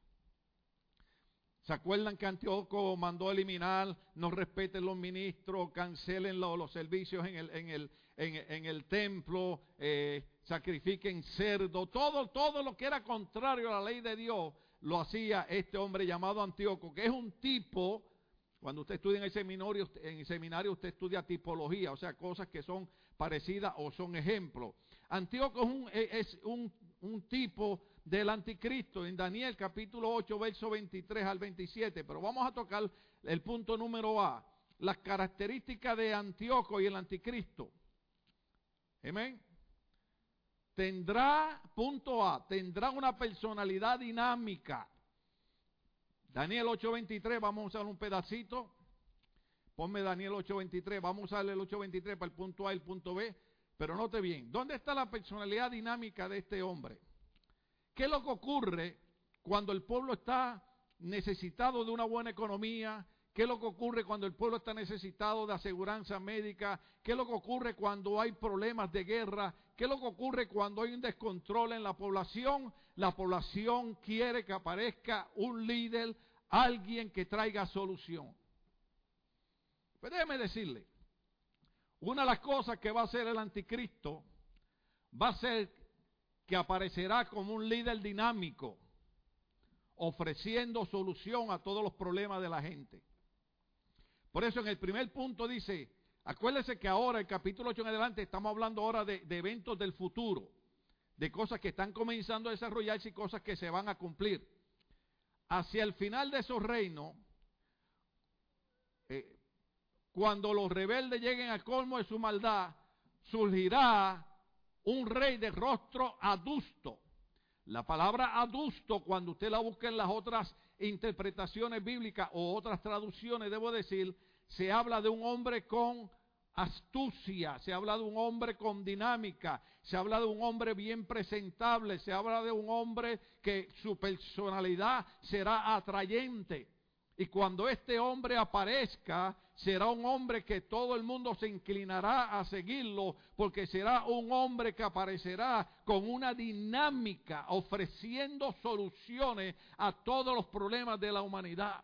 ¿Se 1.63 1.73
acuerdan 1.73 2.17
que 2.17 2.25
Antíoco 2.25 2.97
mandó 2.97 3.31
eliminar, 3.31 3.95
no 4.15 4.31
respeten 4.31 4.83
los 4.83 4.97
ministros, 4.97 5.71
cancelen 5.71 6.39
los, 6.39 6.71
servicios 6.71 7.25
en 7.27 7.35
el, 7.35 7.49
en 7.51 7.69
el, 7.69 7.91
en, 8.17 8.65
el 8.65 8.85
templo, 8.85 9.61
eh, 9.77 10.23
sacrifiquen 10.43 11.21
cerdo, 11.21 11.85
todo, 11.85 12.27
todo 12.27 12.63
lo 12.63 12.75
que 12.75 12.85
era 12.85 13.03
contrario 13.03 13.69
a 13.69 13.79
la 13.79 13.91
ley 13.91 14.01
de 14.01 14.15
Dios, 14.15 14.53
lo 14.81 14.99
hacía 14.99 15.45
este 15.49 15.77
hombre 15.77 16.07
llamado 16.07 16.41
Antíoco, 16.41 16.95
que 16.95 17.05
es 17.05 17.11
un 17.11 17.31
tipo, 17.33 18.03
cuando 18.59 18.81
usted 18.81 18.95
estudia 18.95 19.19
en 19.19 19.25
el 19.25 19.31
seminario, 19.31 19.87
en 20.01 20.19
el 20.19 20.25
seminario 20.25 20.71
usted 20.71 20.89
estudia 20.89 21.21
tipología, 21.21 21.91
o 21.91 21.97
sea, 21.97 22.15
cosas 22.15 22.47
que 22.47 22.63
son 22.63 22.89
parecidas 23.17 23.73
o 23.77 23.91
son 23.91 24.15
ejemplos. 24.15 24.73
Antíoco 25.09 25.61
es 25.61 25.67
un, 25.67 25.89
es 25.93 26.39
un, 26.43 26.73
un 27.01 27.21
tipo 27.27 27.83
del 28.03 28.29
anticristo 28.29 29.05
en 29.05 29.15
Daniel 29.15 29.55
capítulo 29.55 30.13
8, 30.13 30.39
verso 30.39 30.69
23 30.69 31.25
al 31.25 31.39
27. 31.39 32.03
Pero 32.03 32.21
vamos 32.21 32.47
a 32.47 32.53
tocar 32.53 32.89
el 33.23 33.41
punto 33.41 33.77
número 33.77 34.21
A, 34.21 34.45
las 34.79 34.97
características 34.97 35.97
de 35.97 36.13
Antíoco 36.13 36.81
y 36.81 36.87
el 36.87 36.95
anticristo. 36.95 37.71
Amén. 39.03 39.41
Tendrá, 40.73 41.61
punto 41.75 42.25
A, 42.25 42.47
tendrá 42.47 42.89
una 42.89 43.17
personalidad 43.17 43.99
dinámica. 43.99 44.87
Daniel 46.29 46.67
8:23, 46.67 47.39
vamos 47.39 47.63
a 47.63 47.67
usar 47.67 47.85
un 47.85 47.97
pedacito. 47.97 48.73
Ponme 49.75 50.01
Daniel 50.01 50.33
8:23, 50.33 51.01
vamos 51.01 51.23
a 51.23 51.25
usarle 51.25 51.53
el 51.53 51.59
8:23 51.59 52.17
para 52.17 52.29
el 52.29 52.35
punto 52.35 52.67
A 52.67 52.73
y 52.73 52.77
el 52.77 52.81
punto 52.81 53.13
B. 53.13 53.35
Pero 53.77 53.95
note 53.95 54.21
bien, 54.21 54.51
¿dónde 54.51 54.75
está 54.75 54.93
la 54.93 55.09
personalidad 55.09 55.71
dinámica 55.71 56.29
de 56.29 56.37
este 56.37 56.61
hombre? 56.61 56.99
¿Qué 58.01 58.05
es 58.05 58.11
lo 58.11 58.23
que 58.23 58.31
ocurre 58.31 58.97
cuando 59.43 59.71
el 59.71 59.83
pueblo 59.83 60.13
está 60.13 60.59
necesitado 61.01 61.85
de 61.85 61.91
una 61.91 62.03
buena 62.03 62.31
economía? 62.31 63.05
¿Qué 63.31 63.43
es 63.43 63.47
lo 63.47 63.59
que 63.59 63.67
ocurre 63.67 64.03
cuando 64.03 64.25
el 64.25 64.33
pueblo 64.33 64.57
está 64.57 64.73
necesitado 64.73 65.45
de 65.45 65.53
aseguranza 65.53 66.19
médica? 66.19 66.81
¿Qué 67.03 67.11
es 67.11 67.17
lo 67.19 67.27
que 67.27 67.33
ocurre 67.33 67.75
cuando 67.75 68.19
hay 68.19 68.31
problemas 68.31 68.91
de 68.91 69.03
guerra? 69.03 69.53
¿Qué 69.75 69.83
es 69.83 69.89
lo 69.91 69.99
que 69.99 70.07
ocurre 70.07 70.47
cuando 70.47 70.81
hay 70.81 70.93
un 70.93 71.01
descontrol 71.01 71.73
en 71.73 71.83
la 71.83 71.95
población? 71.95 72.73
La 72.95 73.15
población 73.15 73.93
quiere 74.01 74.43
que 74.43 74.53
aparezca 74.53 75.29
un 75.35 75.67
líder, 75.67 76.17
alguien 76.49 77.11
que 77.11 77.27
traiga 77.27 77.67
solución. 77.67 78.35
Pues 79.99 80.11
déjeme 80.11 80.39
decirle, 80.39 80.87
una 81.99 82.23
de 82.23 82.29
las 82.29 82.39
cosas 82.39 82.79
que 82.79 82.91
va 82.91 83.01
a 83.01 83.03
hacer 83.03 83.27
el 83.27 83.37
anticristo 83.37 84.23
va 85.21 85.27
a 85.27 85.37
ser 85.37 85.80
que 86.51 86.57
aparecerá 86.57 87.29
como 87.29 87.53
un 87.53 87.69
líder 87.69 88.01
dinámico, 88.01 88.77
ofreciendo 89.95 90.85
solución 90.85 91.49
a 91.49 91.59
todos 91.59 91.81
los 91.81 91.93
problemas 91.93 92.41
de 92.41 92.49
la 92.49 92.61
gente. 92.61 93.01
Por 94.33 94.43
eso 94.43 94.59
en 94.59 94.67
el 94.67 94.77
primer 94.77 95.13
punto 95.13 95.47
dice, 95.47 95.89
acuérdese 96.25 96.77
que 96.77 96.89
ahora, 96.89 97.19
el 97.19 97.25
capítulo 97.25 97.69
8 97.69 97.83
en 97.83 97.87
adelante, 97.87 98.21
estamos 98.23 98.49
hablando 98.49 98.81
ahora 98.81 99.05
de, 99.05 99.25
eventos 99.29 99.79
del 99.79 99.93
futuro, 99.93 100.51
de 101.15 101.31
cosas 101.31 101.61
que 101.61 101.69
están 101.69 101.93
comenzando 101.93 102.49
a 102.49 102.51
desarrollarse 102.51 103.07
y 103.07 103.13
cosas 103.13 103.41
que 103.41 103.55
se 103.55 103.69
van 103.69 103.87
a 103.87 103.95
cumplir. 103.95 104.45
Hacia 105.47 105.85
el 105.85 105.93
final 105.93 106.31
de 106.31 106.39
esos 106.39 106.61
reinos, 106.61 107.15
eh, 109.07 109.39
cuando 110.11 110.53
los 110.53 110.69
rebeldes 110.69 111.21
lleguen 111.21 111.47
al 111.47 111.63
colmo 111.63 111.97
de 111.97 112.03
su 112.03 112.19
maldad, 112.19 112.75
surgirá 113.21 114.27
un 114.85 115.05
rey 115.05 115.37
de 115.37 115.51
rostro 115.51 116.17
adusto. 116.21 116.99
La 117.65 117.83
palabra 117.83 118.41
adusto, 118.41 119.01
cuando 119.01 119.31
usted 119.31 119.49
la 119.49 119.59
busca 119.59 119.87
en 119.87 119.97
las 119.97 120.09
otras 120.09 120.53
interpretaciones 120.79 121.83
bíblicas 121.83 122.29
o 122.33 122.55
otras 122.55 122.81
traducciones, 122.81 123.51
debo 123.51 123.71
decir, 123.71 124.15
se 124.47 124.71
habla 124.71 125.01
de 125.01 125.09
un 125.09 125.23
hombre 125.23 125.67
con 125.67 126.09
astucia, 126.55 127.59
se 127.59 127.71
habla 127.71 127.97
de 127.97 128.03
un 128.03 128.17
hombre 128.17 128.57
con 128.57 128.83
dinámica, 128.83 129.61
se 129.83 129.95
habla 129.95 130.19
de 130.19 130.25
un 130.25 130.41
hombre 130.43 130.73
bien 130.73 131.05
presentable, 131.05 131.99
se 131.99 132.11
habla 132.11 132.43
de 132.43 132.51
un 132.51 132.69
hombre 132.69 133.19
que 133.41 133.69
su 133.81 133.97
personalidad 133.97 135.05
será 135.21 135.75
atrayente. 135.75 136.67
Y 137.21 137.27
cuando 137.27 137.69
este 137.69 137.99
hombre 137.99 138.35
aparezca, 138.35 139.37
será 139.53 139.85
un 139.85 140.03
hombre 140.05 140.43
que 140.43 140.61
todo 140.61 140.95
el 140.95 141.03
mundo 141.03 141.35
se 141.35 141.47
inclinará 141.47 142.39
a 142.39 142.43
seguirlo, 142.45 143.15
porque 143.35 143.67
será 143.67 144.05
un 144.05 144.31
hombre 144.31 144.73
que 144.73 144.81
aparecerá 144.81 145.69
con 145.85 146.09
una 146.09 146.33
dinámica, 146.33 147.45
ofreciendo 147.49 148.51
soluciones 148.63 149.53
a 149.77 149.91
todos 149.91 150.35
los 150.35 150.47
problemas 150.47 150.99
de 150.99 151.11
la 151.11 151.21
humanidad. 151.21 151.83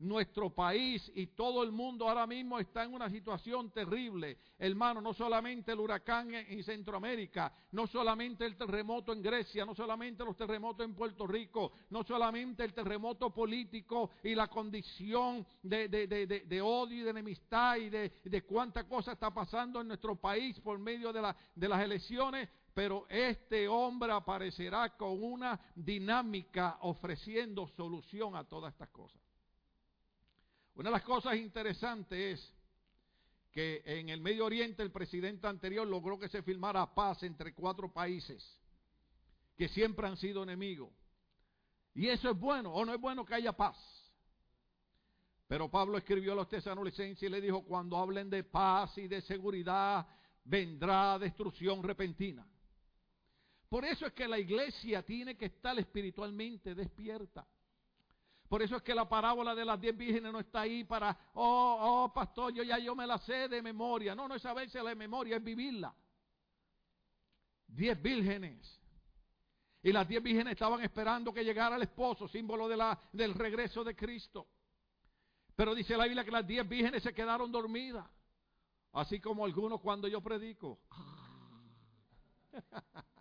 Nuestro 0.00 0.50
país 0.50 1.10
y 1.16 1.26
todo 1.28 1.64
el 1.64 1.72
mundo 1.72 2.08
ahora 2.08 2.24
mismo 2.24 2.60
está 2.60 2.84
en 2.84 2.94
una 2.94 3.10
situación 3.10 3.70
terrible. 3.70 4.38
Hermano, 4.56 5.00
no 5.00 5.12
solamente 5.12 5.72
el 5.72 5.80
huracán 5.80 6.32
en 6.32 6.62
Centroamérica, 6.62 7.52
no 7.72 7.86
solamente 7.88 8.46
el 8.46 8.56
terremoto 8.56 9.12
en 9.12 9.22
Grecia, 9.22 9.64
no 9.64 9.74
solamente 9.74 10.24
los 10.24 10.36
terremotos 10.36 10.86
en 10.86 10.94
Puerto 10.94 11.26
Rico, 11.26 11.72
no 11.90 12.04
solamente 12.04 12.62
el 12.62 12.74
terremoto 12.74 13.30
político 13.30 14.12
y 14.22 14.36
la 14.36 14.46
condición 14.46 15.44
de, 15.62 16.60
odio 16.62 16.98
y 16.98 17.02
de 17.02 17.10
enemistad 17.10 17.76
y 17.76 17.90
de, 17.90 18.44
cuánta 18.46 18.84
cosa 18.86 19.12
está 19.12 19.34
pasando 19.34 19.80
en 19.80 19.88
nuestro 19.88 20.14
país 20.14 20.60
por 20.60 20.78
medio 20.78 21.12
de, 21.12 21.34
de 21.56 21.68
las 21.68 21.82
elecciones, 21.82 22.48
pero 22.72 23.06
este 23.08 23.66
hombre 23.66 24.12
aparecerá 24.12 24.96
con 24.96 25.20
una 25.20 25.58
dinámica 25.74 26.78
ofreciendo 26.82 27.66
solución 27.66 28.36
a 28.36 28.44
todas 28.44 28.72
estas 28.72 28.90
cosas. 28.90 29.27
Una 30.78 30.90
de 30.90 30.92
las 30.92 31.02
cosas 31.02 31.34
interesantes 31.34 32.38
es 32.38 32.54
que 33.50 33.82
en 33.84 34.10
el 34.10 34.20
Medio 34.20 34.46
Oriente 34.46 34.80
el 34.80 34.92
presidente 34.92 35.48
anterior 35.48 35.84
logró 35.84 36.20
que 36.20 36.28
se 36.28 36.40
firmara 36.40 36.94
paz 36.94 37.20
entre 37.24 37.52
cuatro 37.52 37.92
países 37.92 38.56
que 39.56 39.66
siempre 39.66 40.06
han 40.06 40.16
sido 40.16 40.44
enemigos. 40.44 40.90
Y 41.94 42.06
eso 42.06 42.30
es 42.30 42.38
bueno, 42.38 42.72
o 42.72 42.84
no 42.84 42.94
es 42.94 43.00
bueno 43.00 43.24
que 43.24 43.34
haya 43.34 43.52
paz. 43.52 43.76
Pero 45.48 45.68
Pablo 45.68 45.98
escribió 45.98 46.30
a 46.34 46.36
los 46.36 46.48
tesanolicenses 46.48 47.24
y 47.24 47.28
le 47.28 47.40
dijo, 47.40 47.64
cuando 47.64 47.96
hablen 47.96 48.30
de 48.30 48.44
paz 48.44 48.96
y 48.98 49.08
de 49.08 49.20
seguridad, 49.22 50.06
vendrá 50.44 51.18
destrucción 51.18 51.82
repentina. 51.82 52.46
Por 53.68 53.84
eso 53.84 54.06
es 54.06 54.12
que 54.12 54.28
la 54.28 54.38
iglesia 54.38 55.02
tiene 55.02 55.36
que 55.36 55.46
estar 55.46 55.76
espiritualmente 55.76 56.72
despierta. 56.72 57.44
Por 58.48 58.62
eso 58.62 58.76
es 58.76 58.82
que 58.82 58.94
la 58.94 59.06
parábola 59.06 59.54
de 59.54 59.64
las 59.64 59.78
diez 59.78 59.94
vírgenes 59.96 60.32
no 60.32 60.40
está 60.40 60.62
ahí 60.62 60.82
para, 60.84 61.16
oh, 61.34 62.04
oh, 62.04 62.12
pastor, 62.14 62.52
yo 62.54 62.62
ya 62.62 62.78
yo 62.78 62.96
me 62.96 63.06
la 63.06 63.18
sé 63.18 63.46
de 63.46 63.60
memoria. 63.60 64.14
No, 64.14 64.26
no 64.26 64.34
es 64.34 64.42
saberse 64.42 64.82
la 64.82 64.90
de 64.90 64.96
memoria, 64.96 65.36
es 65.36 65.44
vivirla. 65.44 65.94
Diez 67.66 68.00
vírgenes. 68.00 68.80
Y 69.82 69.92
las 69.92 70.08
diez 70.08 70.22
vírgenes 70.22 70.52
estaban 70.52 70.82
esperando 70.82 71.32
que 71.32 71.44
llegara 71.44 71.76
el 71.76 71.82
esposo, 71.82 72.26
símbolo 72.26 72.68
de 72.68 72.76
la, 72.78 72.98
del 73.12 73.34
regreso 73.34 73.84
de 73.84 73.94
Cristo. 73.94 74.48
Pero 75.54 75.74
dice 75.74 75.96
la 75.96 76.04
Biblia 76.04 76.24
que 76.24 76.30
las 76.30 76.46
diez 76.46 76.66
vírgenes 76.66 77.02
se 77.02 77.12
quedaron 77.12 77.52
dormidas. 77.52 78.06
Así 78.92 79.20
como 79.20 79.44
algunos 79.44 79.80
cuando 79.80 80.08
yo 80.08 80.22
predico. 80.22 80.80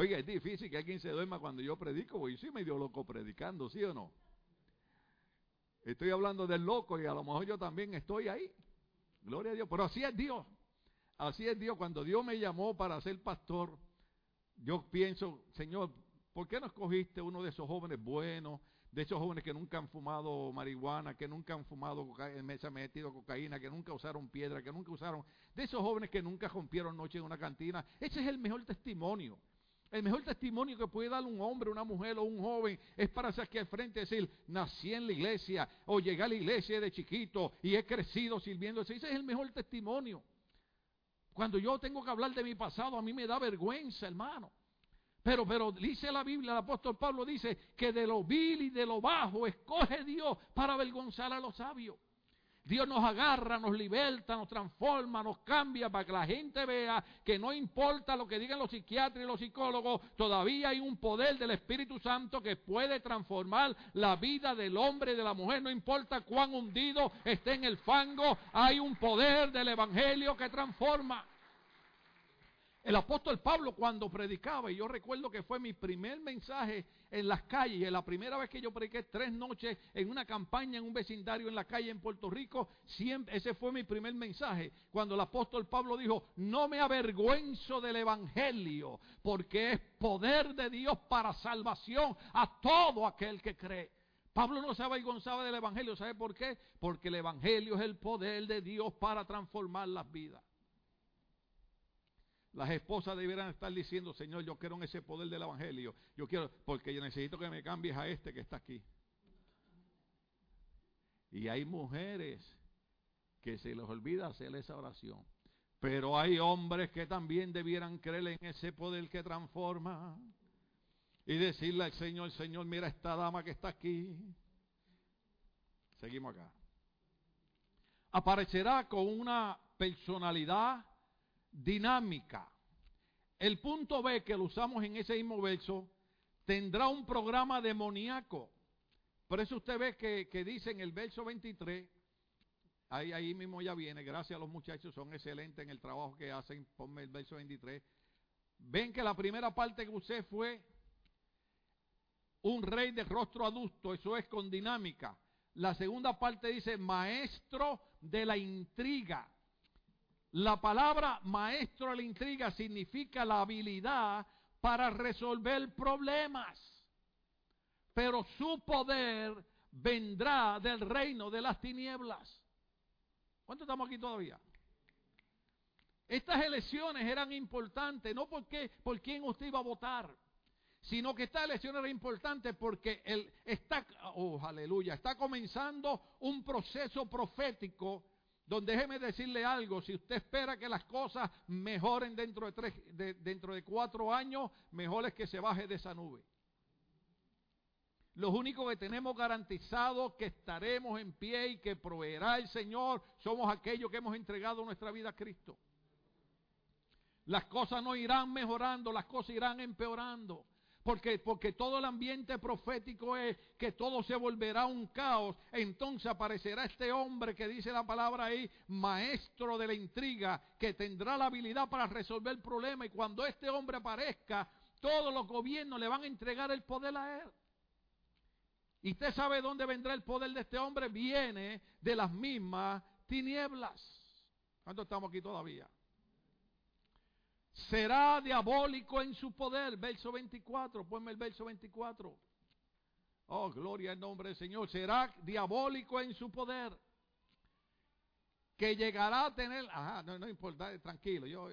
Oiga, 0.00 0.16
es 0.16 0.24
difícil 0.24 0.70
que 0.70 0.76
alguien 0.76 1.00
se 1.00 1.10
duerma 1.10 1.40
cuando 1.40 1.60
yo 1.60 1.76
predico, 1.76 2.20
porque 2.20 2.36
yo 2.36 2.38
soy 2.38 2.52
medio 2.52 2.78
loco 2.78 3.04
predicando, 3.04 3.68
¿sí 3.68 3.82
o 3.82 3.92
no? 3.92 4.12
Estoy 5.82 6.10
hablando 6.10 6.46
del 6.46 6.64
loco 6.64 7.00
y 7.00 7.06
a 7.06 7.12
lo 7.12 7.24
mejor 7.24 7.44
yo 7.44 7.58
también 7.58 7.92
estoy 7.94 8.28
ahí. 8.28 8.48
Gloria 9.22 9.50
a 9.50 9.54
Dios. 9.56 9.66
Pero 9.68 9.82
así 9.82 10.04
es 10.04 10.16
Dios. 10.16 10.46
Así 11.16 11.48
es 11.48 11.58
Dios. 11.58 11.76
Cuando 11.76 12.04
Dios 12.04 12.24
me 12.24 12.38
llamó 12.38 12.76
para 12.76 13.00
ser 13.00 13.20
pastor, 13.20 13.76
yo 14.58 14.88
pienso, 14.88 15.42
Señor, 15.54 15.92
¿por 16.32 16.46
qué 16.46 16.60
no 16.60 16.66
escogiste 16.66 17.20
uno 17.20 17.42
de 17.42 17.48
esos 17.48 17.66
jóvenes 17.66 18.00
buenos? 18.00 18.60
De 18.92 19.02
esos 19.02 19.18
jóvenes 19.18 19.42
que 19.42 19.52
nunca 19.52 19.78
han 19.78 19.88
fumado 19.88 20.52
marihuana, 20.52 21.16
que 21.16 21.26
nunca 21.26 21.54
han 21.54 21.64
fumado, 21.64 22.06
han 22.20 22.72
metido 22.72 23.12
cocaína, 23.12 23.58
que 23.58 23.68
nunca 23.68 23.92
usaron 23.92 24.28
piedra, 24.28 24.62
que 24.62 24.72
nunca 24.72 24.92
usaron. 24.92 25.24
De 25.56 25.64
esos 25.64 25.80
jóvenes 25.80 26.08
que 26.08 26.22
nunca 26.22 26.46
rompieron 26.46 26.96
noche 26.96 27.18
en 27.18 27.24
una 27.24 27.36
cantina. 27.36 27.84
Ese 27.98 28.20
es 28.20 28.28
el 28.28 28.38
mejor 28.38 28.64
testimonio. 28.64 29.40
El 29.90 30.02
mejor 30.02 30.22
testimonio 30.22 30.76
que 30.76 30.86
puede 30.86 31.08
dar 31.08 31.24
un 31.24 31.40
hombre, 31.40 31.70
una 31.70 31.84
mujer 31.84 32.18
o 32.18 32.22
un 32.22 32.38
joven 32.38 32.78
es 32.94 33.08
para 33.08 33.32
ser 33.32 33.44
aquí 33.44 33.56
al 33.56 33.66
frente 33.66 34.00
decir, 34.00 34.30
nací 34.46 34.92
en 34.92 35.06
la 35.06 35.12
iglesia 35.12 35.68
o 35.86 35.98
llegué 35.98 36.22
a 36.22 36.28
la 36.28 36.34
iglesia 36.34 36.80
de 36.80 36.90
chiquito 36.90 37.52
y 37.62 37.74
he 37.74 37.86
crecido 37.86 38.38
sirviendo. 38.38 38.82
Ese 38.82 38.96
es 38.96 39.04
el 39.04 39.24
mejor 39.24 39.50
testimonio. 39.50 40.22
Cuando 41.32 41.58
yo 41.58 41.78
tengo 41.78 42.04
que 42.04 42.10
hablar 42.10 42.34
de 42.34 42.44
mi 42.44 42.54
pasado, 42.54 42.98
a 42.98 43.02
mí 43.02 43.14
me 43.14 43.26
da 43.26 43.38
vergüenza, 43.38 44.06
hermano. 44.06 44.52
Pero, 45.22 45.46
pero 45.46 45.72
dice 45.72 46.12
la 46.12 46.22
Biblia, 46.22 46.52
el 46.52 46.58
apóstol 46.58 46.98
Pablo 46.98 47.24
dice 47.24 47.56
que 47.76 47.92
de 47.92 48.06
lo 48.06 48.24
vil 48.24 48.62
y 48.62 48.70
de 48.70 48.84
lo 48.84 49.00
bajo 49.00 49.46
escoge 49.46 50.04
Dios 50.04 50.36
para 50.52 50.74
avergonzar 50.74 51.32
a 51.32 51.40
los 51.40 51.56
sabios. 51.56 51.96
Dios 52.68 52.86
nos 52.86 53.02
agarra, 53.02 53.58
nos 53.58 53.76
liberta, 53.76 54.36
nos 54.36 54.46
transforma, 54.46 55.22
nos 55.22 55.38
cambia 55.38 55.88
para 55.88 56.04
que 56.04 56.12
la 56.12 56.26
gente 56.26 56.66
vea 56.66 57.02
que 57.24 57.38
no 57.38 57.50
importa 57.50 58.14
lo 58.14 58.28
que 58.28 58.38
digan 58.38 58.58
los 58.58 58.70
psiquiatras 58.70 59.24
y 59.24 59.26
los 59.26 59.40
psicólogos, 59.40 60.02
todavía 60.16 60.68
hay 60.68 60.78
un 60.78 60.98
poder 60.98 61.38
del 61.38 61.52
Espíritu 61.52 61.98
Santo 61.98 62.42
que 62.42 62.56
puede 62.56 63.00
transformar 63.00 63.74
la 63.94 64.16
vida 64.16 64.54
del 64.54 64.76
hombre 64.76 65.14
y 65.14 65.16
de 65.16 65.24
la 65.24 65.32
mujer. 65.32 65.62
No 65.62 65.70
importa 65.70 66.20
cuán 66.20 66.52
hundido 66.52 67.10
esté 67.24 67.54
en 67.54 67.64
el 67.64 67.78
fango, 67.78 68.36
hay 68.52 68.78
un 68.78 68.96
poder 68.96 69.50
del 69.50 69.68
Evangelio 69.68 70.36
que 70.36 70.50
transforma. 70.50 71.24
El 72.82 72.96
apóstol 72.96 73.40
Pablo 73.40 73.72
cuando 73.72 74.08
predicaba, 74.08 74.70
y 74.70 74.76
yo 74.76 74.88
recuerdo 74.88 75.30
que 75.30 75.42
fue 75.42 75.58
mi 75.58 75.72
primer 75.72 76.20
mensaje 76.20 76.86
en 77.10 77.26
las 77.26 77.42
calles, 77.42 77.90
la 77.90 78.04
primera 78.04 78.38
vez 78.38 78.48
que 78.48 78.60
yo 78.60 78.72
prediqué 78.72 79.02
tres 79.02 79.32
noches 79.32 79.76
en 79.92 80.08
una 80.08 80.24
campaña 80.24 80.78
en 80.78 80.84
un 80.84 80.94
vecindario 80.94 81.48
en 81.48 81.54
la 81.54 81.64
calle 81.64 81.90
en 81.90 82.00
Puerto 82.00 82.30
Rico, 82.30 82.68
siempre, 82.86 83.36
ese 83.36 83.54
fue 83.54 83.72
mi 83.72 83.82
primer 83.82 84.14
mensaje, 84.14 84.72
cuando 84.90 85.16
el 85.16 85.20
apóstol 85.20 85.66
Pablo 85.66 85.96
dijo, 85.96 86.28
no 86.36 86.68
me 86.68 86.80
avergüenzo 86.80 87.80
del 87.80 87.96
Evangelio, 87.96 89.00
porque 89.22 89.72
es 89.72 89.80
poder 89.98 90.54
de 90.54 90.70
Dios 90.70 90.96
para 91.08 91.32
salvación 91.34 92.16
a 92.32 92.60
todo 92.60 93.06
aquel 93.06 93.42
que 93.42 93.56
cree. 93.56 93.90
Pablo 94.32 94.62
no 94.62 94.72
se 94.74 94.84
avergonzaba 94.84 95.44
del 95.44 95.56
Evangelio, 95.56 95.96
¿sabe 95.96 96.14
por 96.14 96.32
qué? 96.32 96.56
Porque 96.78 97.08
el 97.08 97.16
Evangelio 97.16 97.74
es 97.74 97.80
el 97.80 97.96
poder 97.96 98.46
de 98.46 98.62
Dios 98.62 98.94
para 98.94 99.24
transformar 99.24 99.88
las 99.88 100.10
vidas. 100.12 100.42
Las 102.52 102.70
esposas 102.70 103.16
debieran 103.16 103.50
estar 103.50 103.72
diciendo, 103.72 104.12
Señor, 104.14 104.42
yo 104.42 104.56
quiero 104.56 104.76
en 104.76 104.82
ese 104.84 105.02
poder 105.02 105.28
del 105.28 105.42
Evangelio. 105.42 105.94
Yo 106.16 106.26
quiero, 106.26 106.50
porque 106.64 106.94
yo 106.94 107.00
necesito 107.00 107.38
que 107.38 107.50
me 107.50 107.62
cambies 107.62 107.96
a 107.96 108.08
este 108.08 108.32
que 108.32 108.40
está 108.40 108.56
aquí. 108.56 108.82
Y 111.30 111.48
hay 111.48 111.64
mujeres 111.64 112.42
que 113.42 113.58
se 113.58 113.74
les 113.74 113.84
olvida 113.84 114.26
hacer 114.26 114.54
esa 114.56 114.76
oración. 114.76 115.24
Pero 115.80 116.18
hay 116.18 116.38
hombres 116.38 116.90
que 116.90 117.06
también 117.06 117.52
debieran 117.52 117.98
creer 117.98 118.38
en 118.40 118.48
ese 118.48 118.72
poder 118.72 119.08
que 119.08 119.22
transforma. 119.22 120.18
Y 121.26 121.36
decirle 121.36 121.84
al 121.84 121.92
Señor, 121.92 122.30
Señor, 122.32 122.64
mira 122.64 122.88
esta 122.88 123.14
dama 123.14 123.44
que 123.44 123.50
está 123.50 123.68
aquí. 123.68 124.16
Seguimos 126.00 126.34
acá. 126.34 126.50
Aparecerá 128.12 128.88
con 128.88 129.06
una 129.06 129.58
personalidad 129.76 130.84
dinámica. 131.50 132.50
El 133.38 133.58
punto 133.58 134.02
B 134.02 134.24
que 134.24 134.36
lo 134.36 134.44
usamos 134.44 134.82
en 134.84 134.96
ese 134.96 135.14
mismo 135.14 135.40
verso 135.40 135.88
tendrá 136.44 136.88
un 136.88 137.06
programa 137.06 137.60
demoníaco. 137.60 138.50
Por 139.26 139.40
eso 139.40 139.56
usted 139.56 139.78
ve 139.78 139.96
que, 139.96 140.44
dice 140.44 140.70
en 140.70 140.80
el 140.80 140.92
verso 140.92 141.24
23, 141.24 141.86
ahí, 142.88 143.12
ahí 143.12 143.34
mismo 143.34 143.60
ya 143.60 143.74
viene, 143.74 144.02
gracias 144.02 144.36
a 144.36 144.40
los 144.40 144.48
muchachos, 144.48 144.94
son 144.94 145.12
excelentes 145.12 145.62
en 145.62 145.70
el 145.70 145.80
trabajo 145.80 146.16
que 146.16 146.32
hacen, 146.32 146.66
ponme 146.76 147.02
el 147.02 147.10
verso 147.10 147.36
23. 147.36 147.82
Ven 148.58 148.92
que 148.92 149.02
la 149.02 149.14
primera 149.14 149.54
parte 149.54 149.84
que 149.84 149.90
usé 149.90 150.22
fue 150.22 150.60
un 152.42 152.62
rey 152.62 152.92
de 152.92 153.04
rostro 153.04 153.44
adusto, 153.44 153.94
eso 153.94 154.16
es 154.16 154.26
con 154.26 154.50
dinámica. 154.50 155.16
La 155.54 155.74
segunda 155.74 156.18
parte 156.18 156.48
dice 156.48 156.78
maestro 156.78 157.80
de 158.00 158.24
la 158.24 158.36
intriga. 158.36 159.28
La 160.32 160.60
palabra 160.60 161.20
maestro 161.22 161.90
de 161.90 161.96
la 161.96 162.02
intriga 162.02 162.50
significa 162.50 163.24
la 163.24 163.40
habilidad 163.40 164.26
para 164.60 164.90
resolver 164.90 165.74
problemas. 165.74 166.58
Pero 167.94 168.24
su 168.36 168.60
poder 168.64 169.34
vendrá 169.70 170.60
del 170.60 170.80
reino 170.80 171.30
de 171.30 171.40
las 171.40 171.60
tinieblas. 171.60 172.42
¿Cuánto 173.46 173.64
estamos 173.64 173.86
aquí 173.86 173.98
todavía? 173.98 174.38
Estas 176.06 176.44
elecciones 176.44 177.06
eran 177.06 177.32
importantes, 177.32 178.14
no 178.14 178.28
porque 178.28 178.70
por 178.82 179.00
quién 179.00 179.24
usted 179.24 179.46
iba 179.46 179.58
a 179.58 179.62
votar, 179.62 180.08
sino 180.80 181.14
que 181.14 181.24
esta 181.24 181.44
elección 181.44 181.76
era 181.76 181.88
importante 181.88 182.54
porque 182.54 183.02
él 183.04 183.30
está, 183.44 183.86
oh 184.14 184.40
aleluya, 184.46 184.94
está 184.94 185.16
comenzando 185.16 186.00
un 186.20 186.44
proceso 186.44 187.06
profético 187.06 188.04
donde 188.48 188.72
déjeme 188.72 188.98
decirle 188.98 189.44
algo, 189.44 189.82
si 189.82 189.94
usted 189.94 190.16
espera 190.16 190.56
que 190.56 190.68
las 190.68 190.82
cosas 190.84 191.30
mejoren 191.48 192.16
dentro 192.16 192.46
de, 192.46 192.52
tres, 192.52 192.74
dentro 193.22 193.54
de 193.54 193.62
cuatro 193.62 194.12
años, 194.12 194.50
mejor 194.70 195.06
es 195.06 195.12
que 195.12 195.26
se 195.26 195.38
baje 195.38 195.66
de 195.66 195.74
esa 195.74 195.94
nube. 195.94 196.24
Los 198.14 198.32
únicos 198.32 198.68
que 198.70 198.76
tenemos 198.76 199.14
garantizado 199.14 200.16
que 200.16 200.26
estaremos 200.26 200.98
en 200.98 201.12
pie 201.12 201.48
y 201.48 201.58
que 201.58 201.76
proveerá 201.76 202.38
el 202.38 202.48
Señor 202.48 203.04
somos 203.18 203.52
aquellos 203.52 203.90
que 203.90 203.98
hemos 203.98 204.16
entregado 204.16 204.64
nuestra 204.64 204.90
vida 204.90 205.10
a 205.10 205.14
Cristo. 205.14 205.56
Las 207.26 207.44
cosas 207.44 207.82
no 207.82 207.94
irán 207.94 208.32
mejorando, 208.32 208.90
las 208.90 209.04
cosas 209.04 209.36
irán 209.36 209.60
empeorando. 209.60 210.46
Porque, 210.88 211.18
porque 211.18 211.52
todo 211.52 211.80
el 211.80 211.84
ambiente 211.84 212.38
profético 212.38 213.14
es 213.14 213.36
que 213.58 213.72
todo 213.72 214.02
se 214.02 214.16
volverá 214.16 214.64
un 214.64 214.86
caos. 214.86 215.36
Entonces 215.52 216.10
aparecerá 216.10 216.64
este 216.64 216.90
hombre 216.90 217.34
que 217.34 217.46
dice 217.46 217.70
la 217.70 217.86
palabra 217.86 218.24
ahí, 218.24 218.50
maestro 218.68 219.58
de 219.58 219.66
la 219.66 219.74
intriga, 219.74 220.42
que 220.58 220.72
tendrá 220.72 221.18
la 221.18 221.26
habilidad 221.26 221.68
para 221.68 221.86
resolver 221.88 222.32
el 222.32 222.40
problema. 222.40 222.86
Y 222.86 222.88
cuando 222.88 223.26
este 223.26 223.50
hombre 223.50 223.76
aparezca, 223.76 224.50
todos 224.80 225.12
los 225.12 225.26
gobiernos 225.26 225.78
le 225.78 225.88
van 225.88 226.04
a 226.04 226.06
entregar 226.06 226.50
el 226.52 226.62
poder 226.62 226.96
a 226.96 227.20
él. 227.20 227.30
¿Y 228.80 228.92
usted 228.92 229.12
sabe 229.12 229.42
dónde 229.42 229.66
vendrá 229.66 229.92
el 229.92 230.02
poder 230.02 230.30
de 230.30 230.40
este 230.40 230.56
hombre? 230.56 230.88
Viene 230.88 231.60
de 231.82 231.96
las 231.96 232.10
mismas 232.10 232.82
tinieblas. 233.06 233.78
¿Cuánto 234.64 234.84
estamos 234.84 235.10
aquí 235.10 235.20
todavía? 235.20 235.68
Será 237.68 238.20
diabólico 238.20 239.02
en 239.02 239.14
su 239.14 239.32
poder. 239.32 239.76
Verso 239.76 240.12
24, 240.12 240.84
ponme 240.84 241.10
el 241.10 241.16
verso 241.16 241.44
24. 241.44 242.18
Oh, 243.26 243.50
gloria 243.50 243.92
al 243.92 244.00
nombre 244.00 244.28
del 244.28 244.36
Señor. 244.36 244.68
Será 244.68 245.14
diabólico 245.22 246.00
en 246.00 246.14
su 246.14 246.30
poder. 246.30 246.78
Que 248.56 248.74
llegará 248.74 249.26
a 249.26 249.34
tener, 249.34 249.66
ajá, 249.70 250.02
no, 250.02 250.28
importa, 250.28 250.76
tranquilo, 250.80 251.26
yo 251.26 251.48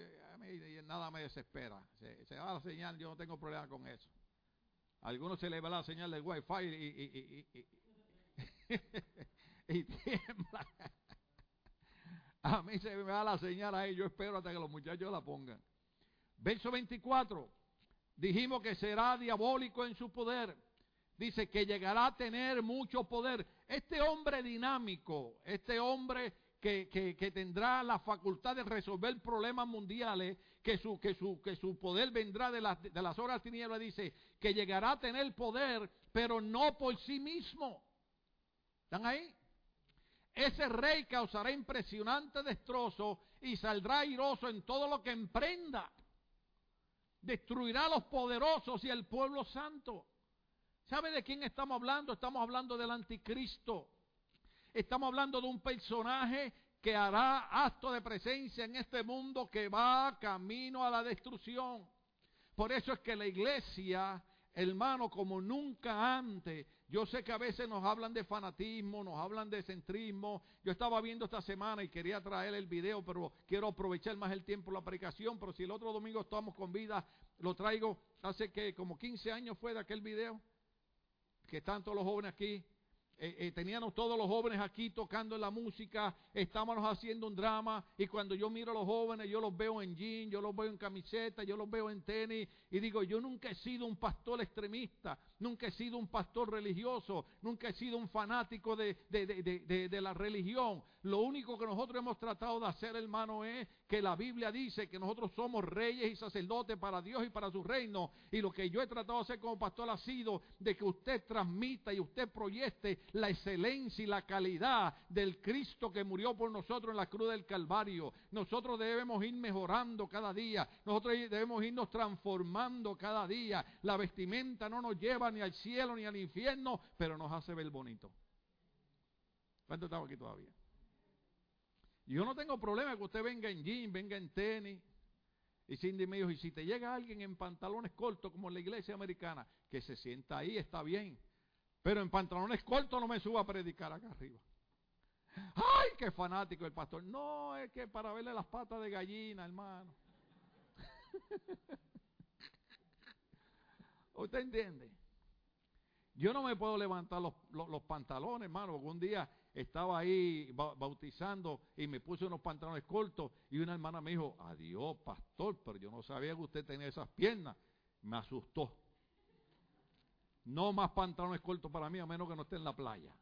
nada 0.85 1.11
me 1.11 1.21
desespera. 1.21 1.83
Se, 1.99 2.25
se, 2.25 2.35
va 2.35 2.53
la 2.53 2.61
señal, 2.61 2.97
yo 2.97 3.09
no 3.09 3.15
tengo 3.15 3.37
problema 3.37 3.67
con 3.67 3.85
eso. 3.87 4.09
A 5.01 5.09
algunos 5.09 5.39
se 5.39 5.49
le 5.49 5.61
va 5.61 5.69
la 5.69 5.83
señal 5.83 6.09
del 6.09 6.23
wifi 6.23 6.63
y, 6.63 7.45
y 9.67 9.83
tiembla. 9.83 10.67
A 12.41 12.61
mí 12.61 12.77
se 12.79 12.95
me 12.95 13.03
va 13.03 13.23
la 13.23 13.37
señal 13.37 13.73
ahí, 13.75 13.95
yo 13.95 14.05
espero 14.05 14.37
hasta 14.37 14.51
que 14.51 14.59
los 14.59 14.69
muchachos 14.69 15.11
la 15.11 15.21
pongan. 15.21 15.61
Verso 16.37 16.71
24. 16.71 17.49
Dijimos 18.15 18.61
que 18.61 18.75
será 18.75 19.17
diabólico 19.17 19.85
en 19.85 19.95
su 19.95 20.11
poder. 20.11 20.55
Dice 21.17 21.49
que 21.49 21.65
llegará 21.65 22.07
a 22.07 22.17
tener 22.17 22.61
mucho 22.61 23.03
poder. 23.05 23.45
Este 23.67 24.01
hombre 24.01 24.43
dinámico, 24.43 25.39
este 25.43 25.79
hombre 25.79 26.33
que, 26.59 27.31
tendrá 27.33 27.83
la 27.83 27.99
facultad 27.99 28.55
de 28.55 28.63
resolver 28.63 29.21
problemas 29.21 29.67
mundiales, 29.67 30.37
que 30.61 30.77
su, 30.77 30.99
que 30.99 31.13
su, 31.13 31.39
que 31.41 31.55
su 31.55 31.79
poder 31.79 32.11
vendrá 32.11 32.51
de 32.51 32.59
las, 32.59 32.81
de 32.81 33.01
las 33.01 33.17
horas 33.19 33.41
tinieblas, 33.41 33.79
dice 33.79 34.13
que 34.39 34.53
llegará 34.53 34.91
a 34.91 34.99
tener 34.99 35.33
poder, 35.35 35.89
pero 36.11 36.41
no 36.41 36.77
por 36.77 36.97
sí 37.01 37.19
mismo. 37.19 37.83
¿Están 38.83 39.05
ahí? 39.05 39.33
Ese 40.33 40.67
rey 40.67 41.05
causará 41.05 41.51
impresionante 41.51 42.43
destrozo 42.43 43.19
y 43.41 43.55
saldrá 43.55 43.99
airoso 43.99 44.49
en 44.49 44.63
todo 44.63 44.87
lo 44.87 45.01
que 45.01 45.11
emprenda 45.11 45.89
destruirá 47.25 47.85
a 47.85 47.89
los 47.89 48.03
poderosos 48.05 48.83
y 48.83 48.89
el 48.89 49.05
pueblo 49.05 49.43
santo. 49.45 50.05
¿Sabe 50.85 51.11
de 51.11 51.23
quién 51.23 51.43
estamos 51.43 51.75
hablando? 51.75 52.13
Estamos 52.13 52.41
hablando 52.41 52.77
del 52.77 52.91
anticristo. 52.91 53.89
Estamos 54.71 55.07
hablando 55.07 55.41
de 55.41 55.47
un 55.47 55.59
personaje 55.61 56.53
que 56.81 56.95
hará 56.95 57.65
acto 57.65 57.91
de 57.91 58.01
presencia 58.01 58.65
en 58.65 58.75
este 58.75 59.01
mundo 59.01 59.49
que 59.49 59.69
va 59.69 60.17
camino 60.19 60.83
a 60.83 60.89
la 60.91 61.01
destrucción. 61.01 61.89
Por 62.53 62.71
eso 62.71 62.93
es 62.93 62.99
que 62.99 63.15
la 63.15 63.25
iglesia, 63.25 64.23
hermano, 64.53 65.09
como 65.09 65.41
nunca 65.41 66.17
antes, 66.17 66.67
yo 66.87 67.05
sé 67.05 67.23
que 67.23 67.31
a 67.31 67.37
veces 67.37 67.67
nos 67.67 67.83
hablan 67.83 68.13
de 68.13 68.23
fanatismo, 68.23 69.03
nos 69.03 69.17
hablan 69.17 69.49
de 69.49 69.63
centrismo. 69.63 70.43
Yo 70.63 70.71
estaba 70.71 71.01
viendo 71.01 71.25
esta 71.25 71.41
semana 71.41 71.83
y 71.83 71.89
quería 71.89 72.21
traer 72.21 72.53
el 72.53 72.67
video, 72.67 73.03
pero 73.03 73.33
quiero 73.47 73.69
aprovechar 73.69 74.15
más 74.17 74.31
el 74.31 74.43
tiempo 74.43 74.71
la 74.71 74.83
predicación. 74.83 75.39
Pero 75.39 75.51
si 75.51 75.63
el 75.63 75.71
otro 75.71 75.91
domingo 75.91 76.21
estamos 76.21 76.53
con 76.53 76.71
vida, 76.71 77.03
lo 77.39 77.55
traigo. 77.55 77.99
Hace 78.21 78.51
que 78.51 78.75
como 78.75 78.97
15 78.97 79.31
años 79.31 79.57
fue 79.57 79.73
de 79.73 79.79
aquel 79.79 80.01
video, 80.01 80.39
que 81.47 81.57
están 81.57 81.83
todos 81.83 81.95
los 81.95 82.05
jóvenes 82.05 82.33
aquí. 82.33 82.63
Eh, 83.17 83.35
eh, 83.39 83.51
teníamos 83.53 83.93
todos 83.93 84.17
los 84.17 84.27
jóvenes 84.27 84.59
aquí 84.59 84.89
tocando 84.89 85.37
la 85.37 85.49
música, 85.49 86.13
estábamos 86.33 86.77
haciendo 86.85 87.27
un 87.27 87.35
drama 87.35 87.85
y 87.97 88.07
cuando 88.07 88.35
yo 88.35 88.49
miro 88.49 88.71
a 88.71 88.73
los 88.73 88.83
jóvenes 88.83 89.29
yo 89.29 89.39
los 89.39 89.55
veo 89.55 89.81
en 89.81 89.95
jean, 89.95 90.29
yo 90.29 90.41
los 90.41 90.53
veo 90.53 90.69
en 90.69 90.77
camiseta, 90.77 91.43
yo 91.43 91.55
los 91.55 91.69
veo 91.69 91.89
en 91.89 92.01
tenis 92.01 92.49
y 92.69 92.79
digo, 92.79 93.03
yo 93.03 93.21
nunca 93.21 93.49
he 93.49 93.55
sido 93.55 93.85
un 93.85 93.95
pastor 93.95 94.41
extremista, 94.41 95.17
nunca 95.39 95.67
he 95.67 95.71
sido 95.71 95.97
un 95.97 96.09
pastor 96.09 96.51
religioso, 96.51 97.25
nunca 97.41 97.69
he 97.69 97.73
sido 97.73 97.97
un 97.97 98.09
fanático 98.09 98.75
de 98.75 99.99
la 100.01 100.13
religión. 100.13 100.83
Lo 101.05 101.19
único 101.19 101.55
que 101.55 101.67
nosotros 101.67 101.99
hemos 101.99 102.17
tratado 102.17 102.59
de 102.59 102.65
hacer, 102.65 102.95
hermano, 102.95 103.45
es 103.45 103.67
que 103.87 104.01
la 104.01 104.15
Biblia 104.15 104.51
dice 104.51 104.89
que 104.89 104.97
nosotros 104.97 105.31
somos 105.35 105.63
reyes 105.63 106.11
y 106.11 106.15
sacerdotes 106.15 106.79
para 106.79 106.99
Dios 106.99 107.23
y 107.23 107.29
para 107.29 107.51
su 107.51 107.63
reino. 107.63 108.11
Y 108.31 108.41
lo 108.41 108.51
que 108.51 108.71
yo 108.71 108.81
he 108.81 108.87
tratado 108.87 109.19
de 109.19 109.21
hacer 109.21 109.39
como 109.39 109.59
pastor 109.59 109.87
ha 109.87 109.97
sido 109.97 110.41
de 110.57 110.75
que 110.75 110.83
usted 110.83 111.23
transmita 111.27 111.93
y 111.93 111.99
usted 111.99 112.27
proyecte 112.33 113.03
la 113.11 113.29
excelencia 113.29 114.03
y 114.03 114.07
la 114.07 114.25
calidad 114.25 114.95
del 115.07 115.39
Cristo 115.39 115.91
que 115.91 116.03
murió 116.03 116.35
por 116.35 116.49
nosotros 116.49 116.89
en 116.89 116.97
la 116.97 117.07
cruz 117.07 117.29
del 117.29 117.45
Calvario. 117.45 118.11
Nosotros 118.31 118.79
debemos 118.79 119.23
ir 119.23 119.33
mejorando 119.33 120.07
cada 120.07 120.33
día. 120.33 120.67
Nosotros 120.85 121.13
debemos 121.13 121.63
irnos 121.63 121.87
transformando 121.91 122.97
cada 122.97 123.27
día. 123.27 123.63
La 123.83 123.95
vestimenta 123.95 124.67
no 124.67 124.81
nos 124.81 124.97
lleva 124.97 125.29
ni 125.29 125.41
al 125.41 125.53
cielo 125.53 125.95
ni 125.95 126.05
al 126.05 126.15
infierno, 126.15 126.81
pero 126.97 127.15
nos 127.15 127.31
hace 127.31 127.53
ver 127.53 127.69
bonito. 127.69 128.11
¿Cuánto 129.67 129.85
estamos 129.85 130.07
aquí 130.07 130.17
todavía? 130.17 130.64
Yo 132.05 132.23
no 132.23 132.35
tengo 132.35 132.59
problema 132.59 132.95
que 132.95 133.03
usted 133.03 133.23
venga 133.23 133.49
en 133.49 133.63
jean, 133.63 133.91
venga 133.91 134.15
en 134.15 134.29
tenis. 134.29 134.81
Y 135.67 135.77
Cindy 135.77 136.05
me 136.05 136.17
dijo, 136.17 136.29
y 136.29 136.37
si 136.37 136.51
te 136.51 136.63
llega 136.63 136.93
alguien 136.93 137.21
en 137.21 137.35
pantalones 137.35 137.91
cortos 137.93 138.31
como 138.31 138.49
en 138.49 138.53
la 138.53 138.59
iglesia 138.59 138.93
americana, 138.93 139.47
que 139.69 139.81
se 139.81 139.95
sienta 139.95 140.37
ahí, 140.37 140.57
está 140.57 140.83
bien. 140.83 141.17
Pero 141.81 142.01
en 142.01 142.09
pantalones 142.09 142.63
cortos 142.63 143.01
no 143.01 143.07
me 143.07 143.19
suba 143.19 143.41
a 143.41 143.45
predicar 143.45 143.91
acá 143.91 144.09
arriba. 144.11 144.39
¡Ay, 145.55 145.89
qué 145.97 146.11
fanático 146.11 146.65
el 146.65 146.71
pastor! 146.71 147.03
No, 147.03 147.57
es 147.57 147.71
que 147.71 147.87
para 147.87 148.13
verle 148.13 148.33
las 148.33 148.45
patas 148.45 148.79
de 148.81 148.89
gallina, 148.91 149.45
hermano. 149.45 149.91
¿Usted 154.13 154.39
entiende? 154.39 154.91
Yo 156.13 156.31
no 156.31 156.43
me 156.43 156.55
puedo 156.55 156.77
levantar 156.77 157.21
los, 157.21 157.33
los 157.49 157.81
pantalones, 157.83 158.45
hermano, 158.45 158.73
porque 158.73 158.87
un 158.87 158.99
día 158.99 159.29
estaba 159.55 159.97
ahí 159.97 160.51
bautizando 160.51 161.61
y 161.77 161.87
me 161.87 162.01
puse 162.01 162.25
unos 162.25 162.41
pantalones 162.41 162.83
cortos 162.83 163.31
y 163.49 163.57
una 163.59 163.73
hermana 163.73 164.01
me 164.01 164.11
dijo, 164.11 164.35
adiós 164.41 164.97
pastor, 164.97 165.57
pero 165.63 165.79
yo 165.79 165.89
no 165.89 166.03
sabía 166.03 166.35
que 166.35 166.41
usted 166.41 166.65
tenía 166.65 166.87
esas 166.87 167.07
piernas. 167.09 167.55
Me 168.01 168.17
asustó. 168.17 168.75
No 170.43 170.73
más 170.73 170.91
pantalones 170.91 171.41
cortos 171.41 171.71
para 171.71 171.89
mí 171.89 171.99
a 171.99 172.05
menos 172.05 172.27
que 172.27 172.35
no 172.35 172.41
esté 172.43 172.57
en 172.57 172.65
la 172.65 172.75
playa. 172.75 173.15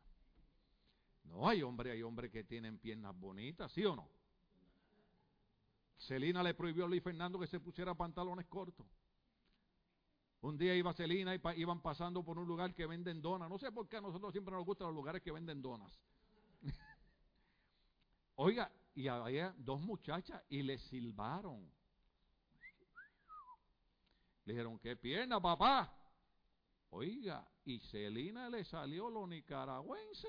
No, 1.26 1.48
hay 1.48 1.62
hombres, 1.62 1.94
hay 1.94 2.02
hombres 2.02 2.32
que 2.32 2.44
tienen 2.44 2.80
piernas 2.80 3.18
bonitas, 3.18 3.72
¿sí 3.72 3.86
o 3.86 3.96
no? 3.96 4.10
Celina 5.98 6.44
le 6.44 6.54
prohibió 6.54 6.86
a 6.86 6.88
Luis 6.88 7.02
Fernando 7.02 7.40
que 7.40 7.48
se 7.48 7.60
pusiera 7.60 7.94
pantalones 7.94 8.48
cortos. 8.48 8.88
Un 10.42 10.58
día 10.58 10.76
iba 10.76 10.94
Celina 10.94 11.36
y 11.36 11.42
iban 11.56 11.80
pasando 11.82 12.24
por 12.24 12.38
un 12.38 12.46
lugar 12.46 12.74
que 12.74 12.86
venden 12.86 13.22
donas. 13.22 13.50
No 13.50 13.58
sé 13.58 13.72
por 13.72 13.88
qué 13.88 13.98
a 13.98 14.02
nosotros 14.02 14.34
siempre 14.34 14.54
nos 14.54 14.66
gustan 14.66 14.88
los 14.88 14.96
lugares 14.96 15.22
que 15.22 15.32
venden 15.32 15.62
donas. 15.62 15.98
Oiga, 18.36 18.72
y 18.96 19.08
había 19.08 19.54
dos 19.58 19.82
muchachas 19.82 20.42
y 20.50 20.64
le 20.64 20.78
silbaron. 20.78 21.72
Le 24.46 24.54
dijeron, 24.54 24.80
¿qué 24.80 24.96
pierna, 24.96 25.42
papá? 25.42 25.94
Oiga, 26.90 27.48
y 27.66 27.80
Celina 27.80 28.50
le 28.50 28.64
salió 28.66 29.10
lo 29.10 29.26
nicaragüense. 29.26 30.28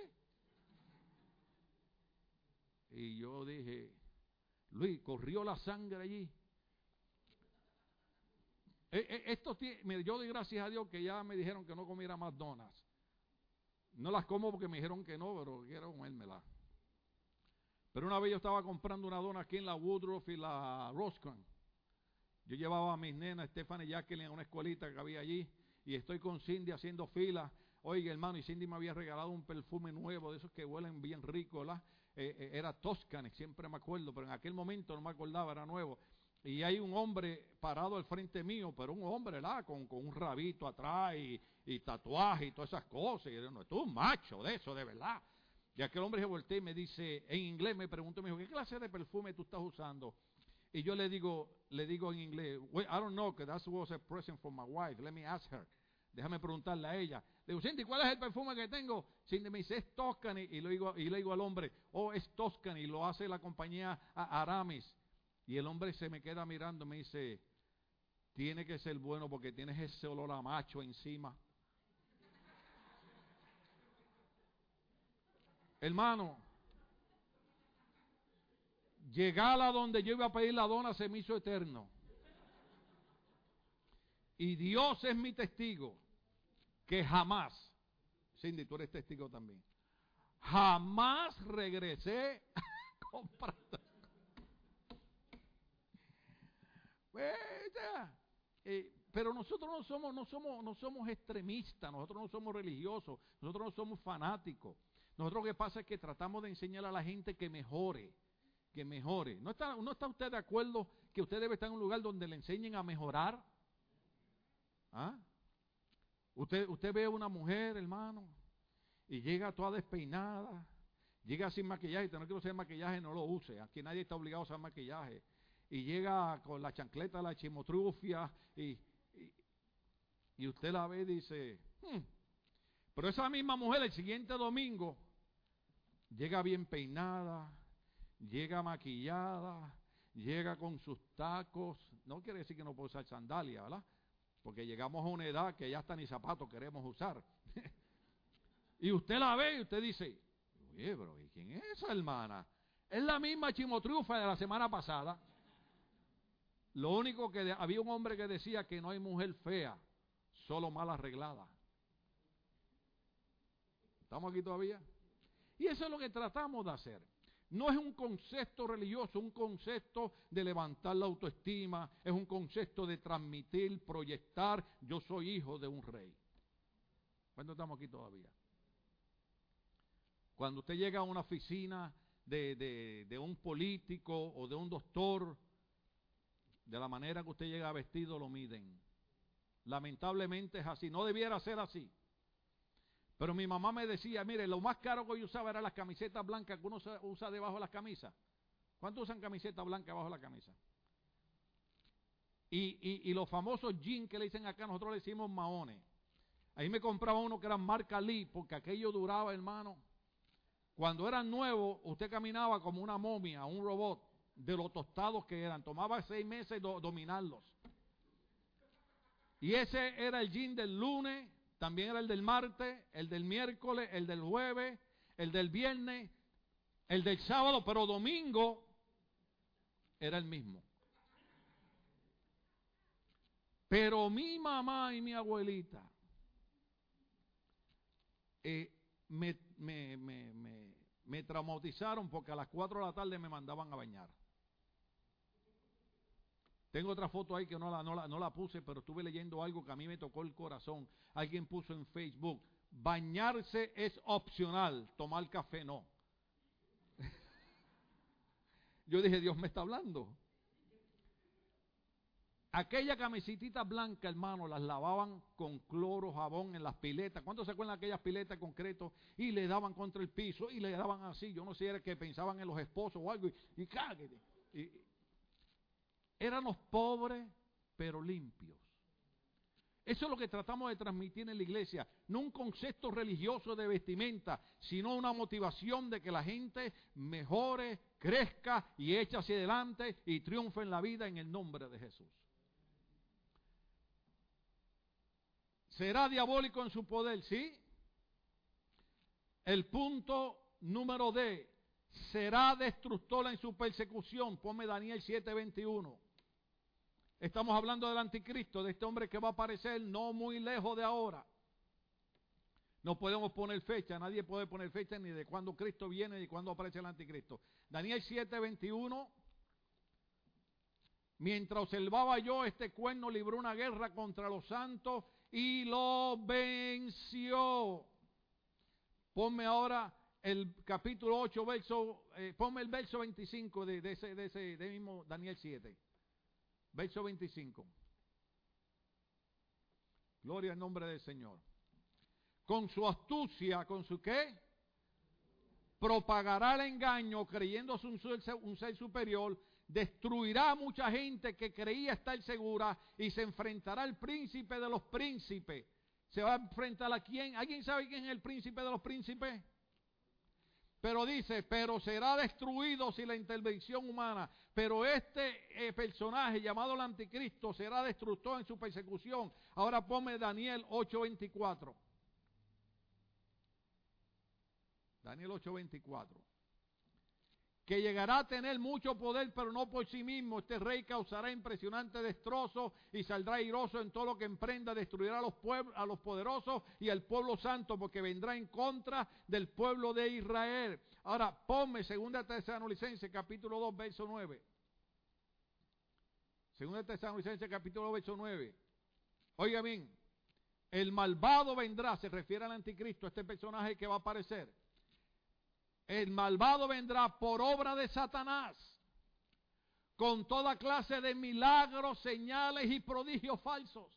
Y 2.90 3.18
yo 3.18 3.44
dije, 3.44 3.92
Luis, 4.70 5.00
corrió 5.00 5.42
la 5.42 5.56
sangre 5.56 5.96
allí. 5.96 6.30
E, 8.92 8.98
e, 8.98 9.32
esto 9.32 9.58
yo 9.58 10.16
doy 10.16 10.28
gracias 10.28 10.64
a 10.64 10.70
Dios 10.70 10.88
que 10.88 11.02
ya 11.02 11.24
me 11.24 11.36
dijeron 11.36 11.66
que 11.66 11.74
no 11.74 11.84
comiera 11.84 12.16
más 12.16 12.36
donas. 12.38 12.72
No 13.94 14.10
las 14.10 14.24
como 14.26 14.50
porque 14.52 14.68
me 14.68 14.76
dijeron 14.76 15.04
que 15.04 15.18
no, 15.18 15.36
pero 15.36 15.64
quiero 15.66 15.92
comérmelas. 15.92 16.42
Pero 17.94 18.08
una 18.08 18.18
vez 18.18 18.32
yo 18.32 18.38
estaba 18.38 18.60
comprando 18.64 19.06
una 19.06 19.18
dona 19.18 19.40
aquí 19.40 19.56
en 19.56 19.66
la 19.66 19.76
Woodruff 19.76 20.28
y 20.28 20.36
la 20.36 20.90
Roscon. 20.92 21.38
Yo 22.46 22.56
llevaba 22.56 22.92
a 22.92 22.96
mis 22.96 23.14
nenas, 23.14 23.48
Stephanie 23.50 23.86
y 23.86 23.90
Jacqueline, 23.90 24.26
a 24.26 24.32
una 24.32 24.42
escuelita 24.42 24.92
que 24.92 24.98
había 24.98 25.20
allí. 25.20 25.48
Y 25.84 25.94
estoy 25.94 26.18
con 26.18 26.40
Cindy 26.40 26.72
haciendo 26.72 27.06
fila. 27.06 27.52
Oiga, 27.82 28.10
hermano, 28.10 28.36
y 28.36 28.42
Cindy 28.42 28.66
me 28.66 28.74
había 28.74 28.94
regalado 28.94 29.28
un 29.28 29.44
perfume 29.44 29.92
nuevo, 29.92 30.32
de 30.32 30.38
esos 30.38 30.50
que 30.50 30.64
huelen 30.64 31.00
bien 31.00 31.22
rico, 31.22 31.60
¿verdad? 31.60 31.80
Eh, 32.16 32.34
eh, 32.36 32.50
era 32.54 32.72
Toscane, 32.72 33.30
siempre 33.30 33.68
me 33.68 33.76
acuerdo, 33.76 34.12
pero 34.12 34.26
en 34.26 34.32
aquel 34.32 34.54
momento 34.54 34.96
no 34.96 35.00
me 35.00 35.10
acordaba, 35.10 35.52
era 35.52 35.64
nuevo. 35.64 35.96
Y 36.42 36.64
hay 36.64 36.80
un 36.80 36.94
hombre 36.94 37.46
parado 37.60 37.96
al 37.96 38.04
frente 38.04 38.42
mío, 38.42 38.74
pero 38.76 38.92
un 38.92 39.04
hombre, 39.04 39.34
¿verdad? 39.34 39.64
Con, 39.64 39.86
con 39.86 40.04
un 40.04 40.12
rabito 40.12 40.66
atrás 40.66 41.14
y, 41.14 41.40
y 41.64 41.78
tatuaje 41.78 42.46
y 42.46 42.50
todas 42.50 42.70
esas 42.70 42.86
cosas. 42.86 43.30
Y 43.30 43.36
yo, 43.36 43.50
no, 43.52 43.64
tú 43.64 43.82
un 43.82 43.94
macho 43.94 44.42
de 44.42 44.56
eso, 44.56 44.74
de 44.74 44.82
verdad. 44.82 45.22
Y 45.76 45.82
aquel 45.82 46.02
hombre 46.02 46.20
se 46.20 46.26
voltea 46.26 46.58
y 46.58 46.60
me 46.60 46.72
dice, 46.72 47.24
en 47.28 47.40
inglés 47.40 47.74
me 47.74 47.88
preguntó, 47.88 48.22
me 48.22 48.30
dijo, 48.30 48.38
¿qué 48.38 48.48
clase 48.48 48.78
de 48.78 48.88
perfume 48.88 49.34
tú 49.34 49.42
estás 49.42 49.60
usando? 49.60 50.14
Y 50.72 50.82
yo 50.82 50.94
le 50.94 51.08
digo, 51.08 51.48
le 51.70 51.86
digo 51.86 52.12
en 52.12 52.20
inglés, 52.20 52.60
I 52.72 52.84
don't 52.86 53.12
know, 53.12 53.32
because 53.32 53.46
that 53.46 53.72
was 53.72 53.90
a 53.90 53.98
present 53.98 54.40
for 54.40 54.52
my 54.52 54.64
wife. 54.64 55.00
Let 55.00 55.12
me 55.12 55.24
ask 55.24 55.50
her. 55.52 55.66
Déjame 56.12 56.38
preguntarle 56.38 56.86
a 56.86 56.96
ella. 56.96 57.24
Le 57.46 57.54
digo, 57.54 57.60
Cindy, 57.60 57.84
¿cuál 57.84 58.02
es 58.02 58.12
el 58.12 58.18
perfume 58.18 58.54
que 58.54 58.68
tengo? 58.68 59.04
Cindy 59.28 59.50
me 59.50 59.58
dice, 59.58 59.76
es 59.76 59.94
Toscany. 59.94 60.42
Y 60.50 60.60
le 60.60 60.70
digo, 60.70 60.94
y 60.96 61.10
le 61.10 61.16
digo 61.16 61.32
al 61.32 61.40
hombre, 61.40 61.72
oh, 61.92 62.12
es 62.12 62.28
Toscany. 62.36 62.86
Lo 62.86 63.04
hace 63.04 63.26
la 63.26 63.40
compañía 63.40 63.98
Aramis. 64.14 64.96
Y 65.46 65.56
el 65.56 65.66
hombre 65.66 65.92
se 65.92 66.08
me 66.08 66.22
queda 66.22 66.46
mirando 66.46 66.84
y 66.84 66.88
me 66.88 66.96
dice, 66.96 67.40
tiene 68.32 68.64
que 68.64 68.78
ser 68.78 68.98
bueno 68.98 69.28
porque 69.28 69.52
tienes 69.52 69.78
ese 69.78 70.06
olor 70.06 70.30
a 70.30 70.40
macho 70.40 70.82
encima. 70.82 71.36
Hermano, 75.84 76.42
llegar 79.12 79.60
a 79.60 79.70
donde 79.70 80.02
yo 80.02 80.14
iba 80.14 80.24
a 80.24 80.32
pedir 80.32 80.54
la 80.54 80.62
dona 80.62 80.94
se 80.94 81.10
me 81.10 81.18
hizo 81.18 81.36
eterno. 81.36 81.90
Y 84.38 84.56
Dios 84.56 85.04
es 85.04 85.14
mi 85.14 85.34
testigo 85.34 85.94
que 86.86 87.04
jamás, 87.04 87.52
Cindy, 88.40 88.64
tú 88.64 88.76
eres 88.76 88.90
testigo 88.92 89.28
también, 89.28 89.62
jamás 90.40 91.38
regresé. 91.42 92.42
Eh, 98.66 98.90
pero 99.12 99.34
nosotros 99.34 99.70
no 99.70 99.84
somos, 99.84 100.14
no 100.14 100.24
somos, 100.24 100.64
no 100.64 100.74
somos 100.74 101.06
extremistas, 101.08 101.92
nosotros 101.92 102.22
no 102.22 102.28
somos 102.28 102.54
religiosos, 102.54 103.20
nosotros 103.42 103.66
no 103.66 103.70
somos 103.70 104.00
fanáticos. 104.00 104.74
Nosotros 105.16 105.44
lo 105.44 105.46
que 105.48 105.54
pasa 105.54 105.80
es 105.80 105.86
que 105.86 105.98
tratamos 105.98 106.42
de 106.42 106.48
enseñar 106.48 106.84
a 106.84 106.92
la 106.92 107.02
gente 107.02 107.36
que 107.36 107.48
mejore, 107.48 108.12
que 108.72 108.84
mejore. 108.84 109.40
¿No 109.40 109.52
está, 109.52 109.76
¿No 109.76 109.92
está 109.92 110.08
usted 110.08 110.30
de 110.30 110.36
acuerdo 110.36 110.88
que 111.12 111.22
usted 111.22 111.40
debe 111.40 111.54
estar 111.54 111.68
en 111.68 111.74
un 111.74 111.80
lugar 111.80 112.02
donde 112.02 112.26
le 112.26 112.36
enseñen 112.36 112.74
a 112.74 112.82
mejorar? 112.82 113.40
¿Ah? 114.90 115.16
Usted, 116.34 116.68
usted 116.68 116.92
ve 116.92 117.04
a 117.04 117.10
una 117.10 117.28
mujer, 117.28 117.76
hermano, 117.76 118.28
y 119.06 119.20
llega 119.20 119.52
toda 119.52 119.70
despeinada, 119.70 120.66
llega 121.24 121.48
sin 121.50 121.66
maquillaje, 121.66 122.06
usted 122.06 122.18
no 122.18 122.26
quiere 122.26 122.38
usar 122.38 122.54
maquillaje, 122.54 123.00
no 123.00 123.14
lo 123.14 123.22
use. 123.22 123.60
Aquí 123.60 123.82
nadie 123.82 124.00
está 124.00 124.16
obligado 124.16 124.40
a 124.40 124.44
usar 124.44 124.58
maquillaje. 124.58 125.22
Y 125.70 125.84
llega 125.84 126.42
con 126.42 126.60
la 126.60 126.72
chancleta, 126.72 127.22
la 127.22 127.36
chimotrufia, 127.36 128.30
y, 128.56 128.76
y, 130.36 130.48
usted 130.48 130.72
la 130.72 130.88
ve 130.88 131.02
y 131.02 131.04
dice, 131.04 131.58
hmm". 131.82 131.98
pero 132.94 133.08
esa 133.08 133.30
misma 133.30 133.56
mujer 133.56 133.82
el 133.82 133.92
siguiente 133.92 134.34
domingo 134.34 134.98
llega 136.10 136.42
bien 136.42 136.66
peinada, 136.66 137.52
llega 138.18 138.62
maquillada, 138.62 139.74
llega 140.14 140.56
con 140.56 140.78
sus 140.78 140.98
tacos. 141.14 141.78
No 142.04 142.22
quiere 142.22 142.40
decir 142.40 142.56
que 142.56 142.64
no 142.64 142.74
puede 142.74 142.86
usar 142.86 143.04
sandalia, 143.04 143.62
¿verdad? 143.62 143.84
Porque 144.42 144.66
llegamos 144.66 145.04
a 145.04 145.08
una 145.08 145.26
edad 145.26 145.54
que 145.54 145.70
ya 145.70 145.78
hasta 145.78 145.96
ni 145.96 146.06
zapatos 146.06 146.48
queremos 146.50 146.84
usar. 146.84 147.22
y 148.78 148.92
usted 148.92 149.18
la 149.18 149.36
ve 149.36 149.58
y 149.58 149.60
usted 149.62 149.80
dice, 149.80 150.20
Oye, 150.74 150.94
bro, 150.94 151.22
¿y 151.22 151.28
quién 151.28 151.52
es 151.52 151.62
esa 151.72 151.92
hermana? 151.92 152.46
Es 152.90 153.02
la 153.02 153.20
misma 153.20 153.52
chimotriufa 153.52 154.18
de 154.18 154.26
la 154.26 154.36
semana 154.36 154.68
pasada. 154.68 155.18
Lo 156.74 156.90
único 156.90 157.30
que 157.30 157.52
había 157.56 157.80
un 157.80 157.88
hombre 157.88 158.16
que 158.16 158.26
decía 158.26 158.66
que 158.66 158.82
no 158.82 158.90
hay 158.90 158.98
mujer 158.98 159.34
fea, 159.34 159.78
solo 160.46 160.70
mal 160.70 160.90
arreglada. 160.90 161.48
¿Estamos 164.00 164.32
aquí 164.32 164.42
todavía? 164.42 164.80
Y 165.64 165.68
eso 165.68 165.84
es 165.86 165.90
lo 165.90 165.98
que 165.98 166.10
tratamos 166.10 166.62
de 166.62 166.72
hacer. 166.72 167.02
No 167.48 167.70
es 167.70 167.76
un 167.78 167.94
concepto 167.94 168.66
religioso, 168.66 169.18
un 169.18 169.30
concepto 169.30 170.12
de 170.28 170.44
levantar 170.44 170.94
la 170.94 171.06
autoestima, 171.06 171.90
es 172.04 172.12
un 172.12 172.26
concepto 172.26 172.86
de 172.86 172.98
transmitir, 172.98 173.82
proyectar, 173.82 174.62
yo 174.82 175.00
soy 175.00 175.30
hijo 175.30 175.58
de 175.58 175.66
un 175.66 175.82
rey. 175.82 176.14
¿Cuándo 177.32 177.54
estamos 177.54 177.78
aquí 177.78 177.88
todavía? 177.88 178.28
Cuando 180.36 180.60
usted 180.60 180.74
llega 180.74 180.98
a 180.98 181.02
una 181.02 181.20
oficina 181.20 181.94
de, 182.26 183.06
de, 183.08 183.18
un 183.18 183.36
político 183.36 184.34
o 184.34 184.46
de 184.46 184.56
un 184.56 184.68
doctor, 184.68 185.34
de 186.66 186.78
la 186.78 186.88
manera 186.88 187.22
que 187.22 187.30
usted 187.30 187.46
llega 187.46 187.72
vestido 187.72 188.18
lo 188.18 188.28
miden. 188.28 188.82
Lamentablemente 189.64 190.58
es 190.58 190.66
así, 190.66 190.90
no 190.90 191.06
debiera 191.06 191.40
ser 191.40 191.58
así. 191.58 191.90
Pero 193.16 193.34
mi 193.34 193.46
mamá 193.46 193.72
me 193.72 193.86
decía, 193.86 194.24
mire, 194.24 194.46
lo 194.46 194.60
más 194.60 194.76
caro 194.78 195.06
que 195.06 195.18
yo 195.18 195.26
usaba 195.26 195.50
era 195.50 195.60
las 195.60 195.72
camisetas 195.72 196.24
blancas 196.24 196.58
que 196.58 196.66
uno 196.66 196.78
usa 197.02 197.30
debajo 197.30 197.54
de 197.54 197.60
las 197.60 197.70
camisas. 197.70 198.12
¿Cuántos 198.78 199.04
usan 199.04 199.20
camisetas 199.20 199.64
blancas 199.64 199.86
debajo 199.86 200.06
de 200.06 200.10
la 200.10 200.18
camisa? 200.18 200.52
Y, 202.50 203.08
y, 203.10 203.14
los 203.14 203.28
famosos 203.28 203.76
jeans 203.80 204.08
que 204.08 204.18
le 204.18 204.26
dicen 204.26 204.46
acá, 204.46 204.66
nosotros 204.66 204.92
le 204.92 204.96
decimos 204.98 205.28
maones. 205.28 205.80
Ahí 206.54 206.68
me 206.68 206.80
compraba 206.80 207.18
uno 207.18 207.40
que 207.40 207.46
era 207.46 207.56
marca 207.56 208.00
Lee, 208.00 208.26
porque 208.26 208.54
aquello 208.54 208.92
duraba, 208.92 209.34
hermano. 209.34 209.76
Cuando 210.76 211.08
eran 211.08 211.28
nuevos, 211.30 211.80
usted 211.82 212.08
caminaba 212.08 212.60
como 212.60 212.80
una 212.80 212.96
momia, 212.96 213.44
un 213.44 213.64
robot, 213.64 214.00
de 214.36 214.56
los 214.56 214.72
tostados 214.72 215.24
que 215.26 215.42
eran. 215.42 215.62
Tomaba 215.62 216.02
seis 216.02 216.24
meses 216.24 216.60
dominarlos. 216.60 217.42
Y 219.40 219.54
ese 219.54 220.02
era 220.02 220.20
el 220.20 220.30
jean 220.30 220.54
del 220.54 220.78
lunes, 220.78 221.28
también 221.64 221.88
era 221.88 222.00
el 222.00 222.08
del 222.08 222.20
martes, 222.20 222.78
el 222.92 223.08
del 223.08 223.24
miércoles, 223.24 223.88
el 223.94 224.06
del 224.06 224.20
jueves, 224.20 224.78
el 225.16 225.32
del 225.32 225.48
viernes, 225.48 226.10
el 226.88 227.02
del 227.02 227.18
sábado, 227.20 227.64
pero 227.64 227.86
domingo 227.86 228.68
era 229.98 230.18
el 230.18 230.26
mismo. 230.26 230.62
Pero 233.66 234.10
mi 234.10 234.38
mamá 234.38 234.92
y 234.92 235.00
mi 235.00 235.14
abuelita 235.14 235.82
eh, 238.42 238.70
me, 239.08 239.34
me, 239.56 241.22
traumatizaron 241.22 242.10
porque 242.10 242.32
a 242.32 242.36
las 242.36 242.48
4 242.48 242.78
de 242.78 242.84
la 242.84 242.92
tarde 242.92 243.18
me 243.18 243.30
mandaban 243.30 243.72
a 243.72 243.76
bañar. 243.76 244.10
Tengo 246.74 246.90
otra 246.90 247.08
foto 247.08 247.36
ahí 247.36 247.46
que 247.46 247.56
no 247.56 247.70
la, 247.70 247.84
no, 247.84 248.18
la, 248.18 248.30
puse, 248.30 248.60
pero 248.60 248.80
estuve 248.80 249.04
leyendo 249.04 249.40
algo 249.44 249.64
que 249.64 249.70
a 249.70 249.76
mí 249.76 249.86
me 249.86 249.96
tocó 249.96 250.22
el 250.22 250.34
corazón. 250.34 250.88
Alguien 251.12 251.46
puso 251.46 251.72
en 251.72 251.86
Facebook, 251.86 252.42
bañarse 252.72 253.72
es 253.76 254.00
opcional, 254.02 254.90
tomar 254.96 255.30
café 255.30 255.64
no. 255.64 255.86
Yo 258.88 259.00
dije, 259.00 259.20
Dios 259.20 259.36
me 259.36 259.46
está 259.46 259.60
hablando. 259.60 260.12
Aquella 262.50 262.96
camisitita 262.96 263.62
blanca, 263.62 264.08
hermano, 264.08 264.48
las 264.48 264.60
lavaban 264.60 265.22
con 265.36 265.60
cloro, 265.60 266.12
jabón 266.12 266.56
en 266.56 266.64
las 266.64 266.74
piletas. 266.74 267.22
¿Cuántos 267.22 267.46
se 267.46 267.52
acuerdan 267.52 267.78
de 267.78 267.86
aquellas 267.86 268.00
piletas 268.00 268.36
concreto? 268.36 268.92
Y 269.16 269.30
le 269.30 269.46
daban 269.46 269.74
contra 269.74 270.02
el 270.02 270.08
piso 270.08 270.50
y 270.50 270.58
le 270.58 270.72
daban 270.72 271.04
así. 271.04 271.32
Yo 271.32 271.44
no 271.44 271.54
sé 271.54 271.66
era 271.66 271.80
que 271.80 271.94
pensaban 271.94 272.40
en 272.40 272.48
los 272.48 272.58
esposos 272.58 273.00
o 273.00 273.12
algo. 273.12 273.28
Y, 273.28 273.62
y 273.62 273.68
Y, 274.54 274.70
Éramos 276.18 276.56
pobres, 276.70 277.26
pero 277.76 278.02
limpios. 278.02 278.58
Eso 279.84 280.06
es 280.06 280.10
lo 280.10 280.16
que 280.16 280.28
tratamos 280.28 280.70
de 280.70 280.76
transmitir 280.76 281.28
en 281.28 281.36
la 281.36 281.42
iglesia. 281.42 281.86
No 282.08 282.20
un 282.20 282.30
concepto 282.30 282.90
religioso 282.90 283.54
de 283.54 283.66
vestimenta, 283.66 284.40
sino 284.58 284.94
una 284.94 285.12
motivación 285.12 285.90
de 285.90 286.00
que 286.00 286.10
la 286.10 286.24
gente 286.24 286.72
mejore, 286.94 287.80
crezca 287.98 288.72
y 288.78 288.96
eche 288.96 289.18
hacia 289.18 289.36
adelante 289.36 290.00
y 290.06 290.20
triunfe 290.20 290.62
en 290.62 290.70
la 290.70 290.80
vida 290.80 291.06
en 291.06 291.18
el 291.18 291.30
nombre 291.30 291.68
de 291.68 291.78
Jesús. 291.78 292.08
¿Será 295.68 296.08
diabólico 296.08 296.62
en 296.62 296.70
su 296.70 296.86
poder? 296.86 297.22
Sí. 297.22 297.54
El 299.44 299.66
punto 299.66 300.54
número 300.60 301.12
D. 301.12 301.50
¿Será 302.10 302.56
destructora 302.56 303.30
en 303.30 303.38
su 303.38 303.54
persecución? 303.54 304.38
Ponme 304.38 304.66
Daniel 304.66 305.02
7:21. 305.02 306.03
Estamos 307.20 307.56
hablando 307.56 307.88
del 307.88 307.98
anticristo, 307.98 308.62
de 308.62 308.72
este 308.72 308.84
hombre 308.84 309.08
que 309.08 309.18
va 309.18 309.28
a 309.28 309.32
aparecer 309.32 309.80
no 309.80 310.12
muy 310.12 310.40
lejos 310.40 310.76
de 310.76 310.82
ahora. 310.82 311.24
No 312.82 312.98
podemos 312.98 313.32
poner 313.32 313.62
fecha, 313.62 313.98
nadie 313.98 314.24
puede 314.24 314.46
poner 314.46 314.70
fecha 314.70 314.98
ni 314.98 315.08
de 315.08 315.24
cuándo 315.24 315.56
Cristo 315.56 315.88
viene 315.88 316.20
ni 316.20 316.26
cuándo 316.26 316.50
aparece 316.50 316.80
el 316.80 316.86
anticristo. 316.86 317.40
Daniel 317.70 318.02
7:21. 318.02 319.08
Mientras 321.18 321.62
observaba 321.62 322.18
yo, 322.18 322.44
este 322.44 322.72
cuerno 322.72 323.08
libró 323.08 323.38
una 323.38 323.54
guerra 323.54 323.94
contra 323.94 324.28
los 324.28 324.46
santos 324.46 325.04
y 325.30 325.64
lo 325.64 326.18
venció. 326.26 327.86
Ponme 329.14 329.46
ahora 329.46 329.94
el 330.20 330.54
capítulo 330.64 331.20
8, 331.20 331.46
verso, 331.46 332.04
eh, 332.16 332.34
ponme 332.36 332.60
el 332.60 332.68
verso 332.68 332.98
25 332.98 333.64
de, 333.64 333.92
ese, 333.92 334.14
de 334.14 334.24
ese 334.26 334.56
mismo 334.68 335.04
Daniel 335.06 335.36
7. 335.36 335.74
Verso 336.74 337.04
25. 337.04 337.64
Gloria 340.22 340.52
al 340.52 340.58
nombre 340.58 340.86
del 340.86 341.00
Señor. 341.00 341.38
Con 342.44 342.68
su 342.68 342.86
astucia, 342.86 343.64
con 343.64 343.84
su 343.84 344.00
qué? 344.00 344.34
Propagará 345.78 346.54
el 346.54 346.72
engaño 346.72 347.26
creyéndose 347.26 347.86
un 347.86 348.00
un 348.42 348.56
ser 348.56 348.76
superior, 348.76 349.38
destruirá 349.68 350.50
a 350.50 350.54
mucha 350.54 350.90
gente 350.90 351.36
que 351.36 351.54
creía 351.54 351.92
estar 351.92 352.20
segura 352.22 352.78
y 352.98 353.10
se 353.10 353.22
enfrentará 353.22 353.82
al 353.82 353.96
príncipe 353.98 354.58
de 354.58 354.68
los 354.68 354.82
príncipes. 354.84 355.66
¿Se 356.08 356.22
va 356.22 356.34
a 356.34 356.36
enfrentar 356.36 356.92
a 356.92 357.00
quién? 357.00 357.36
¿Alguien 357.36 357.62
sabe 357.62 357.88
quién 357.88 358.04
es 358.04 358.10
el 358.10 358.20
príncipe 358.20 358.60
de 358.62 358.70
los 358.70 358.80
príncipes? 358.80 359.40
Pero 360.84 361.06
dice, 361.06 361.42
pero 361.42 361.80
será 361.80 362.14
destruido 362.14 362.92
si 362.92 363.06
la 363.06 363.16
intervención 363.16 363.88
humana. 363.88 364.30
Pero 364.52 364.84
este 364.84 365.66
eh, 365.66 365.72
personaje 365.72 366.42
llamado 366.42 366.74
el 366.74 366.80
anticristo 366.82 367.54
será 367.54 367.82
destructor 367.82 368.38
en 368.38 368.46
su 368.46 368.58
persecución. 368.58 369.32
Ahora 369.54 369.80
ponme 369.80 370.18
Daniel 370.18 370.62
8:24. 370.68 371.74
Daniel 375.02 375.30
8:24 375.30 376.23
que 377.64 377.80
llegará 377.80 378.18
a 378.18 378.28
tener 378.28 378.58
mucho 378.58 378.94
poder, 378.96 379.32
pero 379.32 379.50
no 379.50 379.70
por 379.70 379.86
sí 379.86 380.04
mismo. 380.04 380.40
Este 380.40 380.58
rey 380.58 380.84
causará 380.84 381.30
impresionante 381.30 382.02
destrozo 382.02 382.74
y 382.92 383.02
saldrá 383.02 383.36
airoso 383.36 383.80
en 383.80 383.90
todo 383.90 384.04
lo 384.04 384.18
que 384.18 384.26
emprenda, 384.26 384.74
destruirá 384.74 385.18
a 385.18 385.22
los, 385.22 385.34
pueblos, 385.34 385.74
a 385.76 385.86
los 385.86 385.98
poderosos 386.00 386.62
y 386.78 386.90
al 386.90 387.02
pueblo 387.04 387.36
santo, 387.38 387.78
porque 387.78 388.02
vendrá 388.02 388.36
en 388.36 388.48
contra 388.48 389.08
del 389.26 389.48
pueblo 389.48 389.94
de 389.94 390.08
Israel. 390.08 390.78
Ahora, 391.04 391.34
ponme 391.34 391.82
segunda 391.82 392.26
Tesalonicense, 392.26 393.10
capítulo 393.10 393.58
2, 393.58 393.76
verso 393.76 394.04
9. 394.06 394.42
Segunda 396.58 396.84
Tesalonicense, 396.84 397.48
capítulo 397.48 397.86
2, 397.86 397.94
verso 397.94 398.14
9. 398.16 398.54
Oiga 399.36 399.62
bien, 399.62 399.90
el 400.70 400.92
malvado 400.92 401.56
vendrá, 401.56 401.96
se 401.96 402.10
refiere 402.10 402.44
al 402.44 402.52
anticristo, 402.52 403.06
este 403.06 403.24
personaje 403.24 403.76
que 403.76 403.86
va 403.86 403.94
a 403.94 403.98
aparecer 403.98 404.52
el 405.86 406.10
malvado 406.10 406.68
vendrá 406.68 407.18
por 407.18 407.40
obra 407.42 407.74
de 407.74 407.88
Satanás 407.88 408.56
con 409.96 410.26
toda 410.26 410.56
clase 410.56 411.00
de 411.00 411.14
milagros, 411.14 411.98
señales 412.00 412.70
y 412.70 412.80
prodigios 412.80 413.40
falsos. 413.40 413.92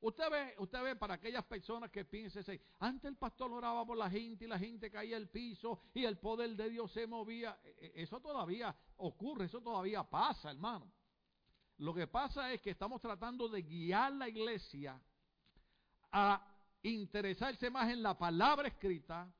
Usted 0.00 0.30
ve, 0.30 0.54
usted 0.58 0.82
ve 0.82 0.96
para 0.96 1.14
aquellas 1.14 1.44
personas 1.44 1.90
que 1.90 2.04
piensen, 2.04 2.44
antes 2.78 3.08
el 3.10 3.16
pastor 3.16 3.50
oraba 3.52 3.84
por 3.84 3.96
la 3.96 4.10
gente 4.10 4.44
y 4.44 4.48
la 4.48 4.58
gente 4.58 4.90
caía 4.90 5.16
al 5.16 5.28
piso 5.28 5.80
y 5.94 6.04
el 6.04 6.18
poder 6.18 6.54
de 6.54 6.68
Dios 6.70 6.92
se 6.92 7.06
movía. 7.06 7.58
E, 7.64 7.92
e, 7.94 8.02
eso 8.02 8.20
todavía 8.20 8.74
ocurre, 8.98 9.46
eso 9.46 9.60
todavía 9.60 10.04
pasa, 10.04 10.50
hermano. 10.50 10.92
Lo 11.78 11.94
que 11.94 12.06
pasa 12.06 12.52
es 12.52 12.60
que 12.60 12.70
estamos 12.70 13.00
tratando 13.00 13.48
de 13.48 13.62
guiar 13.62 14.12
la 14.12 14.28
iglesia 14.28 15.00
a 16.12 16.46
interesarse 16.82 17.70
más 17.70 17.90
en 17.90 18.02
la 18.02 18.16
palabra 18.16 18.68
escrita, 18.68 19.30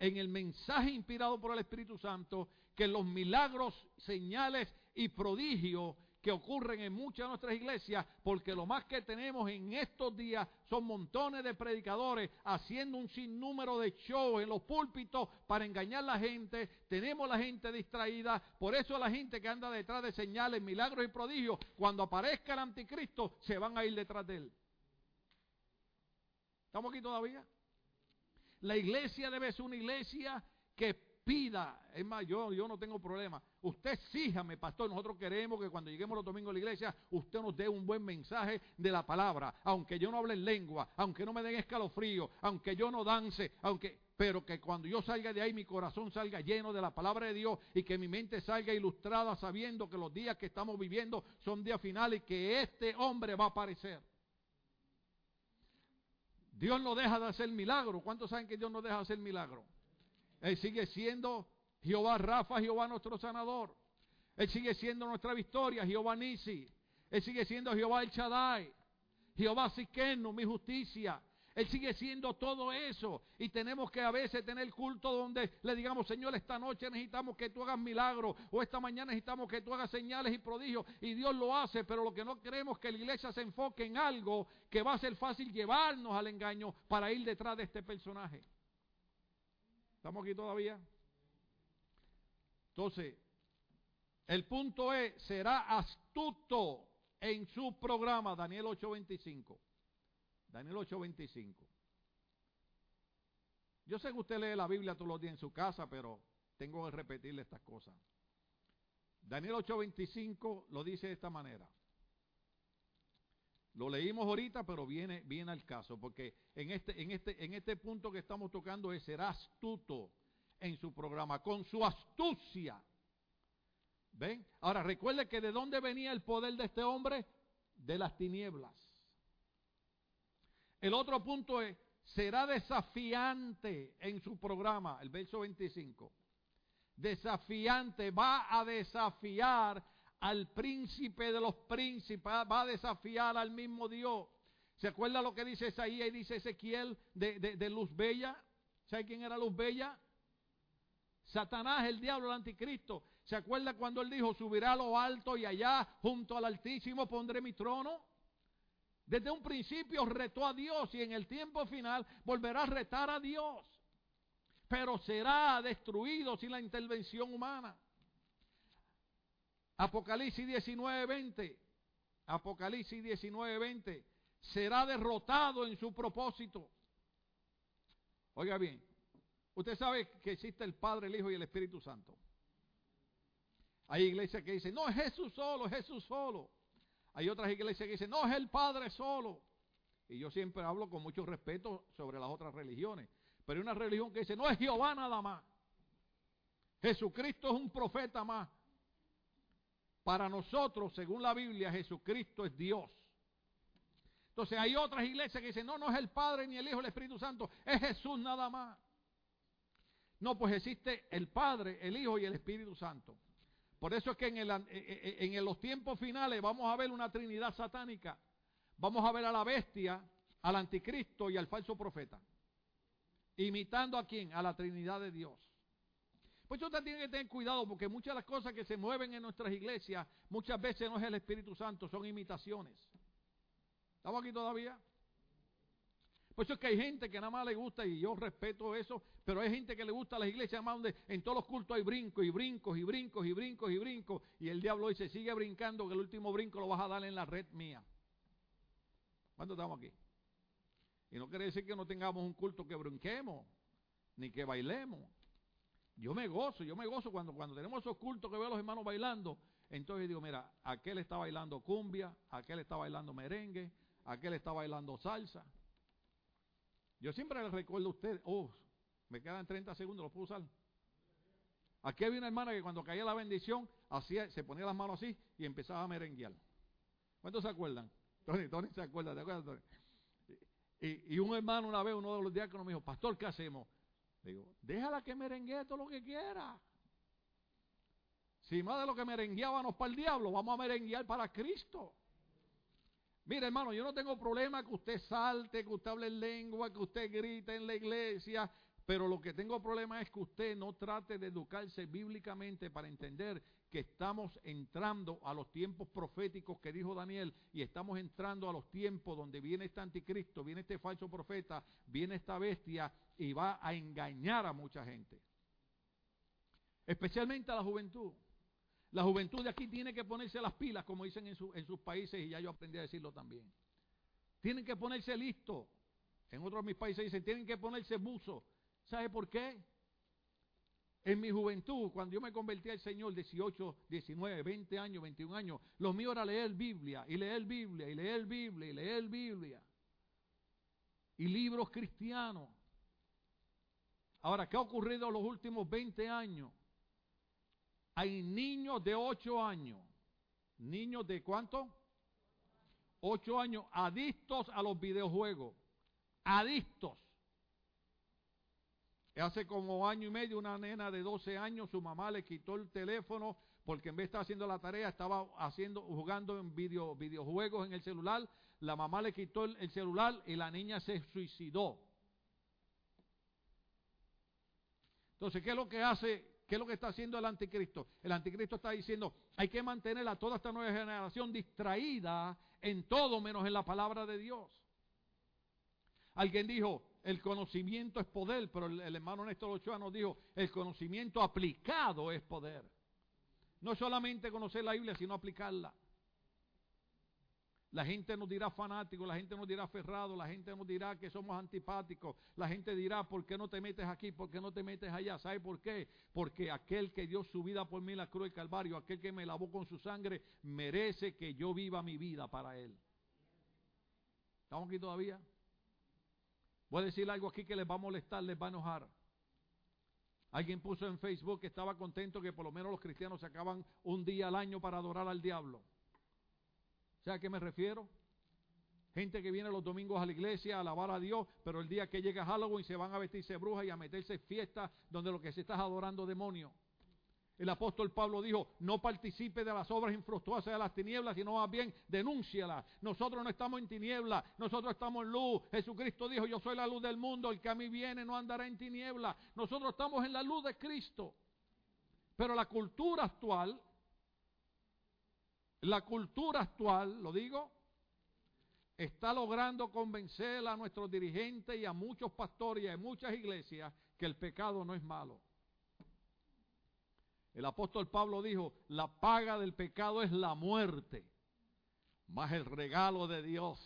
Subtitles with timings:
[0.00, 6.30] en el mensaje inspirado por el Espíritu Santo que los milagros, señales y prodigios que
[6.30, 10.84] ocurren en muchas de nuestras iglesias, porque lo más que tenemos en estos días son
[10.84, 16.18] montones de predicadores haciendo un sinnúmero de shows en los púlpitos para engañar a la
[16.18, 16.68] gente.
[16.88, 21.08] Tenemos la gente distraída, por eso la gente que anda detrás de señales, milagros y
[21.08, 24.52] prodigios, cuando aparezca el anticristo, se van a ir detrás de él.
[26.66, 27.44] ¿Estamos aquí todavía?
[28.60, 30.42] La iglesia debe ser una iglesia
[30.74, 30.94] que
[31.24, 31.80] pida.
[31.94, 33.42] Es más, yo, yo no tengo problema.
[33.62, 34.90] Usted síjame, pastor.
[34.90, 38.04] Nosotros queremos que cuando lleguemos los domingos a la iglesia, usted nos dé un buen
[38.04, 39.54] mensaje de la palabra.
[39.64, 43.52] Aunque yo no hable en lengua, aunque no me den escalofrío, aunque yo no dance,
[43.62, 47.28] aunque pero que cuando yo salga de ahí mi corazón salga lleno de la palabra
[47.28, 51.24] de Dios y que mi mente salga ilustrada sabiendo que los días que estamos viviendo
[51.38, 53.98] son días finales y que este hombre va a aparecer.
[56.60, 58.02] Dios no deja de hacer milagros.
[58.02, 59.64] ¿Cuántos saben que Dios no deja de hacer milagros?
[60.42, 61.48] Él sigue siendo
[61.82, 63.74] Jehová Rafa, Jehová nuestro sanador.
[64.36, 66.70] Él sigue siendo nuestra victoria, Jehová Nisi.
[67.10, 68.74] Él sigue siendo Jehová El Shaddai.
[69.36, 71.18] Jehová Siqueno, mi justicia.
[71.54, 73.22] Él sigue siendo todo eso.
[73.38, 77.50] Y tenemos que a veces tener culto donde le digamos, Señor, esta noche necesitamos que
[77.50, 78.36] tú hagas milagros.
[78.50, 80.86] O esta mañana necesitamos que tú hagas señales y prodigios.
[81.00, 81.84] Y Dios lo hace.
[81.84, 84.94] Pero lo que no queremos es que la iglesia se enfoque en algo que va
[84.94, 88.44] a ser fácil llevarnos al engaño para ir detrás de este personaje.
[89.96, 90.78] ¿Estamos aquí todavía?
[92.70, 93.16] Entonces,
[94.28, 96.86] el punto es, será astuto
[97.20, 99.58] en su programa, Daniel 8:25.
[100.50, 101.66] Daniel 8:25.
[103.86, 106.20] Yo sé que usted lee la Biblia todos los días en su casa, pero
[106.56, 107.94] tengo que repetirle estas cosas.
[109.20, 111.68] Daniel 8:25 lo dice de esta manera.
[113.74, 117.76] Lo leímos ahorita, pero viene, viene al caso, porque en este, en, este, en este
[117.76, 120.12] punto que estamos tocando es ser astuto
[120.58, 122.82] en su programa, con su astucia.
[124.12, 124.46] ¿Ven?
[124.60, 127.24] Ahora recuerde que de dónde venía el poder de este hombre?
[127.76, 128.89] De las tinieblas.
[130.80, 136.12] El otro punto es, será desafiante en su programa, el verso 25.
[136.96, 139.82] Desafiante, va a desafiar
[140.20, 144.28] al príncipe de los príncipes, va a desafiar al mismo Dios.
[144.76, 148.36] ¿Se acuerda lo que dice Isaías y dice Ezequiel de, de, Luz Bella?
[148.86, 149.98] ¿Sabe quién era Luz Bella?
[151.24, 153.04] Satanás, el diablo, el anticristo.
[153.24, 157.40] ¿Se acuerda cuando él dijo, subirá a lo alto y allá junto al Altísimo pondré
[157.40, 158.09] mi trono?
[159.10, 163.18] Desde un principio retó a Dios y en el tiempo final volverá a retar a
[163.18, 163.66] Dios.
[164.68, 167.76] Pero será destruido sin la intervención humana.
[169.78, 171.58] Apocalipsis 19:20.
[172.26, 174.04] Apocalipsis 19:20.
[174.42, 176.70] Será derrotado en su propósito.
[178.34, 178.80] Oiga bien,
[179.54, 182.16] usted sabe que existe el Padre, el Hijo y el Espíritu Santo.
[183.88, 186.48] Hay iglesias que dicen, no es Jesús solo, es Jesús solo.
[187.14, 189.42] Hay otras iglesias que dicen, no es el Padre solo.
[190.08, 193.08] Y yo siempre hablo con mucho respeto sobre las otras religiones.
[193.44, 195.42] Pero hay una religión que dice, no es Jehová nada más.
[196.82, 198.48] Jesucristo es un profeta más.
[200.02, 202.90] Para nosotros, según la Biblia, Jesucristo es Dios.
[204.30, 206.86] Entonces hay otras iglesias que dicen, no, no es el Padre, ni el Hijo, el
[206.86, 208.78] Espíritu Santo, es Jesús nada más.
[210.20, 213.16] No, pues existe el Padre, el Hijo y el Espíritu Santo.
[213.80, 216.92] Por eso es que en, el, eh, eh, en los tiempos finales vamos a ver
[216.92, 218.16] una trinidad satánica.
[218.76, 220.00] Vamos a ver a la bestia,
[220.42, 222.20] al anticristo y al falso profeta.
[223.38, 224.34] Imitando a quién?
[224.34, 225.32] A la Trinidad de Dios.
[226.46, 229.22] Pues usted tiene que tener cuidado porque muchas de las cosas que se mueven en
[229.22, 232.76] nuestras iglesias muchas veces no es el Espíritu Santo, son imitaciones.
[233.96, 234.78] ¿Estamos aquí todavía?
[236.40, 239.02] Por eso es que hay gente que nada más le gusta, y yo respeto eso,
[239.26, 241.76] pero hay gente que le gusta a las iglesias más donde en todos los cultos
[241.76, 244.22] hay brincos y brincos y brincos y brincos y brincos.
[244.38, 247.14] Y el diablo dice, sigue brincando, que el último brinco lo vas a dar en
[247.14, 247.84] la red mía.
[249.36, 249.92] ¿Cuántos estamos aquí?
[251.10, 253.44] Y no quiere decir que no tengamos un culto que brinquemos,
[254.16, 255.10] ni que bailemos.
[255.94, 258.58] Yo me gozo, yo me gozo cuando, cuando tenemos esos cultos que veo a los
[258.58, 259.36] hermanos bailando.
[259.68, 263.70] Entonces digo, mira, aquel está bailando cumbia, aquel está bailando merengue,
[264.06, 265.44] aquel está bailando salsa.
[267.00, 268.50] Yo siempre les recuerdo a ustedes, oh,
[269.08, 270.42] me quedan 30 segundos, ¿los puedo usar?
[271.82, 275.16] Aquí había una hermana que cuando caía la bendición, hacía, se ponía las manos así
[275.38, 276.32] y empezaba a merenguear.
[277.20, 277.90] ¿Cuántos se acuerdan?
[278.24, 279.60] Tony, Tony se acuerda, ¿te acuerdas?
[280.82, 283.68] Y, un hermano una vez, uno de los diáconos me dijo, pastor, ¿qué hacemos?
[284.22, 286.58] Digo, déjala que merengue todo lo que quiera.
[288.40, 291.94] Si más de lo que merengueábamos para el diablo, vamos a merenguear para Cristo.
[293.30, 296.80] Mire, hermano, yo no tengo problema que usted salte, que usted hable en lengua, que
[296.80, 298.50] usted grite en la iglesia,
[298.84, 303.40] Pero lo que tengo problema es que usted no trate de educarse bíblicamente para entender
[303.70, 308.68] que estamos entrando a los tiempos proféticos que dijo Daniel y estamos entrando a los
[308.68, 313.72] tiempos donde viene este anticristo, viene este falso profeta, viene esta bestia y va a
[313.74, 315.22] engañar a mucha gente.
[316.84, 318.12] Especialmente a la juventud.
[318.92, 322.20] La juventud de aquí tiene que ponerse las pilas, como dicen en, en sus países,
[322.20, 323.52] y ya yo aprendí a decirlo también.
[324.40, 325.68] Tienen que ponerse listo.
[326.30, 328.44] En otros de mis países dicen, tienen que ponerse buzo.
[328.84, 329.62] ¿Sabe por qué?
[331.04, 335.60] En mi juventud, cuando yo me convertí al Señor, 18, 19, 20 años, 21 años,
[335.78, 339.62] lo mío era leer Biblia, y leer Biblia, y leer Biblia, y leer Biblia.
[341.16, 342.48] Y libros cristianos.
[344.22, 346.52] Ahora, ¿qué ha ocurrido en los últimos 20 años?
[348.00, 349.78] Hay niños de 8 años.
[350.56, 351.68] ¿Niños de cuánto?
[353.00, 355.54] 8 años adictos a los videojuegos.
[356.24, 356.96] Adictos.
[359.16, 362.70] Hace como año y medio una nena de 12 años, su mamá le quitó el
[362.70, 363.36] teléfono
[363.66, 367.74] porque en vez de estar haciendo la tarea estaba haciendo jugando en video, videojuegos en
[367.74, 368.26] el celular.
[368.60, 371.78] La mamá le quitó el, el celular y la niña se suicidó.
[375.12, 376.29] Entonces, ¿qué es lo que hace?
[376.50, 377.86] ¿Qué es lo que está haciendo el anticristo?
[378.02, 383.20] El anticristo está diciendo, hay que mantener a toda esta nueva generación distraída en todo
[383.20, 384.50] menos en la palabra de Dios.
[386.14, 391.22] Alguien dijo, el conocimiento es poder, pero el, hermano Néstor Ochoa nos dijo, el conocimiento
[391.22, 392.68] aplicado es poder.
[393.60, 395.72] No solamente conocer la Biblia, sino aplicarla.
[397.72, 401.08] La gente nos dirá fanático, la gente nos dirá aferrado, la gente nos dirá que
[401.08, 404.10] somos antipáticos, la gente dirá, ¿por qué no te metes aquí?
[404.10, 405.18] ¿Por qué no te metes allá?
[405.20, 405.88] ¿Sabe por qué?
[406.12, 409.12] Porque aquel que dio su vida por mí en la cruz del Calvario, aquel que
[409.12, 412.76] me lavó con su sangre, merece que yo viva mi vida para él.
[414.42, 415.20] ¿Estamos aquí todavía?
[416.70, 418.88] Voy a decir algo aquí que les va a molestar, les va a enojar.
[420.32, 424.04] Alguien puso en Facebook que estaba contento que por lo menos los cristianos sacaban un
[424.04, 425.62] día al año para adorar al diablo.
[427.04, 427.88] ¿Sabe a qué me refiero?
[428.94, 431.88] Gente que viene los domingos a la iglesia a alabar a Dios, pero el día
[431.88, 435.20] que llega Halloween se van a vestirse brujas y a meterse en fiestas donde lo
[435.20, 436.52] que se está es adorando demonios.
[437.38, 441.50] El apóstol Pablo dijo, no participe de las obras infructuosas de las tinieblas, sino más
[441.50, 442.66] bien denúncialas.
[442.82, 445.42] Nosotros no estamos en tinieblas, nosotros estamos en luz.
[445.50, 448.46] Jesucristo dijo, yo soy la luz del mundo, el que a mí viene no andará
[448.46, 449.16] en tinieblas.
[449.34, 451.14] Nosotros estamos en la luz de Cristo.
[452.14, 453.58] Pero la cultura actual
[455.62, 457.50] la cultura actual, lo digo,
[458.76, 464.06] está logrando convencer a nuestros dirigentes y a muchos pastores y a muchas iglesias que
[464.06, 465.20] el pecado no es malo.
[467.34, 471.04] El apóstol Pablo dijo, la paga del pecado es la muerte,
[472.08, 473.58] mas el regalo de Dios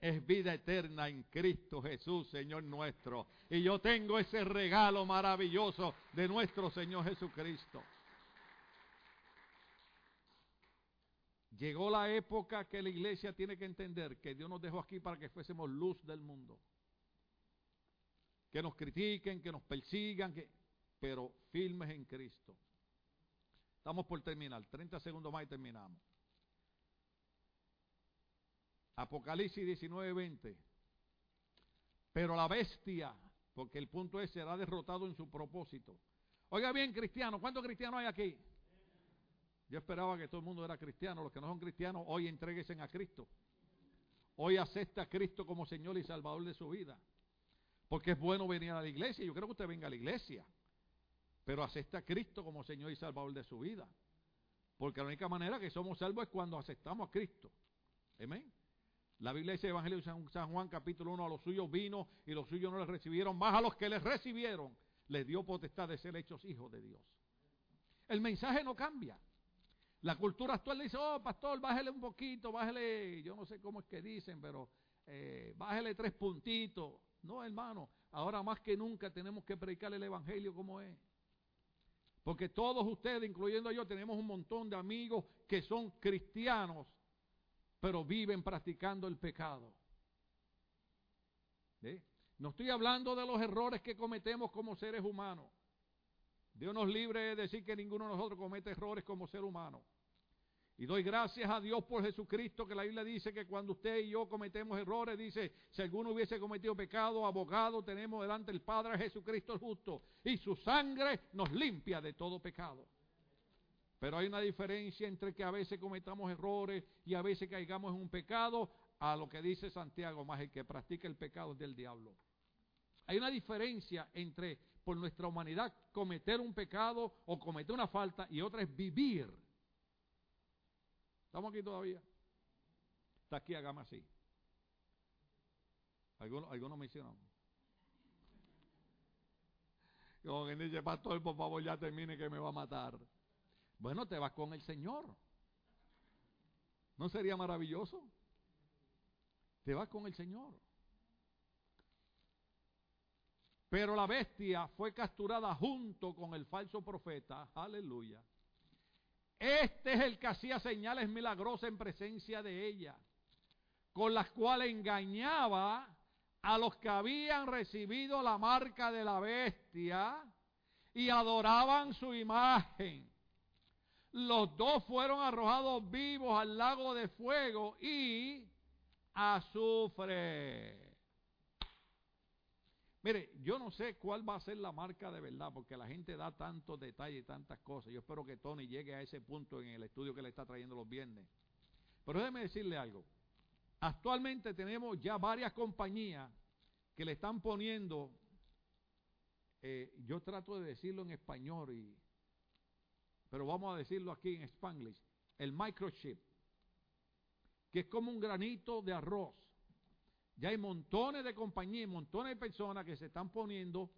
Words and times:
es 0.00 0.24
vida 0.26 0.54
eterna 0.54 1.08
en 1.08 1.22
Cristo 1.24 1.80
Jesús, 1.82 2.28
Señor 2.28 2.64
nuestro. 2.64 3.26
Y 3.48 3.62
yo 3.62 3.78
tengo 3.78 4.18
ese 4.18 4.44
regalo 4.44 5.06
maravilloso 5.06 5.94
de 6.12 6.28
nuestro 6.28 6.70
Señor 6.70 7.04
Jesucristo. 7.04 7.82
Llegó 11.58 11.90
la 11.90 12.12
época 12.14 12.68
que 12.68 12.80
la 12.80 12.88
iglesia 12.88 13.32
tiene 13.32 13.56
que 13.56 13.64
entender 13.64 14.18
que 14.18 14.34
Dios 14.34 14.48
nos 14.48 14.60
dejó 14.60 14.78
aquí 14.78 15.00
para 15.00 15.18
que 15.18 15.28
fuésemos 15.28 15.68
luz 15.68 16.00
del 16.04 16.20
mundo. 16.20 16.60
Que 18.50 18.62
nos 18.62 18.76
critiquen, 18.76 19.42
que 19.42 19.50
nos 19.50 19.62
persigan, 19.62 20.32
que, 20.32 20.48
pero 21.00 21.32
firmes 21.50 21.90
en 21.90 22.04
Cristo. 22.04 22.56
Estamos 23.76 24.06
por 24.06 24.20
terminar, 24.22 24.64
30 24.66 25.00
segundos 25.00 25.32
más 25.32 25.44
y 25.44 25.46
terminamos. 25.46 26.00
Apocalipsis 28.94 29.64
19, 29.64 30.12
20. 30.12 30.56
Pero 32.12 32.36
la 32.36 32.46
bestia, 32.46 33.14
porque 33.54 33.78
el 33.78 33.88
punto 33.88 34.20
es, 34.20 34.30
será 34.30 34.56
derrotado 34.56 35.06
en 35.06 35.14
su 35.14 35.28
propósito. 35.28 35.98
Oiga 36.50 36.72
bien, 36.72 36.92
cristiano, 36.92 37.40
¿cuántos 37.40 37.64
cristianos 37.64 38.00
hay 38.00 38.06
aquí? 38.06 38.38
Yo 39.68 39.78
esperaba 39.78 40.16
que 40.16 40.28
todo 40.28 40.40
el 40.40 40.44
mundo 40.44 40.64
era 40.64 40.78
cristiano. 40.78 41.22
Los 41.22 41.32
que 41.32 41.40
no 41.40 41.46
son 41.46 41.58
cristianos, 41.58 42.02
hoy 42.06 42.26
entreguesen 42.26 42.80
a 42.80 42.88
Cristo. 42.88 43.28
Hoy 44.36 44.56
acepta 44.56 45.02
a 45.02 45.08
Cristo 45.08 45.44
como 45.44 45.66
Señor 45.66 45.98
y 45.98 46.04
Salvador 46.04 46.44
de 46.44 46.54
su 46.54 46.70
vida. 46.70 46.98
Porque 47.88 48.12
es 48.12 48.18
bueno 48.18 48.46
venir 48.46 48.70
a 48.70 48.80
la 48.80 48.88
iglesia. 48.88 49.24
Yo 49.24 49.34
creo 49.34 49.46
que 49.46 49.52
usted 49.52 49.66
venga 49.66 49.86
a 49.86 49.90
la 49.90 49.96
iglesia. 49.96 50.46
Pero 51.44 51.62
acepta 51.62 51.98
a 51.98 52.02
Cristo 52.02 52.44
como 52.44 52.64
Señor 52.64 52.90
y 52.90 52.96
Salvador 52.96 53.32
de 53.32 53.44
su 53.44 53.58
vida. 53.58 53.88
Porque 54.76 55.00
la 55.00 55.06
única 55.06 55.28
manera 55.28 55.58
que 55.58 55.70
somos 55.70 55.98
salvos 55.98 56.24
es 56.24 56.30
cuando 56.30 56.58
aceptamos 56.58 57.08
a 57.08 57.10
Cristo. 57.10 57.50
Amén. 58.22 58.52
La 59.20 59.32
Biblia 59.32 59.52
dice 59.52 59.68
Evangelio 59.68 59.98
de 59.98 60.04
San 60.04 60.52
Juan 60.52 60.68
capítulo 60.68 61.12
1, 61.12 61.26
a 61.26 61.28
los 61.28 61.42
suyos 61.42 61.68
vino 61.68 62.08
y 62.24 62.32
los 62.32 62.48
suyos 62.48 62.70
no 62.70 62.78
les 62.78 62.86
recibieron, 62.86 63.36
más 63.36 63.52
a 63.52 63.60
los 63.60 63.74
que 63.74 63.88
les 63.88 64.00
recibieron 64.00 64.76
les 65.08 65.26
dio 65.26 65.42
potestad 65.44 65.88
de 65.88 65.98
ser 65.98 66.14
hechos 66.16 66.44
hijos 66.44 66.70
de 66.70 66.80
Dios. 66.80 67.02
El 68.06 68.20
mensaje 68.20 68.62
no 68.62 68.76
cambia. 68.76 69.18
La 70.02 70.16
cultura 70.16 70.54
actual 70.54 70.78
dice, 70.78 70.96
oh, 70.96 71.20
pastor, 71.22 71.60
bájele 71.60 71.90
un 71.90 72.00
poquito, 72.00 72.52
bájele, 72.52 73.22
yo 73.22 73.34
no 73.34 73.44
sé 73.44 73.60
cómo 73.60 73.80
es 73.80 73.86
que 73.86 74.00
dicen, 74.00 74.40
pero 74.40 74.68
eh, 75.06 75.52
bájele 75.56 75.94
tres 75.94 76.12
puntitos. 76.12 77.00
No, 77.22 77.42
hermano, 77.42 77.90
ahora 78.12 78.42
más 78.42 78.60
que 78.60 78.76
nunca 78.76 79.10
tenemos 79.10 79.44
que 79.44 79.56
predicar 79.56 79.92
el 79.92 80.02
Evangelio 80.02 80.54
como 80.54 80.80
es. 80.80 80.96
Porque 82.22 82.48
todos 82.48 82.86
ustedes, 82.86 83.28
incluyendo 83.28 83.72
yo, 83.72 83.86
tenemos 83.86 84.16
un 84.16 84.26
montón 84.26 84.70
de 84.70 84.76
amigos 84.76 85.24
que 85.48 85.62
son 85.62 85.90
cristianos, 85.92 86.86
pero 87.80 88.04
viven 88.04 88.42
practicando 88.42 89.08
el 89.08 89.16
pecado. 89.16 89.72
No 92.38 92.50
estoy 92.50 92.70
hablando 92.70 93.16
de 93.16 93.26
los 93.26 93.40
errores 93.40 93.80
que 93.80 93.96
cometemos 93.96 94.50
como 94.52 94.76
seres 94.76 95.02
humanos. 95.02 95.46
Dios 96.58 96.74
nos 96.74 96.88
libre 96.88 97.20
de 97.20 97.36
decir 97.36 97.64
que 97.64 97.76
ninguno 97.76 98.06
de 98.06 98.16
nosotros 98.16 98.38
comete 98.38 98.70
errores 98.70 99.04
como 99.04 99.28
ser 99.28 99.44
humano. 99.44 99.84
Y 100.76 100.86
doy 100.86 101.02
gracias 101.02 101.50
a 101.50 101.60
Dios 101.60 101.84
por 101.84 102.04
Jesucristo, 102.04 102.66
que 102.66 102.74
la 102.74 102.84
Biblia 102.84 103.02
dice 103.02 103.32
que 103.32 103.46
cuando 103.46 103.72
usted 103.72 103.98
y 103.98 104.10
yo 104.10 104.28
cometemos 104.28 104.78
errores, 104.78 105.18
dice, 105.18 105.52
si 105.70 105.82
alguno 105.82 106.10
hubiese 106.10 106.38
cometido 106.38 106.76
pecado, 106.76 107.26
abogado 107.26 107.82
tenemos 107.82 108.22
delante 108.22 108.52
el 108.52 108.60
Padre 108.60 108.96
Jesucristo 108.96 109.54
el 109.54 109.58
justo, 109.58 110.02
y 110.22 110.36
su 110.36 110.54
sangre 110.54 111.22
nos 111.32 111.50
limpia 111.50 112.00
de 112.00 112.12
todo 112.12 112.40
pecado. 112.40 112.86
Pero 113.98 114.18
hay 114.18 114.28
una 114.28 114.40
diferencia 114.40 115.08
entre 115.08 115.34
que 115.34 115.42
a 115.42 115.50
veces 115.50 115.80
cometamos 115.80 116.30
errores 116.30 116.84
y 117.04 117.14
a 117.14 117.22
veces 117.22 117.48
caigamos 117.48 117.92
en 117.92 118.00
un 118.00 118.08
pecado, 118.08 118.70
a 119.00 119.16
lo 119.16 119.28
que 119.28 119.42
dice 119.42 119.70
Santiago, 119.70 120.24
más 120.24 120.40
el 120.40 120.50
que 120.50 120.64
practica 120.64 121.08
el 121.08 121.16
pecado 121.16 121.52
es 121.52 121.58
del 121.58 121.74
diablo. 121.74 122.16
hay 123.06 123.16
una 123.16 123.30
diferencia 123.30 124.08
entre 124.12 124.58
por 124.88 124.96
nuestra 124.96 125.28
humanidad 125.28 125.70
cometer 125.92 126.40
un 126.40 126.54
pecado 126.54 127.14
o 127.26 127.38
cometer 127.38 127.74
una 127.74 127.86
falta 127.86 128.26
y 128.30 128.40
otra 128.40 128.62
es 128.62 128.74
vivir. 128.74 129.30
¿Estamos 131.26 131.52
aquí 131.52 131.62
todavía? 131.62 132.02
Está 133.22 133.36
aquí, 133.36 133.54
hágame 133.54 133.82
así. 133.82 134.02
Algunos, 136.20 136.50
algunos 136.50 136.78
me 136.78 136.86
hicieron. 136.86 137.14
Como 140.22 140.46
quien 140.46 140.58
dice, 140.58 140.82
pastor, 140.82 141.22
por 141.22 141.36
favor, 141.36 141.62
ya 141.62 141.76
termine 141.76 142.16
que 142.16 142.30
me 142.30 142.38
va 142.38 142.48
a 142.48 142.52
matar. 142.52 142.98
Bueno, 143.76 144.06
te 144.06 144.18
vas 144.18 144.32
con 144.32 144.54
el 144.54 144.62
Señor. 144.62 145.04
¿No 146.96 147.10
sería 147.10 147.36
maravilloso? 147.36 148.10
Te 149.64 149.74
vas 149.74 149.90
con 149.90 150.06
el 150.06 150.14
Señor. 150.14 150.54
Pero 153.68 153.94
la 153.94 154.06
bestia 154.06 154.66
fue 154.68 154.94
capturada 154.94 155.54
junto 155.54 156.14
con 156.14 156.34
el 156.34 156.46
falso 156.46 156.82
profeta. 156.82 157.48
Aleluya. 157.54 158.22
Este 159.38 159.92
es 159.92 160.00
el 160.00 160.18
que 160.18 160.26
hacía 160.26 160.58
señales 160.58 161.08
milagrosas 161.08 161.68
en 161.68 161.78
presencia 161.78 162.42
de 162.42 162.66
ella, 162.66 162.96
con 163.92 164.12
las 164.14 164.30
cuales 164.30 164.70
engañaba 164.70 165.86
a 166.42 166.58
los 166.58 166.76
que 166.76 166.88
habían 166.88 167.46
recibido 167.46 168.22
la 168.22 168.38
marca 168.38 168.90
de 168.90 169.04
la 169.04 169.20
bestia 169.20 170.18
y 170.94 171.10
adoraban 171.10 171.92
su 171.94 172.14
imagen. 172.14 173.08
Los 174.12 174.56
dos 174.56 174.82
fueron 174.84 175.20
arrojados 175.20 175.88
vivos 175.90 176.40
al 176.40 176.56
lago 176.56 176.94
de 176.94 177.08
fuego 177.08 177.76
y 177.80 178.48
azufre. 179.14 180.87
Mire, 183.08 183.30
yo 183.42 183.58
no 183.58 183.70
sé 183.70 183.96
cuál 183.96 184.28
va 184.28 184.34
a 184.34 184.40
ser 184.40 184.58
la 184.58 184.70
marca 184.70 185.10
de 185.10 185.18
verdad, 185.22 185.50
porque 185.50 185.78
la 185.78 185.86
gente 185.86 186.14
da 186.14 186.30
tantos 186.30 186.78
detalles 186.78 187.22
y 187.22 187.24
tantas 187.24 187.58
cosas. 187.60 187.90
Yo 187.90 188.00
espero 188.00 188.22
que 188.22 188.36
Tony 188.36 188.68
llegue 188.68 188.94
a 188.94 189.00
ese 189.00 189.22
punto 189.22 189.62
en 189.62 189.68
el 189.68 189.82
estudio 189.84 190.14
que 190.14 190.20
le 190.20 190.28
está 190.28 190.44
trayendo 190.44 190.76
los 190.76 190.86
viernes. 190.86 191.26
Pero 192.04 192.18
déjeme 192.18 192.40
decirle 192.40 192.76
algo. 192.76 193.06
Actualmente 193.80 194.52
tenemos 194.52 195.00
ya 195.00 195.16
varias 195.16 195.54
compañías 195.54 196.30
que 196.94 197.02
le 197.06 197.12
están 197.12 197.40
poniendo, 197.40 198.12
eh, 199.62 199.90
yo 200.04 200.20
trato 200.20 200.60
de 200.60 200.68
decirlo 200.68 201.00
en 201.00 201.12
español, 201.12 201.70
y, 201.70 201.96
pero 203.30 203.46
vamos 203.46 203.74
a 203.74 203.78
decirlo 203.78 204.12
aquí 204.12 204.34
en 204.34 204.42
spanglish, 204.42 205.02
el 205.38 205.54
microchip, 205.54 206.20
que 207.70 207.80
es 207.80 207.86
como 207.86 208.10
un 208.10 208.20
granito 208.20 208.82
de 208.82 208.92
arroz 208.92 209.34
ya 210.38 210.50
hay 210.50 210.56
montones 210.56 211.24
de 211.24 211.34
compañías, 211.34 211.88
montones 211.88 212.30
de 212.30 212.36
personas 212.36 212.84
que 212.84 212.96
se 212.96 213.06
están 213.06 213.28
poniendo 213.30 213.90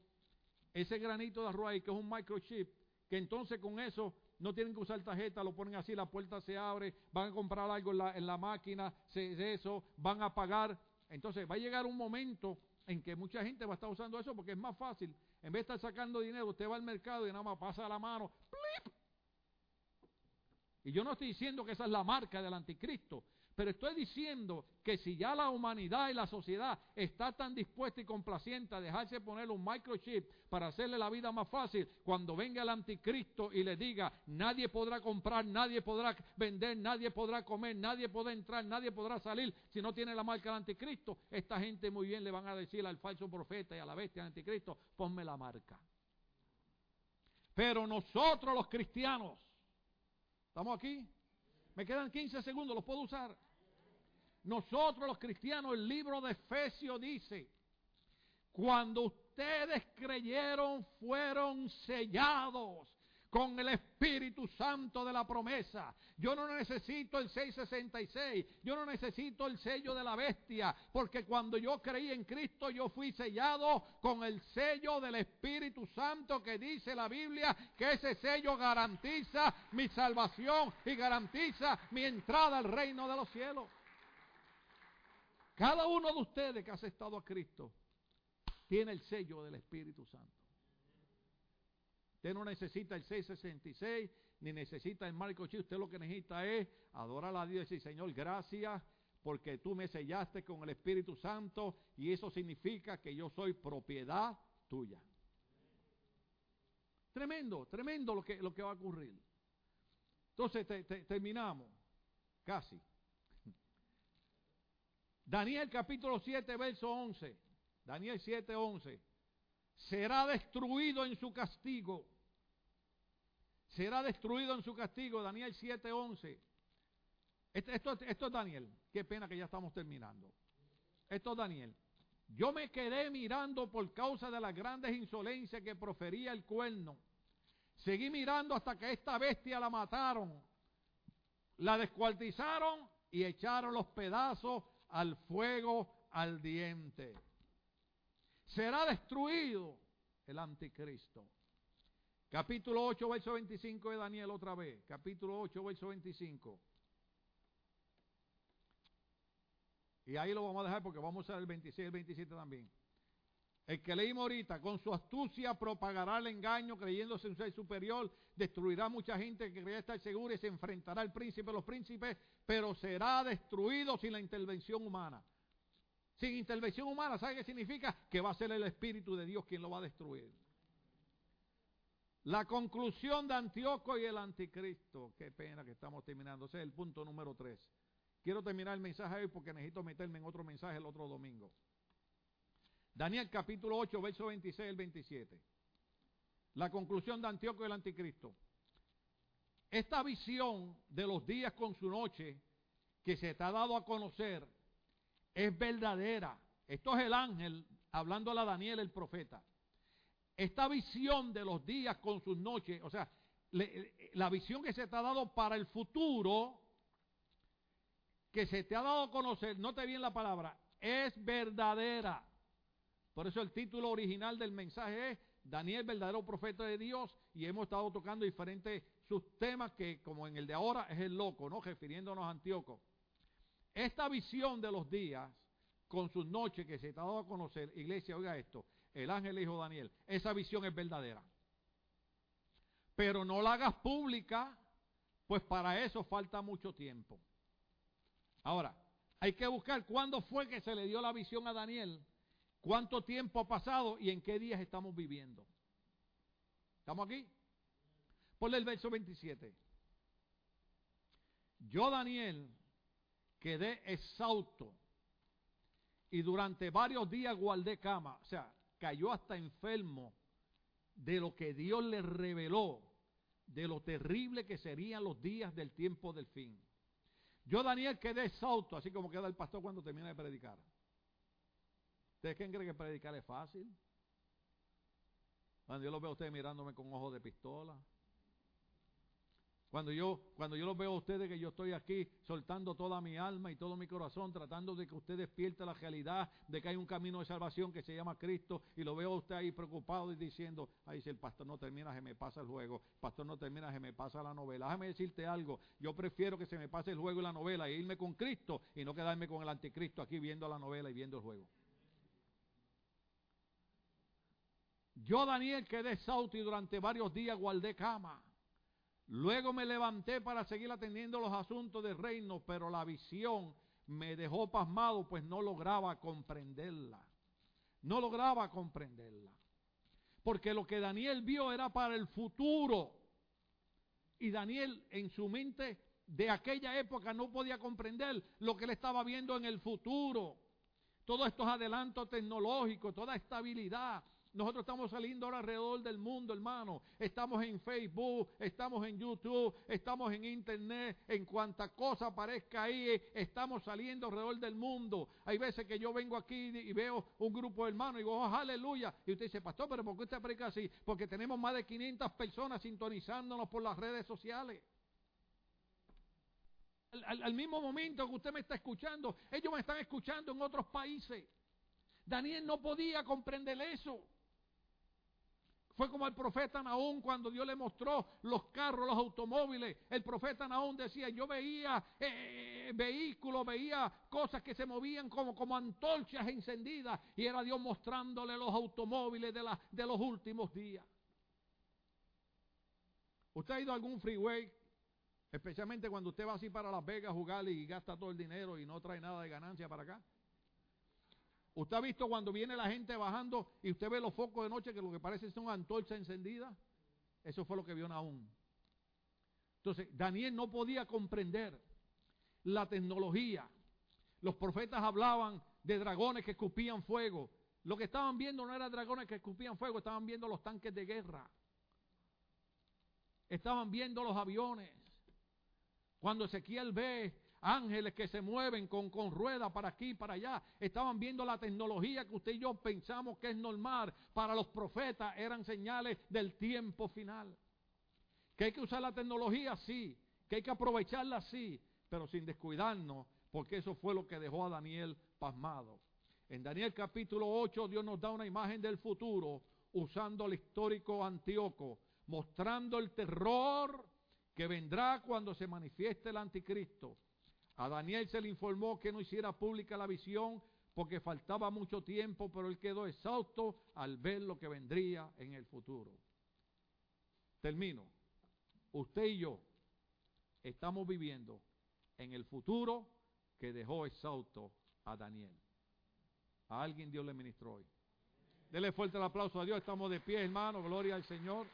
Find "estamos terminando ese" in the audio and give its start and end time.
185.71-186.59